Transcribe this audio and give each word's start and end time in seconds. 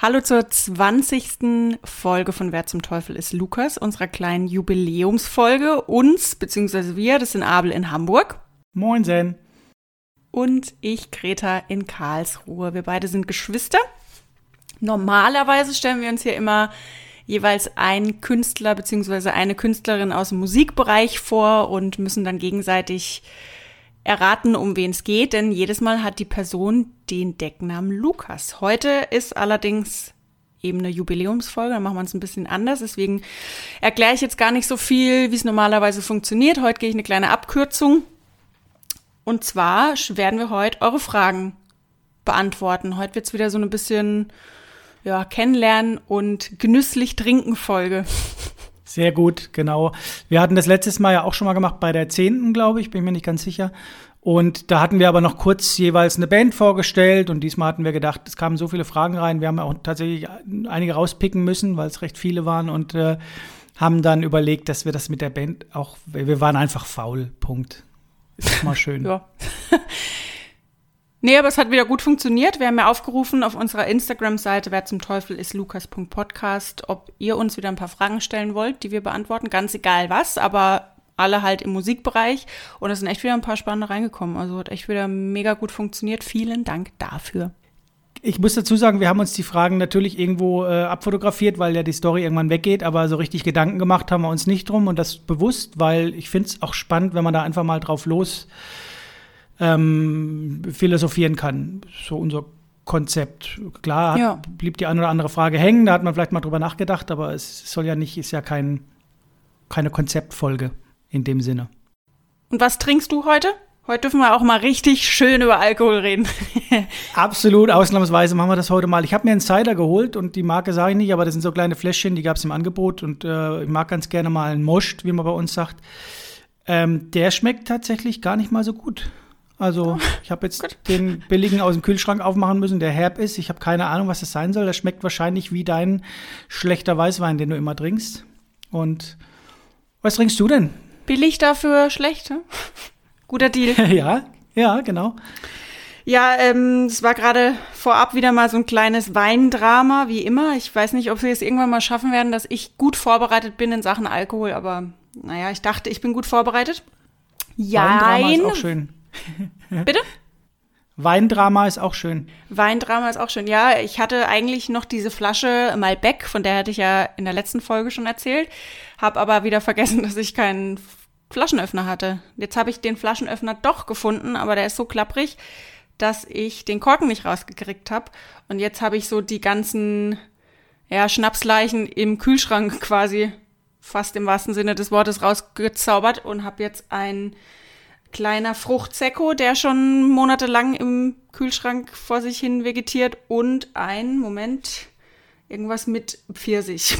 Hallo 0.00 0.20
zur 0.20 0.48
20. 0.48 1.80
Folge 1.82 2.32
von 2.32 2.52
Wer 2.52 2.66
zum 2.66 2.82
Teufel 2.82 3.16
ist 3.16 3.32
Lukas, 3.32 3.76
unserer 3.78 4.06
kleinen 4.06 4.46
Jubiläumsfolge. 4.46 5.82
Uns, 5.82 6.36
beziehungsweise 6.36 6.94
wir, 6.94 7.18
das 7.18 7.32
sind 7.32 7.42
Abel 7.42 7.72
in 7.72 7.90
Hamburg. 7.90 8.38
Moinsen. 8.72 9.34
Und 10.30 10.72
ich, 10.82 11.10
Greta, 11.10 11.64
in 11.66 11.88
Karlsruhe. 11.88 12.74
Wir 12.74 12.82
beide 12.82 13.08
sind 13.08 13.26
Geschwister. 13.26 13.80
Normalerweise 14.78 15.74
stellen 15.74 16.00
wir 16.00 16.10
uns 16.10 16.22
hier 16.22 16.36
immer 16.36 16.70
jeweils 17.26 17.76
einen 17.76 18.20
Künstler 18.20 18.76
beziehungsweise 18.76 19.32
eine 19.34 19.56
Künstlerin 19.56 20.12
aus 20.12 20.28
dem 20.28 20.38
Musikbereich 20.38 21.18
vor 21.18 21.70
und 21.70 21.98
müssen 21.98 22.22
dann 22.22 22.38
gegenseitig 22.38 23.24
erraten, 24.08 24.56
um 24.56 24.74
wen 24.74 24.92
es 24.92 25.04
geht, 25.04 25.34
denn 25.34 25.52
jedes 25.52 25.82
Mal 25.82 26.02
hat 26.02 26.18
die 26.18 26.24
Person 26.24 26.86
den 27.10 27.36
Decknamen 27.36 27.90
Lukas. 27.90 28.62
Heute 28.62 29.06
ist 29.10 29.36
allerdings 29.36 30.14
eben 30.62 30.78
eine 30.78 30.88
Jubiläumsfolge, 30.88 31.74
da 31.74 31.80
machen 31.80 31.96
wir 31.96 32.02
es 32.02 32.14
ein 32.14 32.20
bisschen 32.20 32.46
anders. 32.46 32.78
Deswegen 32.78 33.20
erkläre 33.82 34.14
ich 34.14 34.22
jetzt 34.22 34.38
gar 34.38 34.50
nicht 34.50 34.66
so 34.66 34.78
viel, 34.78 35.30
wie 35.30 35.36
es 35.36 35.44
normalerweise 35.44 36.00
funktioniert. 36.00 36.62
Heute 36.62 36.80
gehe 36.80 36.88
ich 36.88 36.94
eine 36.94 37.02
kleine 37.02 37.28
Abkürzung. 37.30 38.02
Und 39.24 39.44
zwar 39.44 39.92
werden 40.08 40.38
wir 40.38 40.48
heute 40.48 40.80
eure 40.80 41.00
Fragen 41.00 41.54
beantworten. 42.24 42.96
Heute 42.96 43.14
wird 43.14 43.26
es 43.26 43.34
wieder 43.34 43.50
so 43.50 43.58
ein 43.58 43.68
bisschen 43.68 44.32
ja, 45.04 45.26
Kennenlernen 45.26 46.00
und 46.08 46.58
genüsslich 46.58 47.14
trinken 47.14 47.56
Folge. 47.56 48.06
Sehr 48.88 49.12
gut, 49.12 49.50
genau. 49.52 49.92
Wir 50.30 50.40
hatten 50.40 50.54
das 50.54 50.64
letztes 50.64 50.98
Mal 50.98 51.12
ja 51.12 51.24
auch 51.24 51.34
schon 51.34 51.44
mal 51.44 51.52
gemacht 51.52 51.78
bei 51.78 51.92
der 51.92 52.08
zehnten, 52.08 52.54
glaube 52.54 52.80
ich, 52.80 52.90
bin 52.90 53.04
mir 53.04 53.12
nicht 53.12 53.24
ganz 53.24 53.42
sicher. 53.42 53.70
Und 54.22 54.70
da 54.70 54.80
hatten 54.80 54.98
wir 54.98 55.08
aber 55.08 55.20
noch 55.20 55.36
kurz 55.36 55.76
jeweils 55.76 56.16
eine 56.16 56.26
Band 56.26 56.54
vorgestellt 56.54 57.28
und 57.28 57.40
diesmal 57.40 57.68
hatten 57.68 57.84
wir 57.84 57.92
gedacht, 57.92 58.22
es 58.26 58.36
kamen 58.36 58.56
so 58.56 58.66
viele 58.66 58.86
Fragen 58.86 59.16
rein. 59.16 59.42
Wir 59.42 59.48
haben 59.48 59.58
auch 59.58 59.74
tatsächlich 59.82 60.26
einige 60.68 60.94
rauspicken 60.94 61.44
müssen, 61.44 61.76
weil 61.76 61.86
es 61.86 62.00
recht 62.00 62.16
viele 62.16 62.46
waren 62.46 62.70
und 62.70 62.94
äh, 62.94 63.18
haben 63.76 64.00
dann 64.00 64.22
überlegt, 64.22 64.70
dass 64.70 64.86
wir 64.86 64.92
das 64.92 65.10
mit 65.10 65.20
der 65.20 65.30
Band 65.30 65.66
auch, 65.74 65.98
wir 66.06 66.40
waren 66.40 66.56
einfach 66.56 66.86
faul, 66.86 67.30
Punkt. 67.40 67.84
Ist 68.38 68.64
mal 68.64 68.74
schön. 68.74 69.04
ja. 69.04 69.28
Nee, 71.20 71.36
aber 71.36 71.48
es 71.48 71.58
hat 71.58 71.72
wieder 71.72 71.84
gut 71.84 72.00
funktioniert. 72.00 72.60
Wir 72.60 72.68
haben 72.68 72.78
ja 72.78 72.88
aufgerufen 72.88 73.42
auf 73.42 73.56
unserer 73.56 73.88
Instagram-Seite, 73.88 74.70
wer 74.70 74.84
zum 74.84 75.00
Teufel 75.00 75.36
ist 75.36 75.52
Lukas.podcast, 75.52 76.88
ob 76.88 77.12
ihr 77.18 77.36
uns 77.36 77.56
wieder 77.56 77.68
ein 77.68 77.76
paar 77.76 77.88
Fragen 77.88 78.20
stellen 78.20 78.54
wollt, 78.54 78.84
die 78.84 78.92
wir 78.92 79.00
beantworten. 79.00 79.50
Ganz 79.50 79.74
egal 79.74 80.10
was, 80.10 80.38
aber 80.38 80.92
alle 81.16 81.42
halt 81.42 81.60
im 81.60 81.70
Musikbereich. 81.70 82.46
Und 82.78 82.92
es 82.92 83.00
sind 83.00 83.08
echt 83.08 83.24
wieder 83.24 83.34
ein 83.34 83.40
paar 83.40 83.56
spannende 83.56 83.90
reingekommen. 83.90 84.36
Also 84.36 84.58
hat 84.58 84.68
echt 84.68 84.88
wieder 84.88 85.08
mega 85.08 85.54
gut 85.54 85.72
funktioniert. 85.72 86.22
Vielen 86.22 86.62
Dank 86.62 86.92
dafür. 86.98 87.50
Ich 88.22 88.38
muss 88.38 88.54
dazu 88.54 88.76
sagen, 88.76 89.00
wir 89.00 89.08
haben 89.08 89.20
uns 89.20 89.32
die 89.32 89.42
Fragen 89.42 89.76
natürlich 89.76 90.20
irgendwo 90.20 90.66
äh, 90.66 90.84
abfotografiert, 90.84 91.58
weil 91.58 91.74
ja 91.74 91.82
die 91.82 91.92
Story 91.92 92.22
irgendwann 92.22 92.50
weggeht, 92.50 92.84
aber 92.84 93.08
so 93.08 93.16
richtig 93.16 93.42
Gedanken 93.42 93.78
gemacht 93.80 94.10
haben 94.12 94.22
wir 94.22 94.28
uns 94.28 94.46
nicht 94.46 94.68
drum 94.68 94.86
und 94.86 94.98
das 94.98 95.18
bewusst, 95.18 95.78
weil 95.78 96.14
ich 96.14 96.30
finde 96.30 96.48
es 96.48 96.62
auch 96.62 96.74
spannend, 96.74 97.14
wenn 97.14 97.22
man 97.24 97.34
da 97.34 97.42
einfach 97.42 97.62
mal 97.64 97.80
drauf 97.80 98.06
los 98.06 98.48
ähm, 99.60 100.62
philosophieren 100.72 101.36
kann. 101.36 101.80
So 102.06 102.16
unser 102.16 102.44
Konzept. 102.84 103.60
Klar 103.82 104.12
hat, 104.12 104.18
ja. 104.18 104.42
blieb 104.56 104.78
die 104.78 104.86
eine 104.86 105.00
oder 105.00 105.10
andere 105.10 105.28
Frage 105.28 105.58
hängen, 105.58 105.86
da 105.86 105.92
hat 105.92 106.02
man 106.02 106.14
vielleicht 106.14 106.32
mal 106.32 106.40
drüber 106.40 106.58
nachgedacht, 106.58 107.10
aber 107.10 107.34
es 107.34 107.70
soll 107.70 107.84
ja 107.84 107.94
nicht, 107.94 108.16
ist 108.16 108.30
ja 108.30 108.40
kein, 108.40 108.80
keine 109.68 109.90
Konzeptfolge 109.90 110.70
in 111.10 111.22
dem 111.22 111.42
Sinne. 111.42 111.68
Und 112.48 112.60
was 112.60 112.78
trinkst 112.78 113.12
du 113.12 113.26
heute? 113.26 113.48
Heute 113.86 114.02
dürfen 114.02 114.20
wir 114.20 114.34
auch 114.34 114.42
mal 114.42 114.58
richtig 114.58 115.06
schön 115.08 115.40
über 115.42 115.60
Alkohol 115.60 115.98
reden. 115.98 116.26
Absolut, 117.14 117.70
ausnahmsweise 117.70 118.34
machen 118.34 118.50
wir 118.50 118.56
das 118.56 118.70
heute 118.70 118.86
mal. 118.86 119.04
Ich 119.04 119.14
habe 119.14 119.26
mir 119.26 119.32
einen 119.32 119.40
Cider 119.40 119.74
geholt 119.74 120.16
und 120.16 120.36
die 120.36 120.42
Marke 120.42 120.72
sage 120.72 120.92
ich 120.92 120.96
nicht, 120.96 121.12
aber 121.12 121.24
das 121.24 121.34
sind 121.34 121.40
so 121.40 121.52
kleine 121.52 121.74
Fläschchen, 121.74 122.14
die 122.14 122.22
gab 122.22 122.36
es 122.36 122.44
im 122.44 122.52
Angebot 122.52 123.02
und 123.02 123.24
äh, 123.24 123.62
ich 123.62 123.68
mag 123.68 123.88
ganz 123.88 124.08
gerne 124.08 124.30
mal 124.30 124.50
einen 124.52 124.62
Moscht, 124.62 125.04
wie 125.04 125.12
man 125.12 125.24
bei 125.24 125.30
uns 125.32 125.54
sagt. 125.54 125.76
Ähm, 126.66 127.10
der 127.10 127.30
schmeckt 127.30 127.68
tatsächlich 127.68 128.20
gar 128.20 128.36
nicht 128.36 128.52
mal 128.52 128.64
so 128.64 128.74
gut. 128.74 129.10
Also 129.58 129.98
ich 130.22 130.30
habe 130.30 130.46
jetzt 130.46 130.60
Gut. 130.60 130.78
den 130.86 131.24
billigen 131.28 131.60
aus 131.60 131.74
dem 131.74 131.82
Kühlschrank 131.82 132.20
aufmachen 132.20 132.60
müssen, 132.60 132.78
der 132.78 132.90
herb 132.90 133.18
ist. 133.18 133.38
Ich 133.38 133.48
habe 133.48 133.58
keine 133.58 133.86
Ahnung, 133.86 134.06
was 134.06 134.20
das 134.20 134.30
sein 134.30 134.52
soll. 134.52 134.66
Das 134.66 134.76
schmeckt 134.76 135.02
wahrscheinlich 135.02 135.52
wie 135.52 135.64
dein 135.64 136.04
schlechter 136.46 136.96
Weißwein, 136.96 137.38
den 137.38 137.50
du 137.50 137.56
immer 137.56 137.74
trinkst. 137.74 138.24
Und 138.70 139.16
was 140.00 140.14
trinkst 140.14 140.38
du 140.38 140.46
denn? 140.46 140.70
Billig 141.06 141.38
dafür 141.38 141.90
schlecht. 141.90 142.30
Hm? 142.30 142.38
Guter 143.26 143.48
Deal. 143.48 143.74
ja, 143.94 144.26
ja, 144.54 144.80
genau. 144.80 145.16
Ja, 146.04 146.36
ähm, 146.38 146.86
es 146.86 147.02
war 147.02 147.14
gerade 147.14 147.54
vorab 147.72 148.14
wieder 148.14 148.32
mal 148.32 148.48
so 148.48 148.56
ein 148.56 148.64
kleines 148.64 149.14
Weindrama, 149.14 150.06
wie 150.08 150.22
immer. 150.22 150.56
Ich 150.56 150.74
weiß 150.74 150.94
nicht, 150.94 151.10
ob 151.10 151.22
wir 151.22 151.32
es 151.32 151.42
irgendwann 151.42 151.68
mal 151.68 151.82
schaffen 151.82 152.12
werden, 152.12 152.32
dass 152.32 152.46
ich 152.48 152.78
gut 152.78 152.96
vorbereitet 152.96 153.56
bin 153.56 153.72
in 153.72 153.82
Sachen 153.82 154.06
Alkohol, 154.06 154.52
aber 154.52 154.84
naja, 155.20 155.50
ich 155.50 155.60
dachte, 155.60 155.90
ich 155.90 156.00
bin 156.00 156.14
gut 156.14 156.24
vorbereitet. 156.24 156.82
Ja. 157.56 158.00
Weindrama 158.00 158.32
ist 158.32 158.44
auch 158.44 158.56
schön. 158.56 158.88
Bitte? 159.70 160.00
Weindrama 160.96 161.68
ist 161.68 161.78
auch 161.78 161.94
schön. 161.94 162.28
Weindrama 162.48 163.08
ist 163.08 163.18
auch 163.18 163.30
schön. 163.30 163.46
Ja, 163.46 163.78
ich 163.78 164.00
hatte 164.00 164.26
eigentlich 164.26 164.68
noch 164.68 164.84
diese 164.84 165.12
Flasche 165.12 165.74
Malbec, 165.76 166.26
von 166.26 166.42
der 166.42 166.56
hatte 166.56 166.72
ich 166.72 166.76
ja 166.76 167.04
in 167.16 167.24
der 167.24 167.34
letzten 167.34 167.60
Folge 167.60 167.92
schon 167.92 168.06
erzählt, 168.06 168.48
habe 169.00 169.20
aber 169.20 169.44
wieder 169.44 169.60
vergessen, 169.60 170.02
dass 170.04 170.16
ich 170.16 170.34
keinen 170.34 170.80
Flaschenöffner 171.30 171.86
hatte. 171.86 172.20
Jetzt 172.36 172.56
habe 172.56 172.70
ich 172.70 172.80
den 172.80 172.96
Flaschenöffner 172.96 173.54
doch 173.54 173.86
gefunden, 173.86 174.34
aber 174.34 174.56
der 174.56 174.66
ist 174.66 174.74
so 174.74 174.86
klapprig, 174.86 175.36
dass 175.98 176.24
ich 176.24 176.64
den 176.64 176.80
Korken 176.80 177.06
nicht 177.06 177.24
rausgekriegt 177.24 177.92
habe. 177.92 178.10
Und 178.48 178.58
jetzt 178.58 178.80
habe 178.80 178.96
ich 178.96 179.08
so 179.08 179.20
die 179.20 179.40
ganzen 179.40 180.18
ja, 180.88 181.08
Schnapsleichen 181.08 181.86
im 181.86 182.18
Kühlschrank 182.18 182.80
quasi 182.80 183.32
fast 183.80 184.16
im 184.16 184.26
wahrsten 184.26 184.52
Sinne 184.52 184.74
des 184.74 184.90
Wortes 184.90 185.22
rausgezaubert 185.22 186.24
und 186.24 186.42
habe 186.42 186.62
jetzt 186.62 186.86
ein 186.90 187.36
kleiner 188.12 188.54
Fruchtsäcko, 188.54 189.34
der 189.34 189.54
schon 189.54 190.08
monatelang 190.08 190.74
im 190.74 191.16
Kühlschrank 191.32 191.90
vor 191.94 192.20
sich 192.20 192.38
hin 192.38 192.64
vegetiert 192.64 193.18
und 193.28 193.68
ein, 193.74 194.18
Moment, 194.18 194.88
irgendwas 195.48 195.86
mit 195.86 196.18
Pfirsich. 196.32 196.98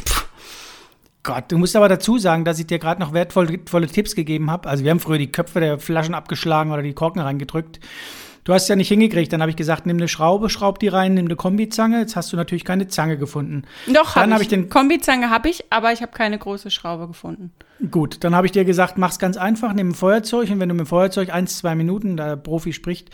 Gott, 1.23 1.45
du 1.49 1.57
musst 1.57 1.75
aber 1.75 1.89
dazu 1.89 2.17
sagen, 2.17 2.45
dass 2.45 2.59
ich 2.59 2.67
dir 2.67 2.79
gerade 2.79 3.01
noch 3.01 3.13
wertvolle 3.13 3.87
Tipps 3.87 4.15
gegeben 4.15 4.49
habe. 4.49 4.69
Also 4.69 4.83
wir 4.83 4.91
haben 4.91 5.01
früher 5.01 5.17
die 5.17 5.31
Köpfe 5.31 5.59
der 5.59 5.77
Flaschen 5.77 6.15
abgeschlagen 6.15 6.71
oder 6.71 6.81
die 6.81 6.93
Korken 6.93 7.21
reingedrückt. 7.21 7.79
Du 8.43 8.53
hast 8.53 8.63
es 8.63 8.67
ja 8.69 8.75
nicht 8.75 8.87
hingekriegt. 8.87 9.31
Dann 9.31 9.41
habe 9.41 9.49
ich 9.49 9.57
gesagt, 9.57 9.85
nimm 9.85 9.97
eine 9.97 10.07
Schraube, 10.07 10.49
schraub 10.49 10.79
die 10.79 10.87
rein, 10.87 11.13
nimm 11.13 11.25
eine 11.25 11.35
Kombizange. 11.35 11.99
Jetzt 11.99 12.15
hast 12.15 12.31
du 12.31 12.37
natürlich 12.37 12.65
keine 12.65 12.87
Zange 12.87 13.17
gefunden. 13.17 13.63
Doch, 13.87 14.15
habe 14.15 14.33
ich. 14.35 14.41
ich 14.41 14.47
den 14.47 14.69
Kombizange 14.69 15.29
habe 15.29 15.49
ich, 15.49 15.65
aber 15.71 15.91
ich 15.91 16.01
habe 16.01 16.11
keine 16.11 16.37
große 16.37 16.71
Schraube 16.71 17.07
gefunden. 17.07 17.51
Gut, 17.91 18.23
dann 18.25 18.35
habe 18.35 18.45
ich 18.45 18.51
dir 18.51 18.65
gesagt, 18.65 18.97
mach's 18.97 19.19
ganz 19.19 19.37
einfach, 19.37 19.71
nimm 19.71 19.89
ein 19.89 19.93
Feuerzeug 19.93 20.49
und 20.49 20.59
wenn 20.59 20.67
du 20.67 20.75
mit 20.75 20.85
dem 20.85 20.87
Feuerzeug 20.87 21.33
eins, 21.33 21.57
zwei 21.57 21.75
Minuten, 21.75 22.17
der 22.17 22.35
Profi 22.35 22.73
spricht, 22.73 23.09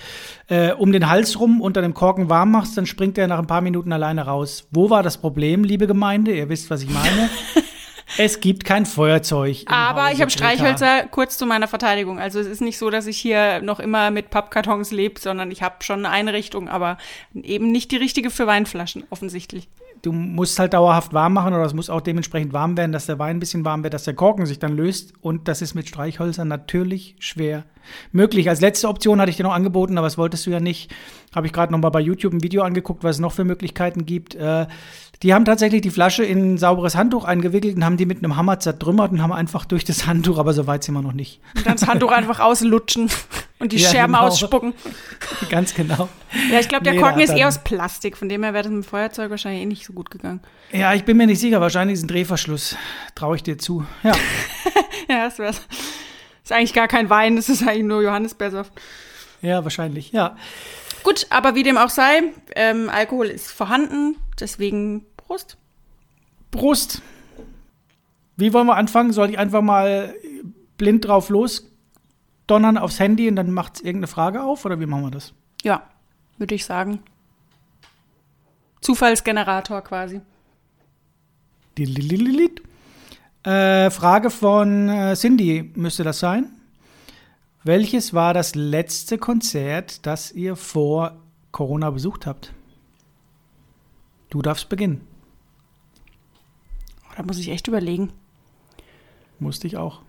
äh, 0.48 0.72
um 0.72 0.92
den 0.92 1.08
Hals 1.08 1.40
rum 1.40 1.62
unter 1.62 1.84
dem 1.84 1.94
Korken 1.94 2.30
warm 2.30 2.50
machst, 2.50 2.76
dann 2.76 2.88
springt 2.88 3.18
er 3.20 3.28
nach 3.28 3.38
ein 3.38 3.46
paar 3.46 3.62
Minuten 3.62 3.94
alleine 3.94 4.26
raus. 4.26 4.68
Wo 4.72 4.90
war 4.90 5.04
das 5.04 5.20
Problem, 5.20 5.64
liebe 5.64 5.86
Gemeinde? 5.86 6.36
Ihr 6.36 6.50
wisst, 6.50 6.72
was 6.72 6.82
ich 6.82 6.90
meine. 6.90 7.30
Es 8.18 8.40
gibt 8.40 8.66
kein 8.66 8.86
Feuerzeug. 8.86 9.64
Aber 9.68 10.06
Hause 10.06 10.14
ich 10.14 10.22
habe 10.22 10.32
Streichhölzer 10.32 11.08
kurz 11.08 11.38
zu 11.38 11.46
meiner 11.46 11.68
Verteidigung. 11.68 12.20
Also 12.20 12.40
es 12.40 12.48
ist 12.48 12.62
nicht 12.62 12.78
so, 12.78 12.90
dass 12.90 13.08
ich 13.08 13.18
hier 13.18 13.62
noch 13.62 13.80
immer 13.80 14.12
mit 14.12 14.30
Pappkartons 14.30 14.92
lebe, 14.92 15.20
sondern 15.20 15.52
ich 15.52 15.64
habe 15.64 15.76
schon 15.82 16.06
eine 16.06 16.10
Einrichtung, 16.10 16.70
aber 16.70 16.98
eben 17.34 17.72
nicht 17.72 17.92
die 17.92 17.98
richtige 17.98 18.30
für 18.30 18.48
Weinflaschen, 18.48 19.06
offensichtlich. 19.10 19.68
Du 20.02 20.12
musst 20.12 20.60
halt 20.60 20.74
dauerhaft 20.74 21.14
warm 21.14 21.34
machen 21.34 21.54
oder 21.54 21.64
es 21.64 21.74
muss 21.74 21.90
auch 21.90 22.02
dementsprechend 22.02 22.54
warm 22.54 22.78
werden, 22.78 22.92
dass 22.92 23.08
der 23.08 23.18
Wein 23.18 23.38
ein 23.38 23.40
bisschen 23.40 23.66
warm 23.66 23.84
wird, 23.84 23.94
dass 23.94 24.04
der 24.04 24.14
Korken 24.14 24.46
sich 24.46 24.60
dann 24.60 24.76
löst. 24.76 25.14
Und 25.22 25.48
das 25.48 25.62
ist 25.64 25.74
mit 25.74 25.88
Streichhölzern 25.88 26.48
natürlich 26.48 27.16
schwer 27.18 27.64
möglich. 28.12 28.50
Als 28.50 28.62
letzte 28.62 28.88
Option 28.88 29.20
hatte 29.20 29.32
ich 29.32 29.38
dir 29.38 29.44
noch 29.44 29.54
angeboten, 29.54 29.98
aber 29.98 30.08
das 30.08 30.18
wolltest 30.18 30.46
du 30.46 30.52
ja 30.52 30.60
nicht. 30.60 30.94
Habe 31.36 31.48
ich 31.48 31.54
gerade 31.54 31.72
noch 31.72 31.80
mal 31.80 31.90
bei 31.90 32.02
YouTube 32.02 32.34
ein 32.34 32.44
Video 32.44 32.64
angeguckt, 32.64 33.04
was 33.04 33.16
es 33.16 33.20
noch 33.20 33.32
für 33.32 33.44
Möglichkeiten 33.44 34.06
gibt. 34.06 34.36
Äh, 34.36 34.68
die 35.24 35.34
haben 35.34 35.46
tatsächlich 35.46 35.82
die 35.82 35.90
Flasche 35.90 36.24
in 36.24 36.54
ein 36.54 36.58
sauberes 36.58 36.96
Handtuch 36.96 37.26
eingewickelt 37.26 37.76
und 37.76 37.86
haben 37.86 37.98
die 37.98 38.06
mit 38.06 38.20
einem 38.20 38.36
Hammer 38.36 38.60
zertrümmert 38.60 39.12
und 39.12 39.22
haben 39.22 39.32
einfach 39.32 39.66
durch 39.66 39.84
das 39.84 40.06
Handtuch, 40.06 40.38
aber 40.38 40.54
so 40.54 40.68
weit 40.68 40.84
sind 40.84 40.94
wir 40.94 41.02
noch 41.02 41.14
nicht. 41.14 41.40
Und 41.56 41.66
dann 41.66 41.78
das 41.78 41.88
Handtuch 41.88 42.12
einfach 42.12 42.40
auslutschen 42.40 43.10
und 43.60 43.72
die 43.72 43.78
ja, 43.78 43.90
Scherben 43.90 44.14
genau. 44.14 44.28
ausspucken. 44.28 44.74
Ganz 45.50 45.74
genau. 45.74 46.10
Ja, 46.52 46.60
ich 46.60 46.68
glaube, 46.68 46.84
der 46.84 46.94
nee, 46.94 47.00
Korken 47.00 47.22
ist 47.22 47.36
eh 47.36 47.46
aus 47.46 47.60
Plastik, 47.60 48.18
von 48.18 48.30
dem 48.30 48.44
her 48.44 48.54
wäre 48.54 48.64
das 48.64 48.72
mit 48.72 48.84
dem 48.84 48.88
Feuerzeug 48.88 49.30
wahrscheinlich 49.30 49.64
eh 49.64 49.66
nicht 49.66 49.86
so 49.86 49.94
gut 49.94 50.12
gegangen. 50.12 50.42
Ja, 50.72 50.94
ich 50.94 51.06
bin 51.06 51.18
mir 51.18 51.28
nicht 51.28 51.40
sicher, 51.40 51.62
wahrscheinlich 51.62 51.96
ist 51.96 52.04
ein 52.04 52.08
Drehverschluss. 52.08 52.76
Traue 53.16 53.38
ich 53.38 53.44
dir 53.44 53.58
zu. 53.58 53.86
Ja. 54.04 54.12
ja, 55.10 55.26
das 55.26 55.40
wär's. 55.40 55.62
Ist 56.44 56.52
eigentlich 56.52 56.74
gar 56.74 56.88
kein 56.88 57.10
Wein, 57.10 57.36
das 57.36 57.50
ist 57.50 57.64
eigentlich 57.64 57.86
nur 57.86 58.04
Johannisbeersaft. 58.04 58.72
Ja, 59.42 59.64
wahrscheinlich, 59.64 60.12
ja. 60.12 60.36
Gut, 61.06 61.28
aber 61.30 61.54
wie 61.54 61.62
dem 61.62 61.78
auch 61.78 61.92
sei, 61.92 62.34
ähm, 62.56 62.90
Alkohol 62.90 63.28
ist 63.28 63.52
vorhanden, 63.52 64.18
deswegen 64.40 65.06
Prost. 65.18 65.56
Prost. 66.50 67.04
Wie 68.38 68.52
wollen 68.54 68.66
wir 68.66 68.76
anfangen? 68.76 69.14
Soll 69.14 69.30
ich 69.30 69.38
einfach 69.38 69.62
mal 69.62 70.16
blind 70.78 71.06
drauf 71.06 71.30
losdonnern 71.30 72.80
aufs 72.80 73.00
Handy 73.00 73.30
und 73.30 73.36
dann 73.36 73.52
macht 73.52 73.76
es 73.76 73.82
irgendeine 73.82 74.08
Frage 74.08 74.42
auf 74.42 74.66
oder 74.66 74.80
wie 74.80 74.88
machen 74.88 75.04
wir 75.04 75.12
das? 75.12 75.34
Ja, 75.62 75.84
würde 76.40 76.56
ich 76.56 76.66
sagen. 76.66 77.04
Zufallsgenerator 78.82 79.84
quasi. 79.84 80.22
Äh, 83.44 83.92
Frage 83.92 84.32
von 84.32 84.90
äh, 84.90 85.14
Cindy 85.14 85.72
müsste 85.76 86.04
das 86.04 86.18
sein. 86.18 86.50
Welches 87.66 88.14
war 88.14 88.36
das 88.36 88.54
letzte 88.54 89.18
Konzert, 89.18 90.06
das 90.06 90.32
ihr 90.32 90.56
vor 90.56 91.18
Corona 91.52 91.90
besucht 91.90 92.28
habt? 92.28 92.54
Du 94.30 94.44
darfst 94.44 94.70
beginnen. 94.70 95.02
Oh, 97.10 97.14
da 97.18 97.24
muss 97.24 97.40
ich 97.40 97.50
echt 97.50 97.68
überlegen. 97.68 98.14
Musste 99.40 99.66
ich 99.66 99.78
auch. 99.78 100.04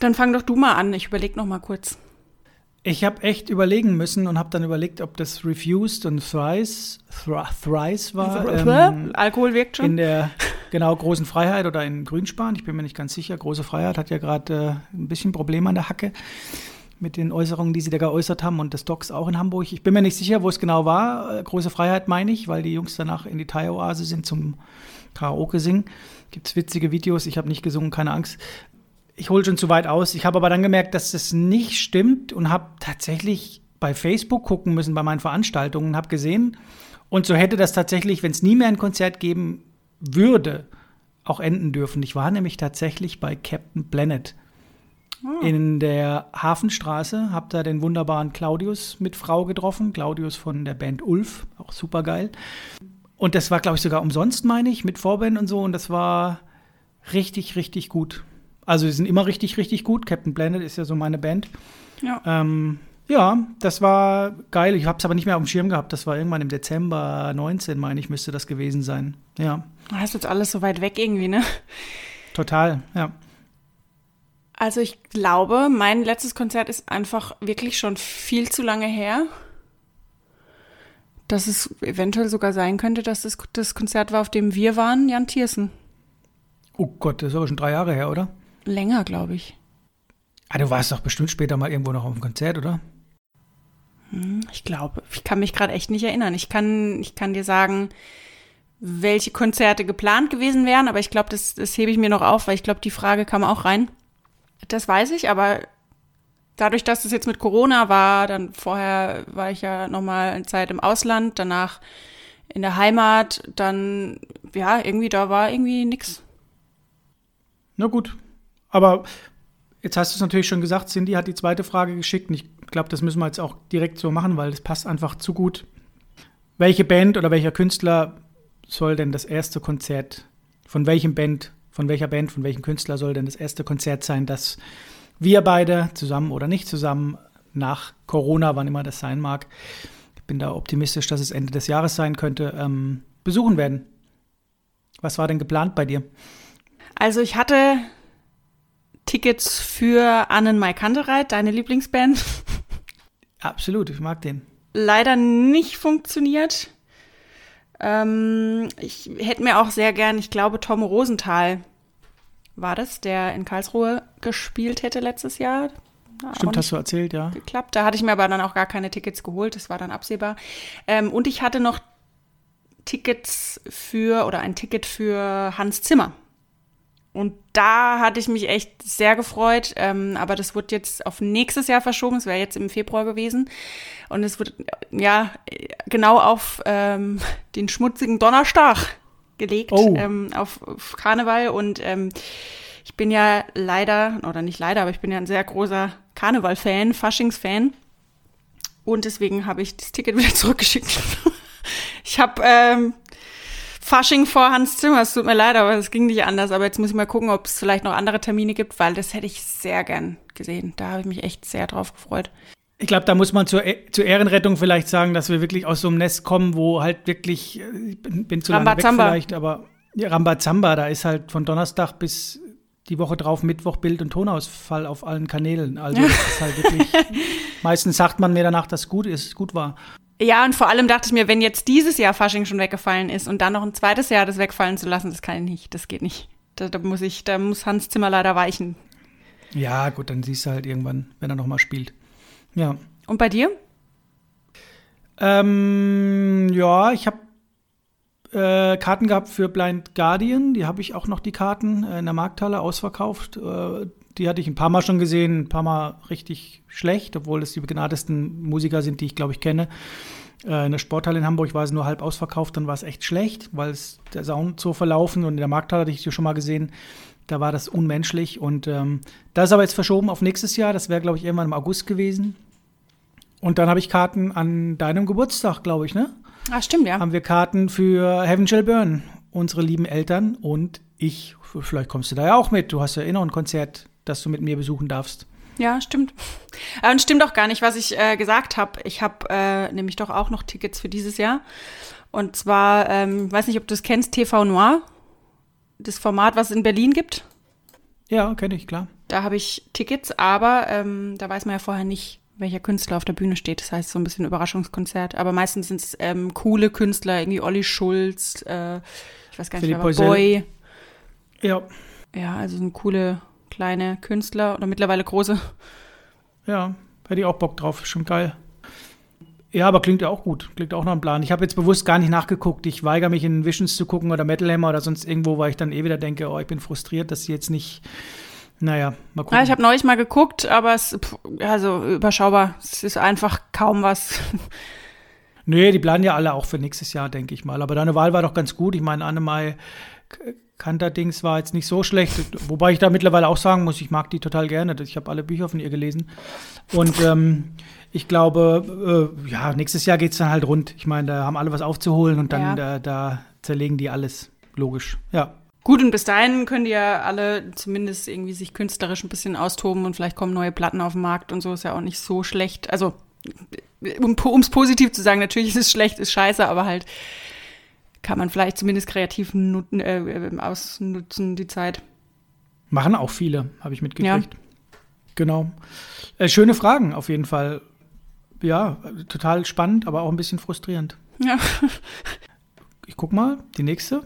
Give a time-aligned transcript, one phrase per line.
[0.00, 0.92] Dann fang doch du mal an.
[0.94, 1.96] Ich überlege noch mal kurz.
[2.82, 6.98] Ich habe echt überlegen müssen und habe dann überlegt, ob das Refused und Thrice,
[7.62, 8.66] Thrice war.
[8.66, 9.86] Ähm, Alkohol wirkt schon.
[9.86, 10.32] In der
[10.70, 12.54] genau großen Freiheit oder in Grünspan.
[12.56, 13.36] Ich bin mir nicht ganz sicher.
[13.36, 16.12] Große Freiheit hat ja gerade äh, ein bisschen Probleme an der Hacke
[17.00, 19.72] mit den Äußerungen, die sie da geäußert haben und das Docs auch in Hamburg.
[19.72, 21.38] Ich bin mir nicht sicher, wo es genau war.
[21.38, 24.54] Äh, große Freiheit meine ich, weil die Jungs danach in die Thai-Oase sind zum
[25.14, 25.84] Karaoke singen.
[26.30, 27.26] Gibt es witzige Videos.
[27.26, 28.38] Ich habe nicht gesungen, keine Angst
[29.20, 30.14] ich hole schon zu weit aus.
[30.14, 34.74] Ich habe aber dann gemerkt, dass das nicht stimmt und habe tatsächlich bei Facebook gucken
[34.74, 36.56] müssen bei meinen Veranstaltungen habe gesehen,
[37.10, 39.62] und so hätte das tatsächlich, wenn es nie mehr ein Konzert geben
[40.00, 40.66] würde,
[41.24, 42.02] auch enden dürfen.
[42.02, 44.34] Ich war nämlich tatsächlich bei Captain Planet
[45.24, 45.44] oh.
[45.44, 51.02] in der Hafenstraße, habe da den wunderbaren Claudius mit Frau getroffen, Claudius von der Band
[51.02, 52.30] Ulf, auch super geil.
[53.16, 55.60] Und das war, glaube ich, sogar umsonst, meine ich, mit Vorband und so.
[55.60, 56.40] Und das war
[57.12, 58.24] richtig, richtig gut.
[58.64, 60.06] Also die sind immer richtig, richtig gut.
[60.06, 61.48] Captain Blended ist ja so meine Band.
[62.00, 62.22] Ja.
[62.24, 62.78] Ähm,
[63.08, 64.74] ja, das war geil.
[64.74, 65.92] Ich habe es aber nicht mehr auf dem Schirm gehabt.
[65.92, 69.16] Das war irgendwann im Dezember 19, meine ich, müsste das gewesen sein.
[69.38, 69.64] Ja.
[69.90, 71.42] Das ist jetzt alles so weit weg irgendwie, ne?
[72.34, 73.10] Total, ja.
[74.54, 79.26] Also ich glaube, mein letztes Konzert ist einfach wirklich schon viel zu lange her.
[81.28, 85.08] Dass es eventuell sogar sein könnte, dass das das Konzert war, auf dem wir waren,
[85.08, 85.70] Jan Thiersen.
[86.76, 88.28] Oh Gott, das ist aber schon drei Jahre her, oder?
[88.68, 89.56] länger, glaube ich.
[90.48, 92.80] Ah, du warst doch bestimmt später mal irgendwo noch auf dem Konzert, oder?
[94.10, 96.34] Hm, ich glaube, ich kann mich gerade echt nicht erinnern.
[96.34, 97.90] Ich kann, ich kann dir sagen,
[98.80, 102.46] welche Konzerte geplant gewesen wären, aber ich glaube, das, das hebe ich mir noch auf,
[102.46, 103.90] weil ich glaube, die Frage kam auch rein.
[104.68, 105.60] Das weiß ich, aber
[106.56, 110.70] dadurch, dass es jetzt mit Corona war, dann vorher war ich ja nochmal eine Zeit
[110.70, 111.80] im Ausland, danach
[112.48, 114.20] in der Heimat, dann,
[114.54, 116.22] ja, irgendwie, da war irgendwie nix.
[117.76, 118.16] Na gut,
[118.70, 119.04] aber
[119.82, 122.46] jetzt hast du es natürlich schon gesagt, Cindy hat die zweite Frage geschickt und ich
[122.70, 125.66] glaube, das müssen wir jetzt auch direkt so machen, weil das passt einfach zu gut.
[126.58, 128.16] Welche Band oder welcher Künstler
[128.66, 130.26] soll denn das erste Konzert,
[130.66, 134.26] von welchem Band, von welcher Band, von welchem Künstler soll denn das erste Konzert sein,
[134.26, 134.58] das
[135.18, 137.16] wir beide zusammen oder nicht zusammen
[137.52, 139.46] nach Corona, wann immer das sein mag,
[140.16, 143.86] ich bin da optimistisch, dass es Ende des Jahres sein könnte, ähm, besuchen werden.
[145.00, 146.02] Was war denn geplant bei dir?
[146.94, 147.78] Also ich hatte
[149.06, 152.22] Tickets für Annen Mai Kantereit, deine Lieblingsband.
[153.40, 154.42] Absolut, ich mag den.
[154.74, 156.70] Leider nicht funktioniert.
[157.80, 161.60] Ähm, ich hätte mir auch sehr gern, ich glaube, Tom Rosenthal
[162.56, 165.70] war das, der in Karlsruhe gespielt hätte letztes Jahr.
[166.36, 167.30] Stimmt, hast du erzählt, ja.
[167.30, 167.76] Geklappt.
[167.76, 170.34] Da hatte ich mir aber dann auch gar keine Tickets geholt, das war dann absehbar.
[170.88, 171.78] Ähm, und ich hatte noch
[172.84, 176.12] Tickets für oder ein Ticket für Hans Zimmer.
[177.12, 179.72] Und da hatte ich mich echt sehr gefreut.
[179.76, 182.16] Ähm, aber das wird jetzt auf nächstes Jahr verschoben.
[182.16, 183.50] Es wäre jetzt im Februar gewesen.
[184.08, 184.54] Und es wird
[184.90, 185.30] ja
[185.86, 187.20] genau auf ähm,
[187.56, 188.96] den schmutzigen Donnerstag
[189.38, 189.94] gelegt, oh.
[189.96, 191.48] ähm, auf, auf, Karneval.
[191.48, 192.10] Und ähm,
[192.84, 196.94] ich bin ja leider, oder nicht leider, aber ich bin ja ein sehr großer Karneval-Fan,
[196.94, 197.72] Faschings-Fan.
[198.84, 200.98] Und deswegen habe ich das Ticket wieder zurückgeschickt.
[202.04, 202.94] ich habe ähm,
[203.88, 205.00] Fasching vor Hans Zimmer.
[205.00, 206.52] Es tut mir leid, aber es ging nicht anders.
[206.52, 209.14] Aber jetzt muss ich mal gucken, ob es vielleicht noch andere Termine gibt, weil das
[209.14, 210.74] hätte ich sehr gern gesehen.
[210.76, 212.30] Da habe ich mich echt sehr drauf gefreut.
[212.76, 215.80] Ich glaube, da muss man zur, e zur, Ehrenrettung vielleicht sagen, dass wir wirklich aus
[215.80, 219.32] so einem Nest kommen, wo halt wirklich, äh, ich bin, bin zu lange weg vielleicht,
[219.32, 219.64] aber
[219.94, 222.40] ja, Rambazamba, da ist halt von Donnerstag bis
[222.88, 225.76] die Woche drauf Mittwoch Bild- und Tonausfall auf allen Kanälen.
[225.76, 226.88] Also das ist halt wirklich,
[227.62, 229.74] meistens sagt man mir danach, dass es gut ist, gut war.
[230.20, 233.28] Ja, und vor allem dachte ich mir, wenn jetzt dieses Jahr Fasching schon weggefallen ist
[233.28, 235.86] und dann noch ein zweites Jahr das wegfallen zu lassen, das kann ich nicht, das
[235.86, 236.28] geht nicht.
[236.56, 238.74] Da, da muss ich, da muss Hans Zimmer leider weichen.
[239.54, 241.94] Ja, gut, dann siehst du halt irgendwann, wenn er nochmal spielt.
[242.54, 242.76] Ja.
[243.06, 243.50] Und bei dir?
[245.20, 247.18] Ähm, ja, ich habe
[248.32, 250.52] äh, Karten gehabt für Blind Guardian.
[250.52, 253.36] Die habe ich auch noch die Karten äh, in der Markthalle ausverkauft.
[253.36, 253.86] Äh,
[254.18, 257.52] die hatte ich ein paar Mal schon gesehen, ein paar Mal richtig schlecht, obwohl es
[257.52, 259.68] die begnadesten Musiker sind, die ich, glaube ich, kenne.
[260.46, 263.04] Äh, in der Sporthalle in Hamburg war es nur halb ausverkauft, dann war es echt
[263.04, 266.24] schlecht, weil es der Sound so verlaufen und in der Markthalle hatte ich die schon
[266.24, 266.72] mal gesehen.
[267.26, 269.00] Da war das unmenschlich und ähm,
[269.34, 270.72] das ist aber jetzt verschoben auf nächstes Jahr.
[270.72, 272.36] Das wäre, glaube ich, irgendwann im August gewesen.
[273.40, 276.10] Und dann habe ich Karten an deinem Geburtstag, glaube ich, ne?
[276.50, 276.98] Ah, stimmt, ja.
[276.98, 281.36] Haben wir Karten für Heaven Shall Burn, unsere lieben Eltern und ich.
[281.60, 282.72] Vielleicht kommst du da ja auch mit.
[282.72, 285.26] Du hast ja eh noch ein Konzert, das du mit mir besuchen darfst.
[285.58, 286.14] Ja, stimmt.
[286.82, 288.80] Äh, und stimmt auch gar nicht, was ich äh, gesagt habe.
[288.84, 291.40] Ich habe äh, nämlich doch auch noch Tickets für dieses Jahr.
[292.10, 294.82] Und zwar, ähm, weiß nicht, ob du es kennst, TV Noir.
[295.78, 297.24] Das Format, was es in Berlin gibt.
[298.08, 298.88] Ja, kenne ich, klar.
[299.08, 303.04] Da habe ich Tickets, aber ähm, da weiß man ja vorher nicht, welcher Künstler auf
[303.04, 303.60] der Bühne steht.
[303.60, 305.16] Das heißt, so ein bisschen Überraschungskonzert.
[305.16, 308.78] Aber meistens sind es ähm, coole Künstler, irgendwie Olli Schulz, äh,
[309.32, 310.44] ich weiß gar nicht, Philipp war, Boy.
[311.42, 311.62] Ja.
[312.14, 315.40] Ja, also sind coole kleine Künstler oder mittlerweile große.
[316.46, 316.74] Ja,
[317.08, 317.84] hätte ich auch Bock drauf.
[317.86, 318.34] Schon geil.
[319.50, 320.50] Ja, aber klingt ja auch gut.
[320.56, 321.22] Klingt auch noch ein Plan.
[321.22, 322.66] Ich habe jetzt bewusst gar nicht nachgeguckt.
[322.66, 325.56] Ich weigere mich in Visions zu gucken oder Metal Hammer oder sonst irgendwo, weil ich
[325.56, 327.82] dann eh wieder denke, oh, ich bin frustriert, dass sie jetzt nicht.
[328.60, 329.38] Naja, mal gucken.
[329.38, 330.98] Ja, ich habe neulich mal geguckt, aber es
[331.40, 332.56] also überschaubar.
[332.60, 334.20] Es ist einfach kaum was.
[335.46, 337.62] Nee, die planen ja alle auch für nächstes Jahr, denke ich mal.
[337.62, 338.74] Aber deine Wahl war doch ganz gut.
[338.74, 339.56] Ich meine, Annemai
[340.58, 342.20] Kanter-Dings war jetzt nicht so schlecht.
[342.48, 344.74] Wobei ich da mittlerweile auch sagen muss, ich mag die total gerne.
[344.82, 346.10] Ich habe alle Bücher von ihr gelesen.
[346.72, 347.44] Und ähm,
[347.92, 350.74] ich glaube, äh, ja, nächstes Jahr geht es dann halt rund.
[350.76, 352.54] Ich meine, da haben alle was aufzuholen und dann ja.
[352.54, 354.30] da, da, zerlegen die alles.
[354.56, 355.34] Logisch, ja.
[355.62, 359.84] Gut, und bis dahin können die ja alle zumindest irgendwie sich künstlerisch ein bisschen austoben
[359.84, 362.22] und vielleicht kommen neue Platten auf den Markt und so ist ja auch nicht so
[362.24, 362.70] schlecht.
[362.70, 362.94] Also,
[364.00, 366.84] um es positiv zu sagen, natürlich ist es schlecht, ist scheiße, aber halt
[368.02, 371.82] kann man vielleicht zumindest kreativ nutzen, äh, ausnutzen, die Zeit.
[372.70, 374.34] Machen auch viele, habe ich mitgekriegt.
[374.34, 374.40] Ja.
[375.14, 375.50] Genau.
[376.18, 377.60] Äh, schöne Fragen auf jeden Fall.
[378.40, 378.76] Ja,
[379.08, 380.96] total spannend, aber auch ein bisschen frustrierend.
[381.18, 381.38] Ja.
[382.86, 384.02] ich guck mal, die nächste.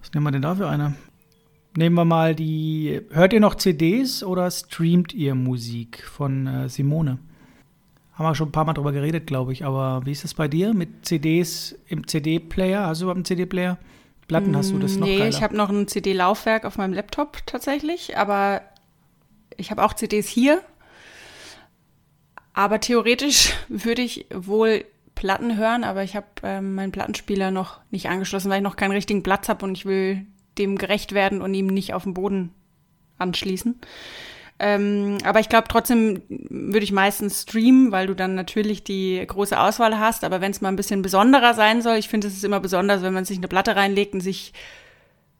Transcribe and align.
Was 0.00 0.14
nehmen 0.14 0.24
wir 0.24 0.30
denn 0.30 0.42
da 0.42 0.54
für 0.54 0.68
eine? 0.68 0.94
Nehmen 1.76 1.94
wir 1.96 2.06
mal 2.06 2.34
die. 2.34 3.02
Hört 3.10 3.34
ihr 3.34 3.40
noch 3.40 3.56
CDs 3.56 4.24
oder 4.24 4.50
streamt 4.50 5.12
ihr 5.12 5.34
Musik 5.34 6.02
von 6.04 6.46
äh, 6.46 6.68
Simone? 6.70 7.18
Haben 8.16 8.24
wir 8.24 8.34
schon 8.34 8.48
ein 8.48 8.52
paar 8.52 8.64
Mal 8.64 8.72
drüber 8.72 8.92
geredet, 8.92 9.26
glaube 9.26 9.52
ich. 9.52 9.64
Aber 9.64 10.00
wie 10.06 10.12
ist 10.12 10.24
es 10.24 10.32
bei 10.32 10.48
dir 10.48 10.72
mit 10.72 11.04
CDs 11.04 11.78
im 11.86 12.06
CD-Player? 12.06 12.86
Hast 12.86 13.00
du 13.00 13.04
überhaupt 13.04 13.18
einen 13.18 13.24
CD-Player? 13.26 13.78
Platten 14.26 14.56
hast 14.56 14.72
du 14.72 14.78
das 14.78 14.96
noch? 14.96 15.06
Nee, 15.06 15.18
geiler? 15.18 15.28
ich 15.28 15.42
habe 15.42 15.54
noch 15.54 15.68
ein 15.68 15.86
CD-Laufwerk 15.86 16.64
auf 16.64 16.78
meinem 16.78 16.94
Laptop 16.94 17.38
tatsächlich. 17.44 18.16
Aber 18.16 18.62
ich 19.56 19.70
habe 19.70 19.84
auch 19.84 19.92
CDs 19.92 20.28
hier. 20.28 20.62
Aber 22.54 22.80
theoretisch 22.80 23.52
würde 23.68 24.00
ich 24.00 24.26
wohl 24.34 24.86
Platten 25.14 25.56
hören, 25.56 25.84
aber 25.84 26.02
ich 26.02 26.16
habe 26.16 26.26
ähm, 26.42 26.74
meinen 26.74 26.92
Plattenspieler 26.92 27.50
noch 27.50 27.80
nicht 27.90 28.08
angeschlossen, 28.08 28.50
weil 28.50 28.58
ich 28.58 28.64
noch 28.64 28.76
keinen 28.76 28.92
richtigen 28.92 29.22
Platz 29.22 29.48
habe 29.48 29.64
und 29.64 29.76
ich 29.76 29.84
will 29.84 30.26
dem 30.58 30.76
gerecht 30.76 31.12
werden 31.12 31.42
und 31.42 31.52
ihm 31.54 31.66
nicht 31.66 31.92
auf 31.92 32.04
den 32.04 32.14
Boden 32.14 32.52
anschließen. 33.18 33.78
Ähm, 34.58 35.18
aber 35.24 35.40
ich 35.40 35.48
glaube, 35.48 35.68
trotzdem 35.68 36.22
würde 36.28 36.84
ich 36.84 36.92
meistens 36.92 37.42
streamen, 37.42 37.92
weil 37.92 38.06
du 38.06 38.14
dann 38.14 38.34
natürlich 38.34 38.84
die 38.84 39.22
große 39.26 39.58
Auswahl 39.58 39.98
hast. 39.98 40.24
Aber 40.24 40.40
wenn 40.40 40.50
es 40.50 40.60
mal 40.60 40.68
ein 40.68 40.76
bisschen 40.76 41.02
besonderer 41.02 41.54
sein 41.54 41.82
soll, 41.82 41.96
ich 41.96 42.08
finde, 42.08 42.28
es 42.28 42.34
ist 42.34 42.44
immer 42.44 42.60
besonders, 42.60 43.02
wenn 43.02 43.12
man 43.12 43.24
sich 43.24 43.36
eine 43.38 43.48
Platte 43.48 43.76
reinlegt 43.76 44.14
und 44.14 44.20
sich 44.20 44.54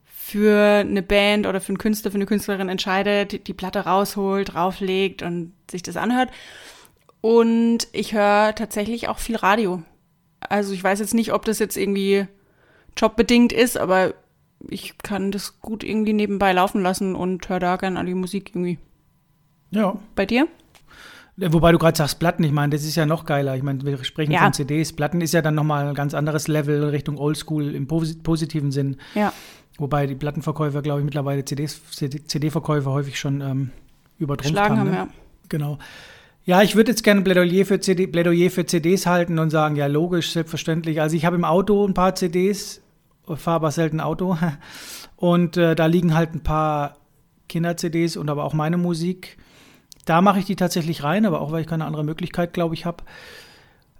für 0.04 0.80
eine 0.80 1.02
Band 1.02 1.46
oder 1.46 1.61
für 1.61 1.68
einen 1.68 1.78
Künstler, 1.78 2.11
für 2.11 2.16
eine 2.16 2.26
Künstlerin 2.26 2.68
entscheidet, 2.68 3.46
die 3.46 3.54
Platte 3.54 3.80
rausholt, 3.80 4.52
drauflegt 4.52 5.23
und 5.23 5.52
sich 5.70 5.82
das 5.82 5.96
anhört. 5.96 6.30
Und 7.20 7.88
ich 7.92 8.12
höre 8.12 8.54
tatsächlich 8.54 9.08
auch 9.08 9.18
viel 9.18 9.37
Radio. 9.37 9.82
Also 10.40 10.75
ich 10.75 10.85
weiß 10.85 10.99
jetzt 10.99 11.14
nicht, 11.14 11.32
ob 11.32 11.44
das 11.44 11.58
jetzt 11.58 11.76
irgendwie 11.76 12.26
jobbedingt 12.96 13.52
ist, 13.52 13.78
aber 13.78 14.14
ich 14.68 14.99
kann 14.99 15.30
das 15.30 15.61
gut 15.61 15.85
irgendwie 15.85 16.12
nebenbei 16.12 16.52
laufen 16.52 16.82
lassen 16.82 17.14
und 17.14 17.49
höre 17.49 17.61
da 17.61 17.76
gerne 17.76 17.99
an 17.99 18.06
die 18.06 18.14
Musik 18.14 18.50
irgendwie. 18.50 18.78
Ja. 19.70 19.99
Bei 20.14 20.26
dir? 20.26 20.49
Wobei 21.37 21.70
du 21.70 21.78
gerade 21.78 21.96
sagst 21.96 22.18
Platten, 22.18 22.44
ich 22.44 22.52
meine, 22.52 22.70
das 22.75 22.85
ist 22.85 22.96
ja 22.96 23.04
noch 23.04 23.26
geiler. 23.26 23.56
Ich 23.56 23.62
meine, 23.62 23.85
wir 23.85 24.02
sprechen 24.04 24.32
ja. 24.32 24.42
von 24.42 24.54
CDs. 24.54 24.94
Platten 24.94 25.20
ist 25.20 25.35
ja 25.35 25.42
dann 25.42 25.54
nochmal 25.54 25.87
ein 25.87 25.94
ganz 25.94 26.14
anderes 26.14 26.49
Level 26.49 26.85
Richtung 26.85 27.18
Oldschool 27.18 27.75
im 27.75 27.87
positiven 27.87 28.73
Sinn. 28.73 28.96
Ja. 29.14 29.32
Wobei 29.76 30.06
die 30.06 30.14
Plattenverkäufer, 30.14 30.80
glaube 30.80 31.00
ich, 31.00 31.04
mittlerweile 31.04 31.44
CDs, 31.44 31.80
CD-Verkäufer 31.90 32.90
häufig 32.90 33.18
schon 33.18 33.42
ähm, 33.42 33.70
übertrumpft 34.18 34.58
haben. 34.58 34.78
haben 34.78 34.90
ne? 34.90 34.96
ja. 34.96 35.08
Genau. 35.50 35.78
Ja, 36.46 36.62
ich 36.62 36.75
würde 36.76 36.92
jetzt 36.92 37.02
gerne 37.02 37.20
Plädoyer 37.20 37.66
für, 37.66 37.80
CD, 37.80 38.06
Plädoyer 38.06 38.50
für 38.50 38.64
CDs 38.64 39.04
halten 39.04 39.38
und 39.38 39.50
sagen, 39.50 39.76
ja, 39.76 39.88
logisch, 39.88 40.30
selbstverständlich. 40.30 41.02
Also 41.02 41.16
ich 41.16 41.26
habe 41.26 41.37
im 41.37 41.44
Auto 41.44 41.87
ein 41.87 41.92
paar 41.92 42.14
CDs, 42.14 42.80
fahre 43.26 43.56
aber 43.56 43.70
selten 43.73 44.00
Auto. 44.00 44.38
Und 45.16 45.56
äh, 45.56 45.75
da 45.75 45.87
liegen 45.87 46.14
halt 46.14 46.35
ein 46.35 46.42
paar 46.42 46.99
Kinder-CDs 47.49 48.18
und 48.18 48.28
aber 48.28 48.44
auch 48.44 48.52
meine 48.52 48.76
Musik. 48.76 49.38
Da 50.06 50.22
mache 50.22 50.38
ich 50.38 50.46
die 50.46 50.56
tatsächlich 50.56 51.02
rein, 51.02 51.26
aber 51.26 51.42
auch 51.42 51.52
weil 51.52 51.60
ich 51.60 51.66
keine 51.66 51.84
andere 51.84 52.04
Möglichkeit, 52.04 52.54
glaube 52.54 52.75
ich, 52.75 52.86
habe. 52.86 53.04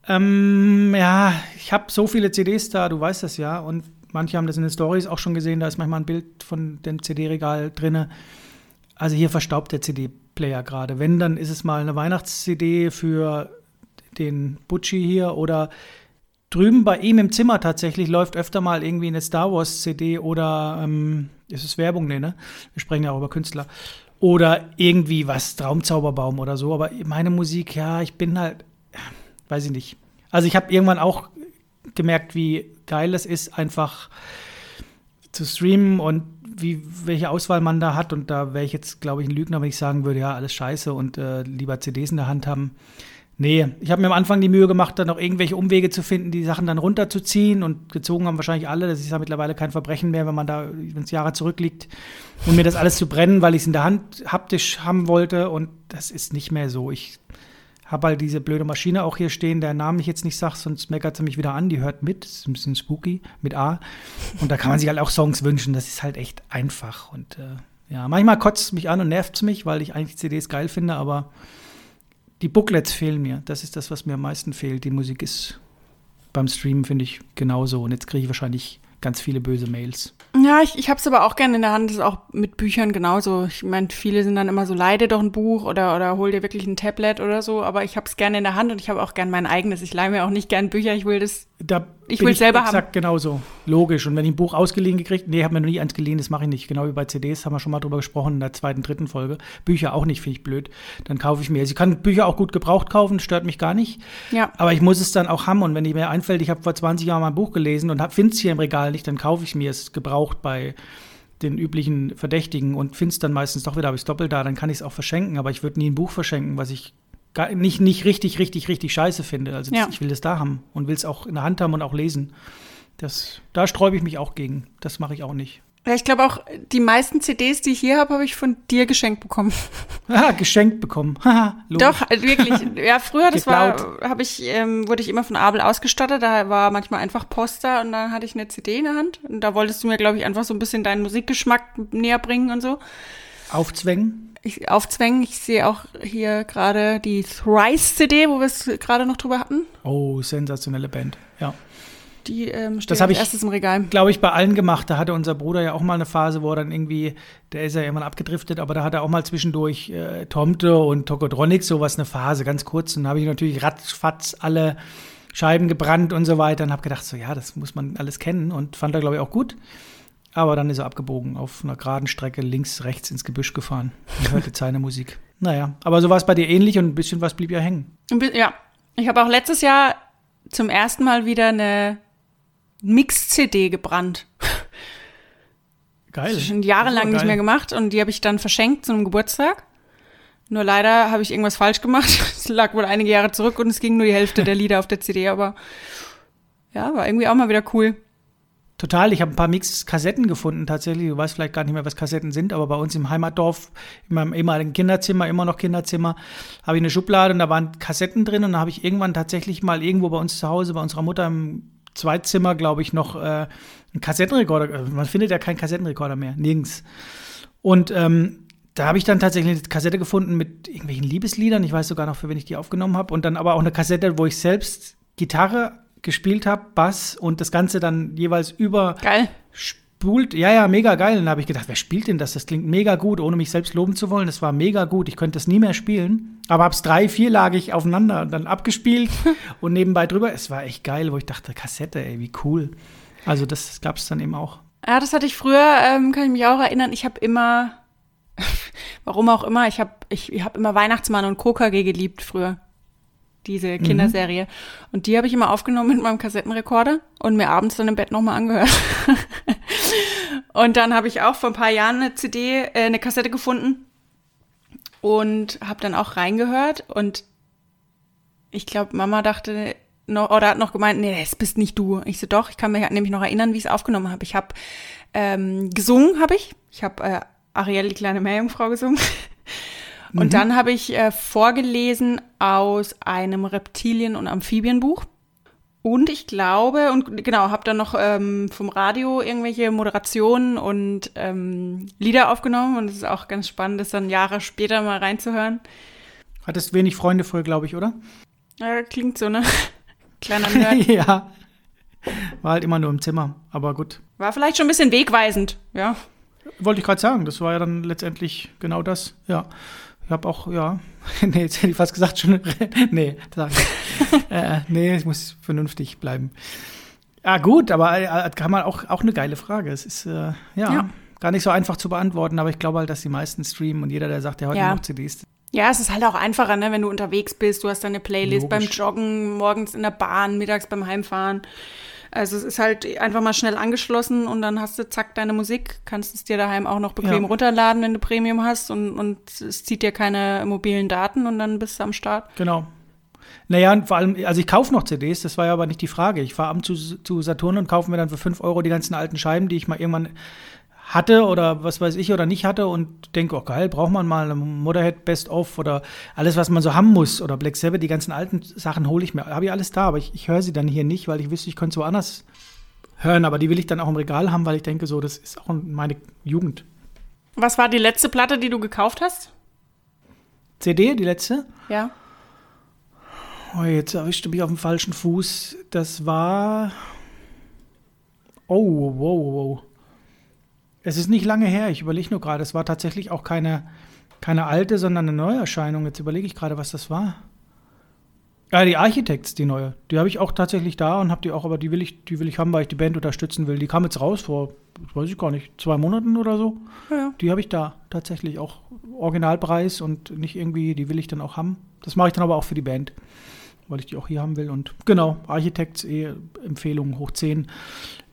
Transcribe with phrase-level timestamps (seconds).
[0.09, 3.59] Ähm, ja, ich habe so viele CDs da, du weißt das ja.
[3.59, 6.45] Und manche haben das in den Stories auch schon gesehen, da ist manchmal ein Bild
[6.45, 8.09] von dem CD-Regal drinne.
[8.95, 10.99] Also hier verstaubt der CD-Player gerade.
[10.99, 13.51] Wenn, dann ist es mal eine Weihnachts-CD für
[14.17, 15.71] den Butchi hier oder
[16.51, 20.81] drüben bei ihm im Zimmer tatsächlich läuft öfter mal irgendwie eine Star Wars CD oder
[20.83, 22.07] ähm, ist es Werbung?
[22.07, 22.35] Nee, ne?
[22.73, 23.67] Wir sprechen ja auch über Künstler.
[24.19, 26.73] Oder irgendwie was, Traumzauberbaum oder so.
[26.75, 28.65] Aber meine Musik, ja, ich bin halt,
[29.49, 29.97] weiß ich nicht.
[30.31, 31.29] Also ich habe irgendwann auch
[31.95, 34.11] gemerkt, wie geil es ist, einfach
[35.33, 38.13] zu streamen und wie, welche Auswahl man da hat.
[38.13, 40.55] Und da wäre ich jetzt, glaube ich, ein Lügner, wenn ich sagen würde, ja, alles
[40.55, 42.73] scheiße und äh, lieber CDs in der Hand haben.
[43.39, 46.31] Nee, ich habe mir am Anfang die Mühe gemacht, dann noch irgendwelche Umwege zu finden,
[46.31, 48.89] die Sachen dann runterzuziehen und gezogen haben wahrscheinlich alle.
[48.89, 51.87] Das ist ja mittlerweile kein Verbrechen mehr, wenn man da, wenn es Jahre zurückliegt,
[52.47, 55.51] und mir das alles zu brennen, weil ich es in der Hand haptisch haben wollte
[55.51, 56.91] und das ist nicht mehr so.
[56.91, 57.19] Ich
[57.85, 60.91] habe halt diese blöde Maschine auch hier stehen, der Namen ich jetzt nicht sage, sonst
[60.91, 63.81] meckert sie mich wieder an, die hört mit, ist ein bisschen spooky, mit A.
[64.41, 67.39] Und da kann man sich halt auch Songs wünschen, das ist halt echt einfach und
[67.39, 67.57] äh,
[67.89, 70.69] ja, manchmal kotzt es mich an und nervt es mich, weil ich eigentlich CDs geil
[70.69, 71.31] finde, aber
[72.43, 73.43] die Booklets fehlen mir.
[73.45, 74.85] Das ist das, was mir am meisten fehlt.
[74.85, 75.61] Die Musik ist
[76.33, 77.83] beim Streamen, finde ich, genauso.
[77.83, 80.15] Und jetzt kriege ich wahrscheinlich ganz viele böse Mails.
[80.43, 81.91] Ja, ich, ich habe es aber auch gerne in der Hand.
[81.91, 83.45] Das ist auch mit Büchern genauso.
[83.45, 86.43] Ich meine, viele sind dann immer so, leide doch ein Buch oder, oder hol dir
[86.43, 87.63] wirklich ein Tablet oder so.
[87.63, 89.83] Aber ich habe es gerne in der Hand und ich habe auch gerne mein eigenes.
[89.83, 90.95] Ich leihe mir auch nicht gern Bücher.
[90.95, 92.67] Ich will das Da Ich bin will's selber haben.
[92.67, 93.41] exakt genauso.
[93.65, 94.07] Logisch.
[94.07, 96.29] Und wenn ich ein Buch ausgeliehen gekriegt, nee, habe mir noch nie eins geliehen, das
[96.29, 96.69] mache ich nicht.
[96.69, 99.39] Genau wie bei CDs, haben wir schon mal drüber gesprochen in der zweiten, dritten Folge.
[99.65, 100.69] Bücher auch nicht, finde ich blöd.
[101.05, 101.61] Dann kaufe ich mir.
[101.61, 104.03] Also ich kann Bücher auch gut gebraucht kaufen, stört mich gar nicht.
[104.33, 104.53] Ja.
[104.59, 105.63] Aber ich muss es dann auch haben.
[105.63, 108.35] Und wenn mir einfällt, ich habe vor 20 Jahren mal ein Buch gelesen und finde
[108.35, 110.75] es hier im Regal nicht, dann kaufe ich mir es gebraucht bei
[111.43, 114.43] den üblichen Verdächtigen und finde es dann meistens doch wieder, habe ich es doppelt da,
[114.43, 115.39] dann kann ich es auch verschenken.
[115.39, 116.95] Aber ich würde nie ein Buch verschenken, was ich
[117.37, 119.55] gar nicht, nicht richtig, richtig, richtig scheiße finde.
[119.55, 119.87] Also das, Ja.
[119.91, 121.95] ich will das da haben und will es auch in der Hand haben und auch
[121.95, 122.33] lesen.
[122.97, 124.67] Das, da sträube ich mich auch gegen.
[124.81, 125.63] Das mache ich auch nicht.
[125.87, 126.41] Ja, ich glaube auch,
[126.73, 129.53] die meisten CDs, die ich hier habe, habe ich von dir geschenkt bekommen.
[130.09, 131.17] Haha, geschenkt bekommen.
[131.69, 132.59] Doch, äh, wirklich.
[132.75, 136.23] Ja, früher, das war, habe ich, ähm, wurde ich immer von Abel ausgestattet.
[136.23, 139.21] Da war manchmal einfach Poster und dann hatte ich eine CD in der Hand.
[139.29, 142.51] Und da wolltest du mir, glaube ich, einfach so ein bisschen deinen Musikgeschmack näher bringen
[142.51, 142.79] und so.
[143.51, 144.35] Aufzwängen.
[144.47, 145.23] Ich, aufzwängen.
[145.23, 149.63] Ich sehe auch hier gerade die Thrice-CD, wo wir es gerade noch drüber hatten.
[149.83, 151.19] Oh, sensationelle Band.
[151.41, 151.53] Ja.
[152.27, 153.83] Die ähm, steht Das als ich- erstes im Regal.
[153.85, 154.91] Glaube ich, bei allen gemacht.
[154.91, 157.15] Da hatte unser Bruder ja auch mal eine Phase, wo er dann irgendwie,
[157.53, 161.07] der ist ja irgendwann abgedriftet, aber da hat er auch mal zwischendurch äh, Tomte und
[161.07, 162.97] Tokotronic, sowas, eine Phase, ganz kurz.
[162.97, 164.77] Und da habe ich natürlich ratzfatz alle
[165.33, 168.51] Scheiben gebrannt und so weiter und habe gedacht, so ja, das muss man alles kennen
[168.53, 169.55] und fand er, glaube ich, auch gut.
[170.37, 174.33] Aber dann ist er abgebogen, auf einer geraden Strecke links, rechts ins Gebüsch gefahren und
[174.33, 175.19] hörte seine Musik.
[175.41, 177.97] Naja, aber so war es bei dir ähnlich und ein bisschen was blieb ja hängen.
[178.35, 178.53] Ja,
[178.97, 179.95] ich habe auch letztes Jahr
[180.51, 181.97] zum ersten Mal wieder eine
[182.83, 184.27] Mix-CD gebrannt.
[186.13, 186.35] Geil.
[186.35, 189.65] Das schon jahrelang nicht mehr gemacht und die habe ich dann verschenkt zu einem Geburtstag.
[190.51, 192.11] Nur leider habe ich irgendwas falsch gemacht.
[192.37, 194.87] Es lag wohl einige Jahre zurück und es ging nur die Hälfte der Lieder auf
[194.87, 195.55] der CD, aber
[196.75, 197.97] ja, war irgendwie auch mal wieder cool.
[198.79, 201.09] Total, ich habe ein paar Mix-Kassetten gefunden tatsächlich.
[201.09, 203.73] Du weißt vielleicht gar nicht mehr, was Kassetten sind, aber bei uns im Heimatdorf,
[204.09, 206.15] in meinem ehemaligen Kinderzimmer, immer noch Kinderzimmer,
[206.63, 209.63] habe ich eine Schublade und da waren Kassetten drin und da habe ich irgendwann tatsächlich
[209.63, 213.19] mal irgendwo bei uns zu Hause, bei unserer Mutter im Zweitzimmer, glaube ich, noch äh,
[213.19, 214.71] einen Kassettenrekorder.
[214.71, 216.85] äh, Man findet ja keinen Kassettenrekorder mehr, nirgends.
[217.63, 221.65] Und ähm, da habe ich dann tatsächlich eine Kassette gefunden mit irgendwelchen Liebesliedern.
[221.65, 223.15] Ich weiß sogar noch, für wen ich die aufgenommen habe.
[223.15, 227.53] Und dann aber auch eine Kassette, wo ich selbst Gitarre gespielt habe, Bass und das
[227.53, 229.29] Ganze dann jeweils über Geil.
[229.53, 230.33] spult.
[230.33, 231.19] Ja, ja, mega geil.
[231.19, 232.33] Und da habe ich gedacht, wer spielt denn das?
[232.33, 234.27] Das klingt mega gut, ohne mich selbst loben zu wollen.
[234.27, 235.09] Das war mega gut.
[235.09, 236.41] Ich könnte das nie mehr spielen.
[236.49, 239.11] Aber hab's drei, vierlagig aufeinander und dann abgespielt
[239.61, 240.33] und nebenbei drüber.
[240.33, 242.71] Es war echt geil, wo ich dachte, Kassette, ey, wie cool.
[243.27, 244.61] Also das gab's dann eben auch.
[244.87, 246.93] Ja, das hatte ich früher, ähm, kann ich mich auch erinnern.
[246.93, 247.73] Ich habe immer,
[249.05, 252.59] warum auch immer, ich habe ich, ich hab immer Weihnachtsmann und KKG geliebt früher.
[253.47, 254.49] Diese Kinderserie.
[254.93, 258.11] Und die habe ich immer aufgenommen mit meinem Kassettenrekorder und mir abends dann im Bett
[258.11, 258.69] nochmal angehört.
[260.53, 263.87] und dann habe ich auch vor ein paar Jahren eine CD, äh, eine Kassette gefunden
[265.01, 267.25] und habe dann auch reingehört und
[268.51, 272.01] ich glaube, Mama dachte noch, oder hat noch gemeint, nee, das bist nicht du.
[272.05, 274.23] Ich so, doch, ich kann mich nämlich noch erinnern, wie ich es aufgenommen habe.
[274.23, 274.49] Ich habe
[275.15, 276.55] ähm, gesungen, habe ich.
[276.71, 277.21] Ich habe äh,
[277.55, 278.99] Ariel, die kleine Meerjungfrau, gesungen.
[280.15, 285.05] Und dann habe ich äh, vorgelesen aus einem Reptilien- und Amphibienbuch.
[285.83, 291.87] Und ich glaube, und genau, habe dann noch ähm, vom Radio irgendwelche Moderationen und ähm,
[292.01, 292.77] Lieder aufgenommen.
[292.77, 295.61] Und es ist auch ganz spannend, das dann Jahre später mal reinzuhören.
[296.45, 297.93] Hattest wenig Freunde früher, glaube ich, oder?
[298.59, 299.45] Ja, klingt so, ne?
[300.21, 300.87] Kleiner Nerd.
[300.87, 301.31] ja.
[302.43, 304.01] War halt immer nur im Zimmer, aber gut.
[304.19, 305.95] War vielleicht schon ein bisschen wegweisend, ja.
[306.59, 309.15] Wollte ich gerade sagen, das war ja dann letztendlich genau das.
[309.27, 309.47] Ja.
[310.07, 310.79] Ich habe auch, ja,
[311.23, 312.41] nee, jetzt hätte ich fast gesagt, schon,
[312.91, 314.31] nee, sag ich.
[314.31, 316.31] äh, nee, ich muss vernünftig bleiben.
[317.25, 319.71] Ja, gut, aber äh, kann man auch, auch eine geile Frage.
[319.71, 320.91] Es ist, äh, ja, Ja.
[321.19, 323.91] gar nicht so einfach zu beantworten, aber ich glaube halt, dass die meisten streamen und
[323.91, 324.73] jeder, der sagt, der heute Ja.
[324.75, 325.27] noch CDs.
[325.53, 327.65] Ja, es ist halt auch einfacher, ne, wenn du unterwegs bist.
[327.65, 328.79] Du hast deine Playlist beim Logisch.
[328.79, 331.43] Joggen, morgens in der Bahn, mittags beim Heimfahren.
[332.11, 335.81] Also es ist halt einfach mal schnell angeschlossen und dann hast du zack deine Musik,
[335.85, 337.29] kannst es dir daheim auch noch bequem Ja.
[337.29, 341.59] runterladen, wenn du Premium hast und, und es zieht dir keine mobilen Daten und dann
[341.59, 342.25] bist du am Start.
[342.37, 342.67] Genau.
[343.49, 345.87] Naja, und vor allem, also ich kaufe noch CDs, das war ja aber nicht die
[345.87, 346.21] Frage.
[346.21, 348.95] Ich fahre abends zu, zu Saturn und kaufe mir dann für 5 Euro die ganzen
[348.95, 350.09] alten Scheiben, die ich mal irgendwann
[350.87, 354.25] hatte oder was weiß ich oder nicht hatte und denke, oh geil, braucht man mal
[354.25, 355.83] eine Motorhead Best of oder
[356.15, 359.13] alles, was man so haben muss oder Black Sabbath, die ganzen alten Sachen hole ich
[359.13, 359.27] mir.
[359.27, 361.49] Habe ich alles da, aber ich, ich höre sie dann hier nicht, weil ich wüsste,
[361.49, 362.25] ich könnte es woanders
[362.99, 365.19] hören, aber die will ich dann auch im Regal haben, weil ich denke, so, das
[365.19, 366.65] ist auch meine Jugend.
[367.35, 369.33] Was war die letzte Platte, die du gekauft hast?
[370.61, 371.47] CD, die letzte?
[371.69, 371.91] Ja.
[373.59, 375.57] Oh, jetzt erwischte mich auf dem falschen Fuß.
[375.71, 376.73] Das war.
[378.47, 379.63] Oh, wow, wow.
[380.87, 382.45] Es ist nicht lange her, ich überlege nur gerade.
[382.45, 383.65] Es war tatsächlich auch keine,
[384.21, 385.85] keine alte, sondern eine Neuerscheinung.
[385.85, 387.17] Jetzt überlege ich gerade, was das war.
[388.53, 389.75] Ja, die Architects, die neue.
[389.91, 392.21] Die habe ich auch tatsächlich da und habe die auch, aber die will ich, die
[392.21, 393.59] will ich haben, weil ich die Band unterstützen will.
[393.59, 394.53] Die kam jetzt raus vor,
[394.95, 396.57] weiß ich gar nicht, zwei Monaten oder so.
[396.89, 397.13] Ja.
[397.21, 398.61] Die habe ich da tatsächlich auch
[398.97, 401.57] Originalpreis und nicht irgendwie, die will ich dann auch haben.
[401.83, 402.93] Das mache ich dann aber auch für die Band,
[403.67, 404.51] weil ich die auch hier haben will.
[404.51, 407.49] Und genau, Architects eh Empfehlungen hoch 10.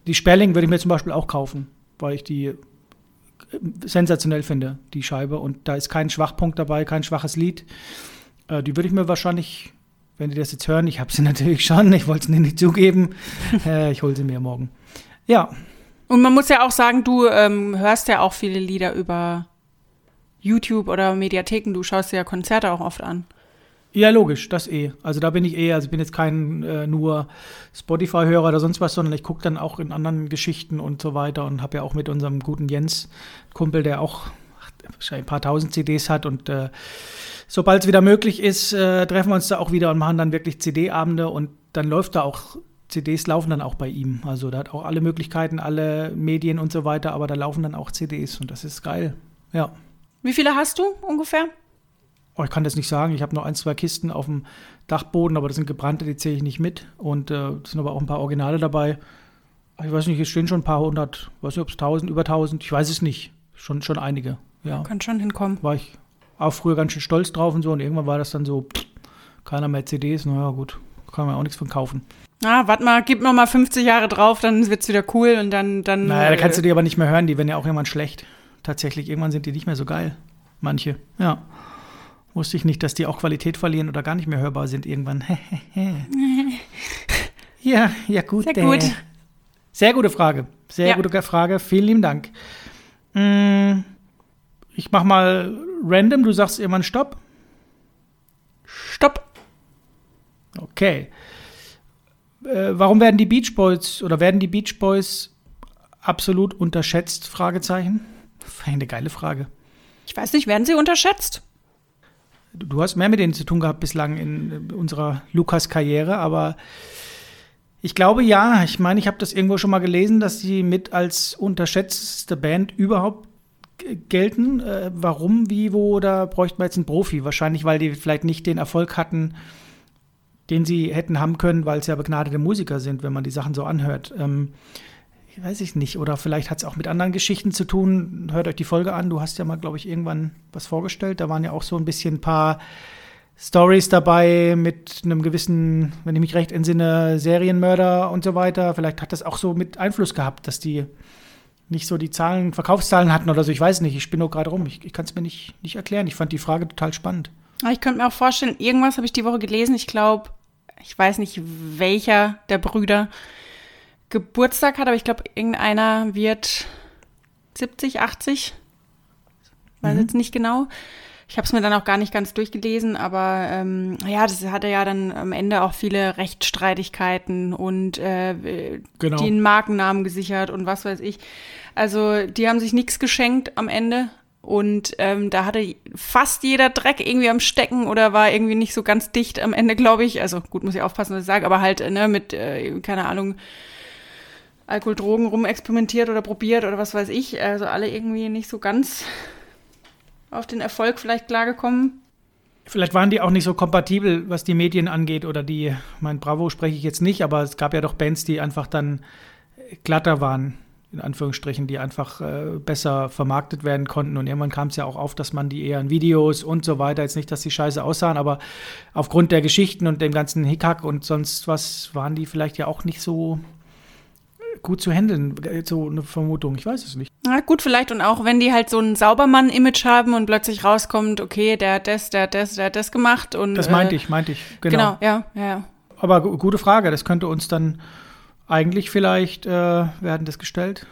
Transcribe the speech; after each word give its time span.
Die 0.07 0.15
Sperling 0.15 0.55
würde 0.55 0.65
ich 0.65 0.71
mir 0.71 0.79
zum 0.79 0.89
Beispiel 0.89 1.13
auch 1.13 1.27
kaufen, 1.27 1.67
weil 2.03 2.13
ich 2.13 2.23
die 2.23 2.45
äh, 2.45 2.55
sensationell 3.83 4.43
finde, 4.43 4.77
die 4.93 5.01
Scheibe. 5.01 5.39
Und 5.39 5.67
da 5.67 5.75
ist 5.75 5.89
kein 5.89 6.11
Schwachpunkt 6.11 6.59
dabei, 6.59 6.85
kein 6.85 7.01
schwaches 7.01 7.35
Lied. 7.35 7.65
Äh, 8.47 8.61
die 8.61 8.75
würde 8.75 8.87
ich 8.87 8.93
mir 8.93 9.07
wahrscheinlich 9.07 9.73
wenn 10.17 10.29
die 10.29 10.35
das 10.35 10.51
jetzt 10.51 10.67
hören, 10.67 10.87
ich 10.87 10.99
habe 10.99 11.11
sie 11.11 11.21
natürlich 11.23 11.65
schon, 11.65 11.91
ich 11.93 12.07
wollte 12.07 12.25
es 12.25 12.29
ihnen 12.29 12.43
nicht 12.43 12.59
zugeben. 12.59 13.15
äh, 13.65 13.91
ich 13.91 14.03
hole 14.03 14.15
sie 14.15 14.23
mir 14.23 14.39
morgen. 14.39 14.69
Ja. 15.27 15.49
Und 16.07 16.21
man 16.21 16.33
muss 16.33 16.49
ja 16.49 16.65
auch 16.65 16.71
sagen, 16.71 17.03
du 17.03 17.27
ähm, 17.27 17.77
hörst 17.77 18.07
ja 18.07 18.19
auch 18.19 18.33
viele 18.33 18.59
Lieder 18.59 18.93
über 18.93 19.47
YouTube 20.39 20.87
oder 20.89 21.15
Mediatheken. 21.15 21.73
Du 21.73 21.81
schaust 21.81 22.11
dir 22.11 22.17
ja 22.17 22.23
Konzerte 22.23 22.71
auch 22.71 22.81
oft 22.81 23.01
an. 23.01 23.25
Ja, 23.95 24.09
logisch, 24.09 24.49
das 24.49 24.67
eh. 24.67 24.91
Also 25.03 25.19
da 25.19 25.29
bin 25.29 25.45
ich 25.45 25.55
eh, 25.55 25.71
also 25.71 25.85
ich 25.85 25.91
bin 25.91 25.99
jetzt 25.99 26.13
kein 26.13 26.63
äh, 26.63 26.87
nur 26.87 27.27
Spotify-Hörer 27.75 28.49
oder 28.49 28.59
sonst 28.59 28.81
was, 28.81 28.95
sondern 28.95 29.13
ich 29.13 29.21
gucke 29.21 29.43
dann 29.43 29.55
auch 29.55 29.79
in 29.79 29.91
anderen 29.91 30.29
Geschichten 30.29 30.79
und 30.79 30.99
so 30.99 31.13
weiter 31.13 31.45
und 31.45 31.61
habe 31.61 31.77
ja 31.77 31.83
auch 31.83 31.93
mit 31.93 32.09
unserem 32.09 32.39
guten 32.39 32.67
Jens, 32.67 33.07
Kumpel, 33.53 33.83
der 33.83 34.01
auch 34.01 34.31
wahrscheinlich 34.91 35.23
ein 35.23 35.27
paar 35.27 35.41
tausend 35.41 35.73
CDs 35.73 36.09
hat 36.09 36.25
und 36.25 36.49
äh, 36.49 36.69
sobald 37.47 37.83
es 37.83 37.87
wieder 37.87 38.01
möglich 38.01 38.41
ist, 38.41 38.73
äh, 38.73 39.05
treffen 39.05 39.29
wir 39.29 39.35
uns 39.35 39.47
da 39.47 39.59
auch 39.59 39.71
wieder 39.71 39.91
und 39.91 39.99
machen 39.99 40.17
dann 40.17 40.31
wirklich 40.31 40.59
CD-Abende 40.59 41.29
und 41.29 41.49
dann 41.73 41.87
läuft 41.87 42.15
da 42.15 42.23
auch, 42.23 42.57
CDs 42.89 43.27
laufen 43.27 43.51
dann 43.51 43.61
auch 43.61 43.75
bei 43.75 43.87
ihm. 43.87 44.21
Also 44.25 44.49
da 44.49 44.59
hat 44.59 44.73
auch 44.73 44.85
alle 44.85 45.01
Möglichkeiten, 45.01 45.59
alle 45.59 46.11
Medien 46.15 46.57
und 46.57 46.71
so 46.71 46.83
weiter, 46.83 47.13
aber 47.13 47.27
da 47.27 47.35
laufen 47.35 47.61
dann 47.61 47.75
auch 47.75 47.91
CDs 47.91 48.41
und 48.41 48.49
das 48.49 48.63
ist 48.63 48.81
geil. 48.81 49.13
Ja. 49.51 49.71
Wie 50.23 50.33
viele 50.33 50.55
hast 50.55 50.79
du 50.79 50.83
ungefähr? 51.01 51.45
Oh, 52.35 52.43
ich 52.43 52.49
kann 52.49 52.63
das 52.63 52.75
nicht 52.75 52.87
sagen. 52.87 53.13
Ich 53.13 53.21
habe 53.21 53.35
noch 53.35 53.45
ein, 53.45 53.55
zwei 53.55 53.75
Kisten 53.75 54.11
auf 54.11 54.25
dem 54.25 54.45
Dachboden, 54.87 55.37
aber 55.37 55.47
das 55.47 55.55
sind 55.55 55.67
gebrannte, 55.67 56.05
die 56.05 56.15
zähle 56.15 56.35
ich 56.35 56.43
nicht 56.43 56.59
mit. 56.59 56.87
Und 56.97 57.29
äh, 57.31 57.51
sind 57.65 57.79
aber 57.79 57.91
auch 57.91 58.01
ein 58.01 58.07
paar 58.07 58.19
Originale 58.19 58.57
dabei. 58.57 58.97
Ich 59.83 59.91
weiß 59.91 60.07
nicht, 60.07 60.19
es 60.19 60.29
stehen 60.29 60.47
schon 60.47 60.61
ein 60.61 60.63
paar 60.63 60.79
hundert, 60.79 61.31
weiß 61.41 61.55
nicht, 61.55 61.61
ob 61.61 61.69
es 61.69 61.77
tausend, 61.77 62.09
über 62.09 62.23
tausend, 62.23 62.63
ich 62.63 62.71
weiß 62.71 62.89
es 62.89 63.01
nicht. 63.01 63.31
Schon, 63.55 63.81
schon 63.81 63.97
einige, 63.97 64.37
ja. 64.63 64.83
Kann 64.83 64.99
schon 64.99 65.19
hinkommen. 65.19 65.59
War 65.61 65.75
ich 65.75 65.97
auch 66.37 66.53
früher 66.53 66.75
ganz 66.75 66.91
schön 66.91 67.01
stolz 67.01 67.31
drauf 67.31 67.53
und 67.53 67.61
so. 67.61 67.71
Und 67.71 67.79
irgendwann 67.79 68.07
war 68.07 68.17
das 68.17 68.31
dann 68.31 68.45
so, 68.45 68.63
pff, 68.63 68.85
keiner 69.45 69.67
mehr 69.67 69.85
CDs. 69.85 70.25
Naja, 70.25 70.49
gut, 70.49 70.79
kann 71.11 71.25
man 71.27 71.35
auch 71.35 71.43
nichts 71.43 71.57
von 71.57 71.69
kaufen. 71.69 72.01
Ah, 72.43 72.63
warte 72.67 72.83
mal, 72.83 73.01
gib 73.03 73.21
noch 73.21 73.33
mal 73.33 73.47
50 73.47 73.85
Jahre 73.85 74.07
drauf, 74.09 74.41
dann 74.41 74.69
wird 74.69 74.81
es 74.81 74.89
wieder 74.89 75.03
cool 75.13 75.37
und 75.39 75.51
dann. 75.51 75.83
dann 75.83 76.07
naja, 76.07 76.31
da 76.31 76.35
kannst 76.35 76.57
du 76.57 76.61
die 76.61 76.71
aber 76.71 76.81
nicht 76.81 76.97
mehr 76.97 77.09
hören, 77.09 77.27
die 77.27 77.37
werden 77.37 77.47
ja 77.47 77.57
auch 77.57 77.65
irgendwann 77.65 77.85
schlecht. 77.85 78.25
Tatsächlich, 78.63 79.09
irgendwann 79.09 79.31
sind 79.31 79.45
die 79.45 79.51
nicht 79.51 79.65
mehr 79.65 79.75
so 79.75 79.85
geil. 79.85 80.15
Manche, 80.59 80.97
ja. 81.19 81.41
Wusste 82.33 82.57
ich 82.57 82.65
nicht, 82.65 82.81
dass 82.81 82.95
die 82.95 83.05
auch 83.05 83.19
Qualität 83.19 83.57
verlieren 83.57 83.89
oder 83.89 84.01
gar 84.01 84.15
nicht 84.15 84.27
mehr 84.27 84.39
hörbar 84.39 84.67
sind 84.67 84.85
irgendwann. 84.85 85.23
ja, 87.61 87.91
ja, 88.07 88.21
gut. 88.23 88.45
Sehr 88.45 88.53
gut. 88.53 88.83
Sehr 89.71 89.93
gute 89.93 90.09
Frage. 90.09 90.47
Sehr 90.69 90.87
ja. 90.87 90.95
gute 90.95 91.21
Frage. 91.21 91.59
Vielen 91.59 91.85
lieben 91.85 92.01
Dank. 92.01 92.29
Hm, 93.13 93.83
ich 94.75 94.91
mach 94.91 95.03
mal 95.03 95.55
random. 95.83 96.23
Du 96.23 96.31
sagst 96.31 96.59
irgendwann 96.59 96.83
Stopp. 96.83 97.17
Stopp. 98.65 99.23
Okay. 100.57 101.09
Äh, 102.45 102.71
warum 102.71 102.99
werden 102.99 103.17
die 103.17 103.25
Beach 103.25 103.53
Boys 103.55 104.01
oder 104.01 104.19
werden 104.19 104.39
die 104.39 104.47
Beach 104.47 104.79
Boys 104.79 105.35
absolut 106.01 106.53
unterschätzt? 106.55 107.27
Fragezeichen. 107.27 108.05
Eine 108.65 108.87
geile 108.87 109.09
Frage. 109.09 109.47
Ich 110.07 110.15
weiß 110.17 110.33
nicht, 110.33 110.47
werden 110.47 110.65
sie 110.65 110.73
unterschätzt? 110.73 111.43
Du 112.53 112.81
hast 112.81 112.95
mehr 112.95 113.09
mit 113.09 113.19
denen 113.19 113.33
zu 113.33 113.45
tun 113.45 113.59
gehabt 113.59 113.79
bislang 113.79 114.17
in 114.17 114.71
unserer 114.71 115.23
Lukas-Karriere, 115.31 116.17
aber 116.17 116.55
ich 117.81 117.95
glaube 117.95 118.23
ja. 118.23 118.63
Ich 118.63 118.79
meine, 118.79 118.99
ich 118.99 119.07
habe 119.07 119.17
das 119.17 119.33
irgendwo 119.33 119.57
schon 119.57 119.71
mal 119.71 119.79
gelesen, 119.79 120.19
dass 120.19 120.39
sie 120.39 120.63
mit 120.63 120.93
als 120.93 121.35
unterschätzte 121.35 122.37
Band 122.37 122.73
überhaupt 122.77 123.27
gelten. 124.09 124.59
Äh, 124.59 124.91
warum, 124.93 125.49
wie, 125.49 125.73
wo, 125.73 125.99
da 125.99 126.25
bräuchte 126.25 126.59
man 126.59 126.67
jetzt 126.67 126.77
einen 126.77 126.85
Profi. 126.85 127.23
Wahrscheinlich, 127.23 127.63
weil 127.63 127.79
die 127.79 127.91
vielleicht 127.91 128.23
nicht 128.23 128.45
den 128.45 128.57
Erfolg 128.57 128.97
hatten, 128.97 129.33
den 130.49 130.65
sie 130.65 130.93
hätten 130.93 131.19
haben 131.19 131.37
können, 131.37 131.65
weil 131.65 131.79
es 131.79 131.87
ja 131.87 131.95
begnadete 131.95 132.37
Musiker 132.37 132.79
sind, 132.79 133.03
wenn 133.03 133.13
man 133.13 133.23
die 133.23 133.31
Sachen 133.31 133.53
so 133.53 133.63
anhört. 133.63 134.13
Ähm, 134.17 134.53
weiß 135.41 135.61
ich 135.61 135.75
nicht. 135.75 135.97
Oder 135.97 136.17
vielleicht 136.17 136.49
hat 136.49 136.59
es 136.59 136.65
auch 136.65 136.75
mit 136.75 136.87
anderen 136.87 137.11
Geschichten 137.11 137.51
zu 137.51 137.65
tun. 137.65 138.29
Hört 138.31 138.47
euch 138.47 138.55
die 138.55 138.63
Folge 138.63 138.93
an. 138.93 139.09
Du 139.09 139.21
hast 139.21 139.37
ja 139.37 139.45
mal, 139.45 139.55
glaube 139.55 139.77
ich, 139.77 139.87
irgendwann 139.87 140.31
was 140.51 140.67
vorgestellt. 140.67 141.19
Da 141.19 141.29
waren 141.29 141.43
ja 141.43 141.51
auch 141.51 141.63
so 141.63 141.77
ein 141.77 141.85
bisschen 141.85 142.15
ein 142.15 142.21
paar 142.21 142.59
Stories 143.37 143.89
dabei 143.89 144.55
mit 144.55 145.01
einem 145.03 145.21
gewissen, 145.21 145.93
wenn 146.03 146.15
ich 146.15 146.21
mich 146.21 146.35
recht 146.35 146.51
entsinne, 146.51 147.19
Serienmörder 147.19 148.11
und 148.11 148.23
so 148.23 148.35
weiter. 148.35 148.73
Vielleicht 148.73 149.01
hat 149.01 149.11
das 149.11 149.23
auch 149.23 149.37
so 149.37 149.53
mit 149.53 149.77
Einfluss 149.77 150.13
gehabt, 150.13 150.47
dass 150.47 150.59
die 150.59 150.85
nicht 151.69 151.87
so 151.87 151.97
die 151.97 152.09
Zahlen, 152.09 152.53
Verkaufszahlen 152.53 153.11
hatten 153.11 153.29
oder 153.29 153.43
so. 153.43 153.51
Ich 153.51 153.59
weiß 153.59 153.81
nicht. 153.81 153.95
Ich 153.95 154.03
spinne 154.03 154.21
nur 154.21 154.29
gerade 154.29 154.49
rum. 154.49 154.65
Ich, 154.65 154.85
ich 154.85 154.93
kann 154.93 155.05
es 155.05 155.15
mir 155.15 155.21
nicht, 155.21 155.55
nicht 155.63 155.75
erklären. 155.75 156.07
Ich 156.07 156.15
fand 156.15 156.31
die 156.31 156.37
Frage 156.37 156.67
total 156.67 156.93
spannend. 156.93 157.31
Ich 157.71 157.79
könnte 157.79 157.99
mir 157.99 158.07
auch 158.07 158.13
vorstellen, 158.13 158.55
irgendwas 158.59 158.97
habe 158.97 159.05
ich 159.05 159.13
die 159.13 159.25
Woche 159.25 159.39
gelesen. 159.39 159.73
Ich 159.73 159.87
glaube, 159.87 160.29
ich 160.81 160.97
weiß 160.97 161.17
nicht, 161.17 161.41
welcher 161.43 162.39
der 162.49 162.57
Brüder 162.57 163.07
Geburtstag 164.13 164.77
hat, 164.77 164.87
aber 164.87 164.95
ich 164.95 165.03
glaube, 165.03 165.23
irgendeiner 165.33 166.13
wird 166.13 166.67
70, 167.57 167.99
80. 167.99 168.53
Weiß 169.81 169.95
mhm. 169.95 170.01
jetzt 170.01 170.13
nicht 170.13 170.31
genau. 170.31 170.67
Ich 171.27 171.37
habe 171.37 171.45
es 171.45 171.51
mir 171.51 171.61
dann 171.61 171.73
auch 171.73 171.83
gar 171.83 171.97
nicht 171.97 172.13
ganz 172.13 172.35
durchgelesen, 172.35 172.95
aber 172.95 173.47
ähm, 173.49 173.97
ja, 174.05 174.27
das 174.27 174.45
hatte 174.45 174.67
ja 174.67 174.85
dann 174.85 175.11
am 175.11 175.31
Ende 175.31 175.63
auch 175.63 175.73
viele 175.73 176.17
Rechtsstreitigkeiten 176.17 177.53
und 177.53 177.97
äh, 177.97 178.81
genau. 178.99 179.17
den 179.17 179.41
Markennamen 179.41 180.03
gesichert 180.03 180.51
und 180.51 180.67
was 180.67 180.85
weiß 180.85 180.99
ich. 180.99 181.17
Also 181.73 182.27
die 182.27 182.47
haben 182.47 182.59
sich 182.59 182.71
nichts 182.71 182.99
geschenkt 182.99 183.57
am 183.57 183.67
Ende. 183.67 184.09
Und 184.43 184.93
ähm, 184.97 185.29
da 185.29 185.45
hatte 185.45 185.75
fast 185.95 186.43
jeder 186.43 186.69
Dreck 186.69 186.99
irgendwie 186.99 187.29
am 187.29 187.39
Stecken 187.39 187.87
oder 187.87 188.11
war 188.11 188.29
irgendwie 188.29 188.55
nicht 188.55 188.73
so 188.73 188.83
ganz 188.83 189.09
dicht 189.09 189.41
am 189.41 189.53
Ende, 189.53 189.75
glaube 189.75 190.03
ich. 190.03 190.21
Also 190.21 190.41
gut, 190.41 190.63
muss 190.63 190.75
ich 190.75 190.81
aufpassen, 190.81 191.15
was 191.15 191.21
ich 191.21 191.27
sage, 191.27 191.45
aber 191.45 191.61
halt 191.61 191.79
ne, 191.79 192.09
mit, 192.09 192.33
äh, 192.33 192.79
keine 192.81 193.05
Ahnung, 193.05 193.35
Alkohol, 194.65 194.95
Drogen 194.95 195.27
rumexperimentiert 195.27 196.09
oder 196.09 196.21
probiert 196.21 196.63
oder 196.63 196.77
was 196.77 196.93
weiß 196.93 197.09
ich. 197.09 197.41
Also 197.41 197.65
alle 197.65 197.89
irgendwie 197.89 198.29
nicht 198.29 198.49
so 198.49 198.59
ganz 198.59 199.03
auf 200.31 200.47
den 200.47 200.61
Erfolg 200.61 200.99
vielleicht 200.99 201.27
klargekommen. 201.27 202.01
Vielleicht 202.65 202.93
waren 202.93 203.09
die 203.09 203.19
auch 203.19 203.29
nicht 203.29 203.43
so 203.43 203.53
kompatibel, 203.53 204.29
was 204.29 204.45
die 204.45 204.53
Medien 204.53 204.87
angeht 204.87 205.25
oder 205.25 205.43
die, 205.43 205.75
mein 205.99 206.19
Bravo 206.19 206.49
spreche 206.49 206.77
ich 206.77 206.83
jetzt 206.83 207.01
nicht, 207.01 207.21
aber 207.21 207.43
es 207.43 207.57
gab 207.57 207.73
ja 207.73 207.81
doch 207.81 207.93
Bands, 207.93 208.23
die 208.23 208.39
einfach 208.39 208.67
dann 208.67 209.01
glatter 209.83 210.21
waren, 210.21 210.57
in 210.93 211.01
Anführungsstrichen, 211.01 211.67
die 211.67 211.77
einfach 211.77 212.21
äh, 212.21 212.59
besser 212.59 213.09
vermarktet 213.09 213.65
werden 213.65 213.85
konnten. 213.85 214.15
Und 214.15 214.27
irgendwann 214.27 214.49
kam 214.49 214.69
es 214.69 214.77
ja 214.77 214.85
auch 214.85 214.95
auf, 214.95 215.13
dass 215.13 215.33
man 215.33 215.49
die 215.49 215.67
eher 215.67 215.81
in 215.81 215.89
Videos 215.89 216.41
und 216.41 216.63
so 216.63 216.79
weiter, 216.79 217.01
jetzt 217.01 217.17
nicht, 217.17 217.31
dass 217.31 217.41
die 217.41 217.51
scheiße 217.51 217.83
aussahen, 217.83 218.15
aber 218.15 218.39
aufgrund 218.93 219.33
der 219.33 219.41
Geschichten 219.41 219.85
und 219.85 220.01
dem 220.01 220.13
ganzen 220.13 220.45
Hickhack 220.45 220.85
und 220.85 221.03
sonst 221.03 221.49
was 221.49 221.93
waren 221.93 222.15
die 222.15 222.25
vielleicht 222.25 222.57
ja 222.57 222.67
auch 222.67 222.85
nicht 222.85 223.01
so 223.01 223.39
gut 224.63 224.81
zu 224.81 224.91
handeln, 224.91 225.35
so 225.65 225.89
eine 225.89 226.01
Vermutung. 226.01 226.55
Ich 226.55 226.65
weiß 226.65 226.85
es 226.85 226.95
nicht. 226.95 227.11
Na 227.25 227.41
gut, 227.41 227.61
vielleicht 227.61 227.91
und 227.91 228.01
auch 228.01 228.23
wenn 228.23 228.39
die 228.39 228.51
halt 228.51 228.69
so 228.69 228.79
ein 228.79 228.95
Saubermann-Image 228.95 229.85
haben 229.85 230.13
und 230.13 230.25
plötzlich 230.25 230.63
rauskommt, 230.63 231.21
okay, 231.21 231.57
der 231.57 231.75
hat 231.75 231.87
das, 231.87 232.09
der 232.09 232.23
hat 232.23 232.33
das, 232.33 232.55
der 232.55 232.65
hat 232.65 232.75
das 232.75 232.91
gemacht 232.91 233.35
und. 233.35 233.55
Das 233.55 233.69
meinte 233.69 233.93
äh, 233.93 233.97
ich, 233.97 234.09
meinte 234.09 234.31
ich, 234.31 234.41
genau. 234.61 234.97
Genau, 234.97 234.97
ja, 235.01 235.25
ja. 235.35 235.63
Aber 235.97 236.21
gute 236.21 236.57
Frage, 236.57 236.91
das 236.91 237.05
könnte 237.05 237.27
uns 237.27 237.47
dann 237.47 237.79
eigentlich 238.47 238.89
vielleicht, 238.89 239.45
äh, 239.45 239.51
hatten 239.51 240.25
das 240.25 240.39
gestellt, 240.39 240.85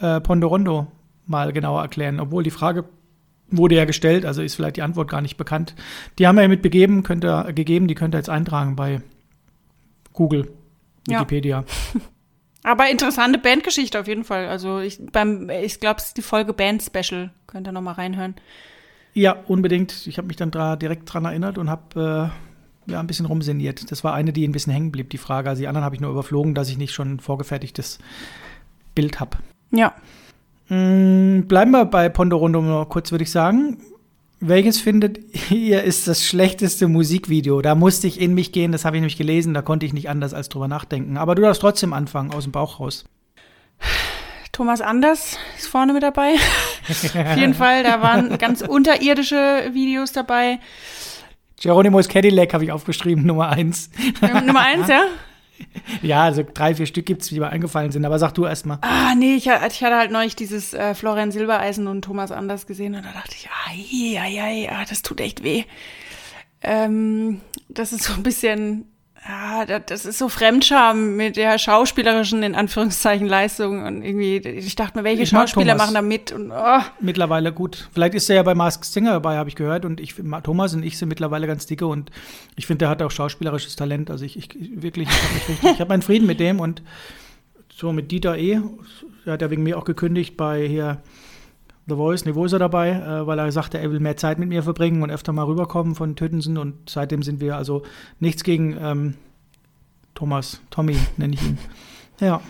äh, 0.00 0.20
Ponderondo 0.20 0.86
mal 1.26 1.52
genauer 1.52 1.82
erklären, 1.82 2.18
obwohl 2.18 2.42
die 2.42 2.50
Frage 2.50 2.84
wurde 3.48 3.76
ja 3.76 3.84
gestellt, 3.84 4.24
also 4.24 4.42
ist 4.42 4.54
vielleicht 4.54 4.76
die 4.76 4.82
Antwort 4.82 5.10
gar 5.10 5.20
nicht 5.20 5.36
bekannt. 5.36 5.74
Die 6.18 6.26
haben 6.26 6.36
wir 6.36 6.42
ja 6.42 6.48
mit 6.48 6.62
begeben, 6.62 7.02
könnt 7.02 7.24
ihr, 7.24 7.52
gegeben, 7.52 7.86
die 7.86 7.94
könnt 7.94 8.14
ihr 8.14 8.18
jetzt 8.18 8.30
eintragen 8.30 8.76
bei 8.76 9.02
Google, 10.12 10.52
Wikipedia. 11.06 11.64
Ja. 11.94 12.00
Aber 12.64 12.88
interessante 12.90 13.38
Bandgeschichte 13.38 13.98
auf 13.98 14.06
jeden 14.06 14.24
Fall. 14.24 14.46
Also 14.48 14.78
ich, 14.78 15.00
beim, 15.12 15.50
ich 15.50 15.80
glaube, 15.80 15.98
es 15.98 16.08
ist 16.08 16.16
die 16.16 16.22
Folge 16.22 16.52
Band 16.52 16.82
Special. 16.82 17.30
Könnt 17.46 17.66
ihr 17.66 17.72
noch 17.72 17.80
mal 17.80 17.92
reinhören. 17.92 18.34
Ja, 19.14 19.36
unbedingt. 19.48 20.06
Ich 20.06 20.16
habe 20.18 20.28
mich 20.28 20.36
dann 20.36 20.50
da 20.50 20.76
direkt 20.76 21.12
dran 21.12 21.24
erinnert 21.24 21.58
und 21.58 21.68
habe 21.68 22.32
äh, 22.86 22.90
ja, 22.92 23.00
ein 23.00 23.06
bisschen 23.06 23.26
rumseniert. 23.26 23.90
Das 23.90 24.04
war 24.04 24.14
eine, 24.14 24.32
die 24.32 24.46
ein 24.46 24.52
bisschen 24.52 24.72
hängen 24.72 24.92
blieb, 24.92 25.10
die 25.10 25.18
Frage. 25.18 25.50
Also 25.50 25.60
die 25.60 25.68
anderen 25.68 25.84
habe 25.84 25.94
ich 25.94 26.00
nur 26.00 26.10
überflogen, 26.10 26.54
dass 26.54 26.68
ich 26.68 26.78
nicht 26.78 26.92
schon 26.92 27.14
ein 27.14 27.20
vorgefertigtes 27.20 27.98
Bild 28.94 29.20
habe. 29.20 29.38
Ja. 29.70 29.94
Mm, 30.68 31.42
bleiben 31.42 31.72
wir 31.72 31.84
bei 31.84 32.08
Ponderondo 32.08 32.62
noch 32.62 32.88
kurz, 32.88 33.10
würde 33.10 33.24
ich 33.24 33.30
sagen. 33.30 33.78
Welches 34.44 34.80
findet 34.80 35.20
ihr 35.52 35.84
ist 35.84 36.08
das 36.08 36.26
schlechteste 36.26 36.88
Musikvideo? 36.88 37.62
Da 37.62 37.76
musste 37.76 38.08
ich 38.08 38.20
in 38.20 38.34
mich 38.34 38.50
gehen, 38.50 38.72
das 38.72 38.84
habe 38.84 38.96
ich 38.96 39.00
nämlich 39.00 39.16
gelesen, 39.16 39.54
da 39.54 39.62
konnte 39.62 39.86
ich 39.86 39.92
nicht 39.92 40.08
anders 40.08 40.34
als 40.34 40.48
drüber 40.48 40.66
nachdenken. 40.66 41.16
Aber 41.16 41.36
du 41.36 41.42
darfst 41.42 41.60
trotzdem 41.60 41.92
anfangen, 41.92 42.32
aus 42.32 42.42
dem 42.42 42.50
Bauch 42.50 42.80
raus. 42.80 43.04
Thomas 44.50 44.80
Anders 44.80 45.38
ist 45.56 45.68
vorne 45.68 45.92
mit 45.92 46.02
dabei. 46.02 46.34
Auf 46.88 47.36
jeden 47.36 47.54
Fall, 47.54 47.84
da 47.84 48.02
waren 48.02 48.36
ganz 48.38 48.62
unterirdische 48.62 49.70
Videos 49.74 50.10
dabei. 50.10 50.58
Geronimo's 51.60 52.08
Cadillac 52.08 52.52
habe 52.52 52.64
ich 52.64 52.72
aufgeschrieben, 52.72 53.24
Nummer 53.24 53.50
eins. 53.50 53.90
Nummer 54.44 54.62
eins, 54.62 54.88
ja? 54.88 55.04
Ja, 56.02 56.24
also 56.24 56.42
drei, 56.42 56.74
vier 56.74 56.86
Stück 56.86 57.06
gibt 57.06 57.22
es, 57.22 57.28
die 57.28 57.38
mir 57.38 57.48
eingefallen 57.48 57.92
sind, 57.92 58.04
aber 58.04 58.18
sag 58.18 58.32
du 58.32 58.44
erst 58.44 58.66
mal. 58.66 58.78
Ah, 58.82 59.14
nee, 59.14 59.36
ich, 59.36 59.46
ich 59.46 59.50
hatte 59.50 59.96
halt 59.96 60.10
neulich 60.10 60.36
dieses 60.36 60.74
äh, 60.74 60.94
Florian 60.94 61.30
Silbereisen 61.30 61.86
und 61.86 62.02
Thomas 62.02 62.32
Anders 62.32 62.66
gesehen 62.66 62.94
und 62.94 63.04
da 63.04 63.12
dachte 63.12 63.34
ich, 63.36 63.48
ai, 63.66 64.18
ai, 64.18 64.42
ai, 64.42 64.68
ah, 64.70 64.84
das 64.88 65.02
tut 65.02 65.20
echt 65.20 65.42
weh. 65.42 65.64
Ähm, 66.62 67.40
das 67.68 67.92
ist 67.92 68.04
so 68.04 68.14
ein 68.14 68.22
bisschen, 68.22 68.91
ja, 69.28 69.64
das 69.64 70.04
ist 70.04 70.18
so 70.18 70.28
Fremdscham 70.28 71.14
mit 71.16 71.36
der 71.36 71.56
schauspielerischen, 71.58 72.42
in 72.42 72.56
Anführungszeichen, 72.56 73.28
Leistung. 73.28 73.84
Und 73.84 74.02
irgendwie, 74.02 74.36
ich 74.38 74.74
dachte 74.74 74.98
mir, 74.98 75.04
welche 75.04 75.26
Schauspieler 75.26 75.76
machen 75.76 75.94
da 75.94 76.02
mit? 76.02 76.32
Und, 76.32 76.50
oh. 76.50 76.80
Mittlerweile 77.00 77.52
gut. 77.52 77.88
Vielleicht 77.92 78.14
ist 78.14 78.28
er 78.28 78.36
ja 78.36 78.42
bei 78.42 78.56
Mask 78.56 78.84
Singer 78.84 79.12
dabei, 79.12 79.36
habe 79.36 79.48
ich 79.48 79.54
gehört. 79.54 79.84
Und 79.84 80.00
ich, 80.00 80.16
Thomas 80.42 80.74
und 80.74 80.84
ich 80.84 80.98
sind 80.98 81.08
mittlerweile 81.08 81.46
ganz 81.46 81.66
dicke. 81.66 81.86
Und 81.86 82.10
ich 82.56 82.66
finde, 82.66 82.80
der 82.80 82.88
hat 82.88 83.00
auch 83.00 83.12
schauspielerisches 83.12 83.76
Talent. 83.76 84.10
Also 84.10 84.24
ich, 84.24 84.36
ich 84.36 84.82
wirklich, 84.82 85.08
ich 85.48 85.62
habe 85.62 85.78
hab 85.78 85.88
meinen 85.88 86.02
Frieden 86.02 86.26
mit 86.26 86.40
dem. 86.40 86.58
Und 86.58 86.82
so 87.72 87.92
mit 87.92 88.10
Dieter 88.10 88.36
E., 88.36 88.60
der 89.24 89.34
hat 89.34 89.42
ja 89.42 89.50
wegen 89.50 89.62
mir 89.62 89.78
auch 89.78 89.84
gekündigt 89.84 90.36
bei 90.36 90.66
hier 90.66 91.00
The 91.86 91.96
Voice, 91.96 92.24
nee, 92.24 92.34
wo 92.34 92.44
ist 92.44 92.52
er 92.52 92.58
dabei? 92.58 92.90
Äh, 92.90 93.26
weil 93.26 93.38
er 93.38 93.50
sagte, 93.50 93.78
er 93.78 93.90
will 93.90 94.00
mehr 94.00 94.16
Zeit 94.16 94.38
mit 94.38 94.48
mir 94.48 94.62
verbringen 94.62 95.02
und 95.02 95.10
öfter 95.10 95.32
mal 95.32 95.44
rüberkommen 95.44 95.94
von 95.94 96.14
Tötensen 96.14 96.56
und 96.58 96.88
seitdem 96.88 97.22
sind 97.22 97.40
wir 97.40 97.56
also 97.56 97.82
nichts 98.20 98.44
gegen 98.44 98.76
ähm, 98.80 99.14
Thomas, 100.14 100.60
Tommy 100.70 100.96
nenne 101.16 101.34
ich 101.34 101.42
ihn. 101.42 101.58
Ja. 102.20 102.40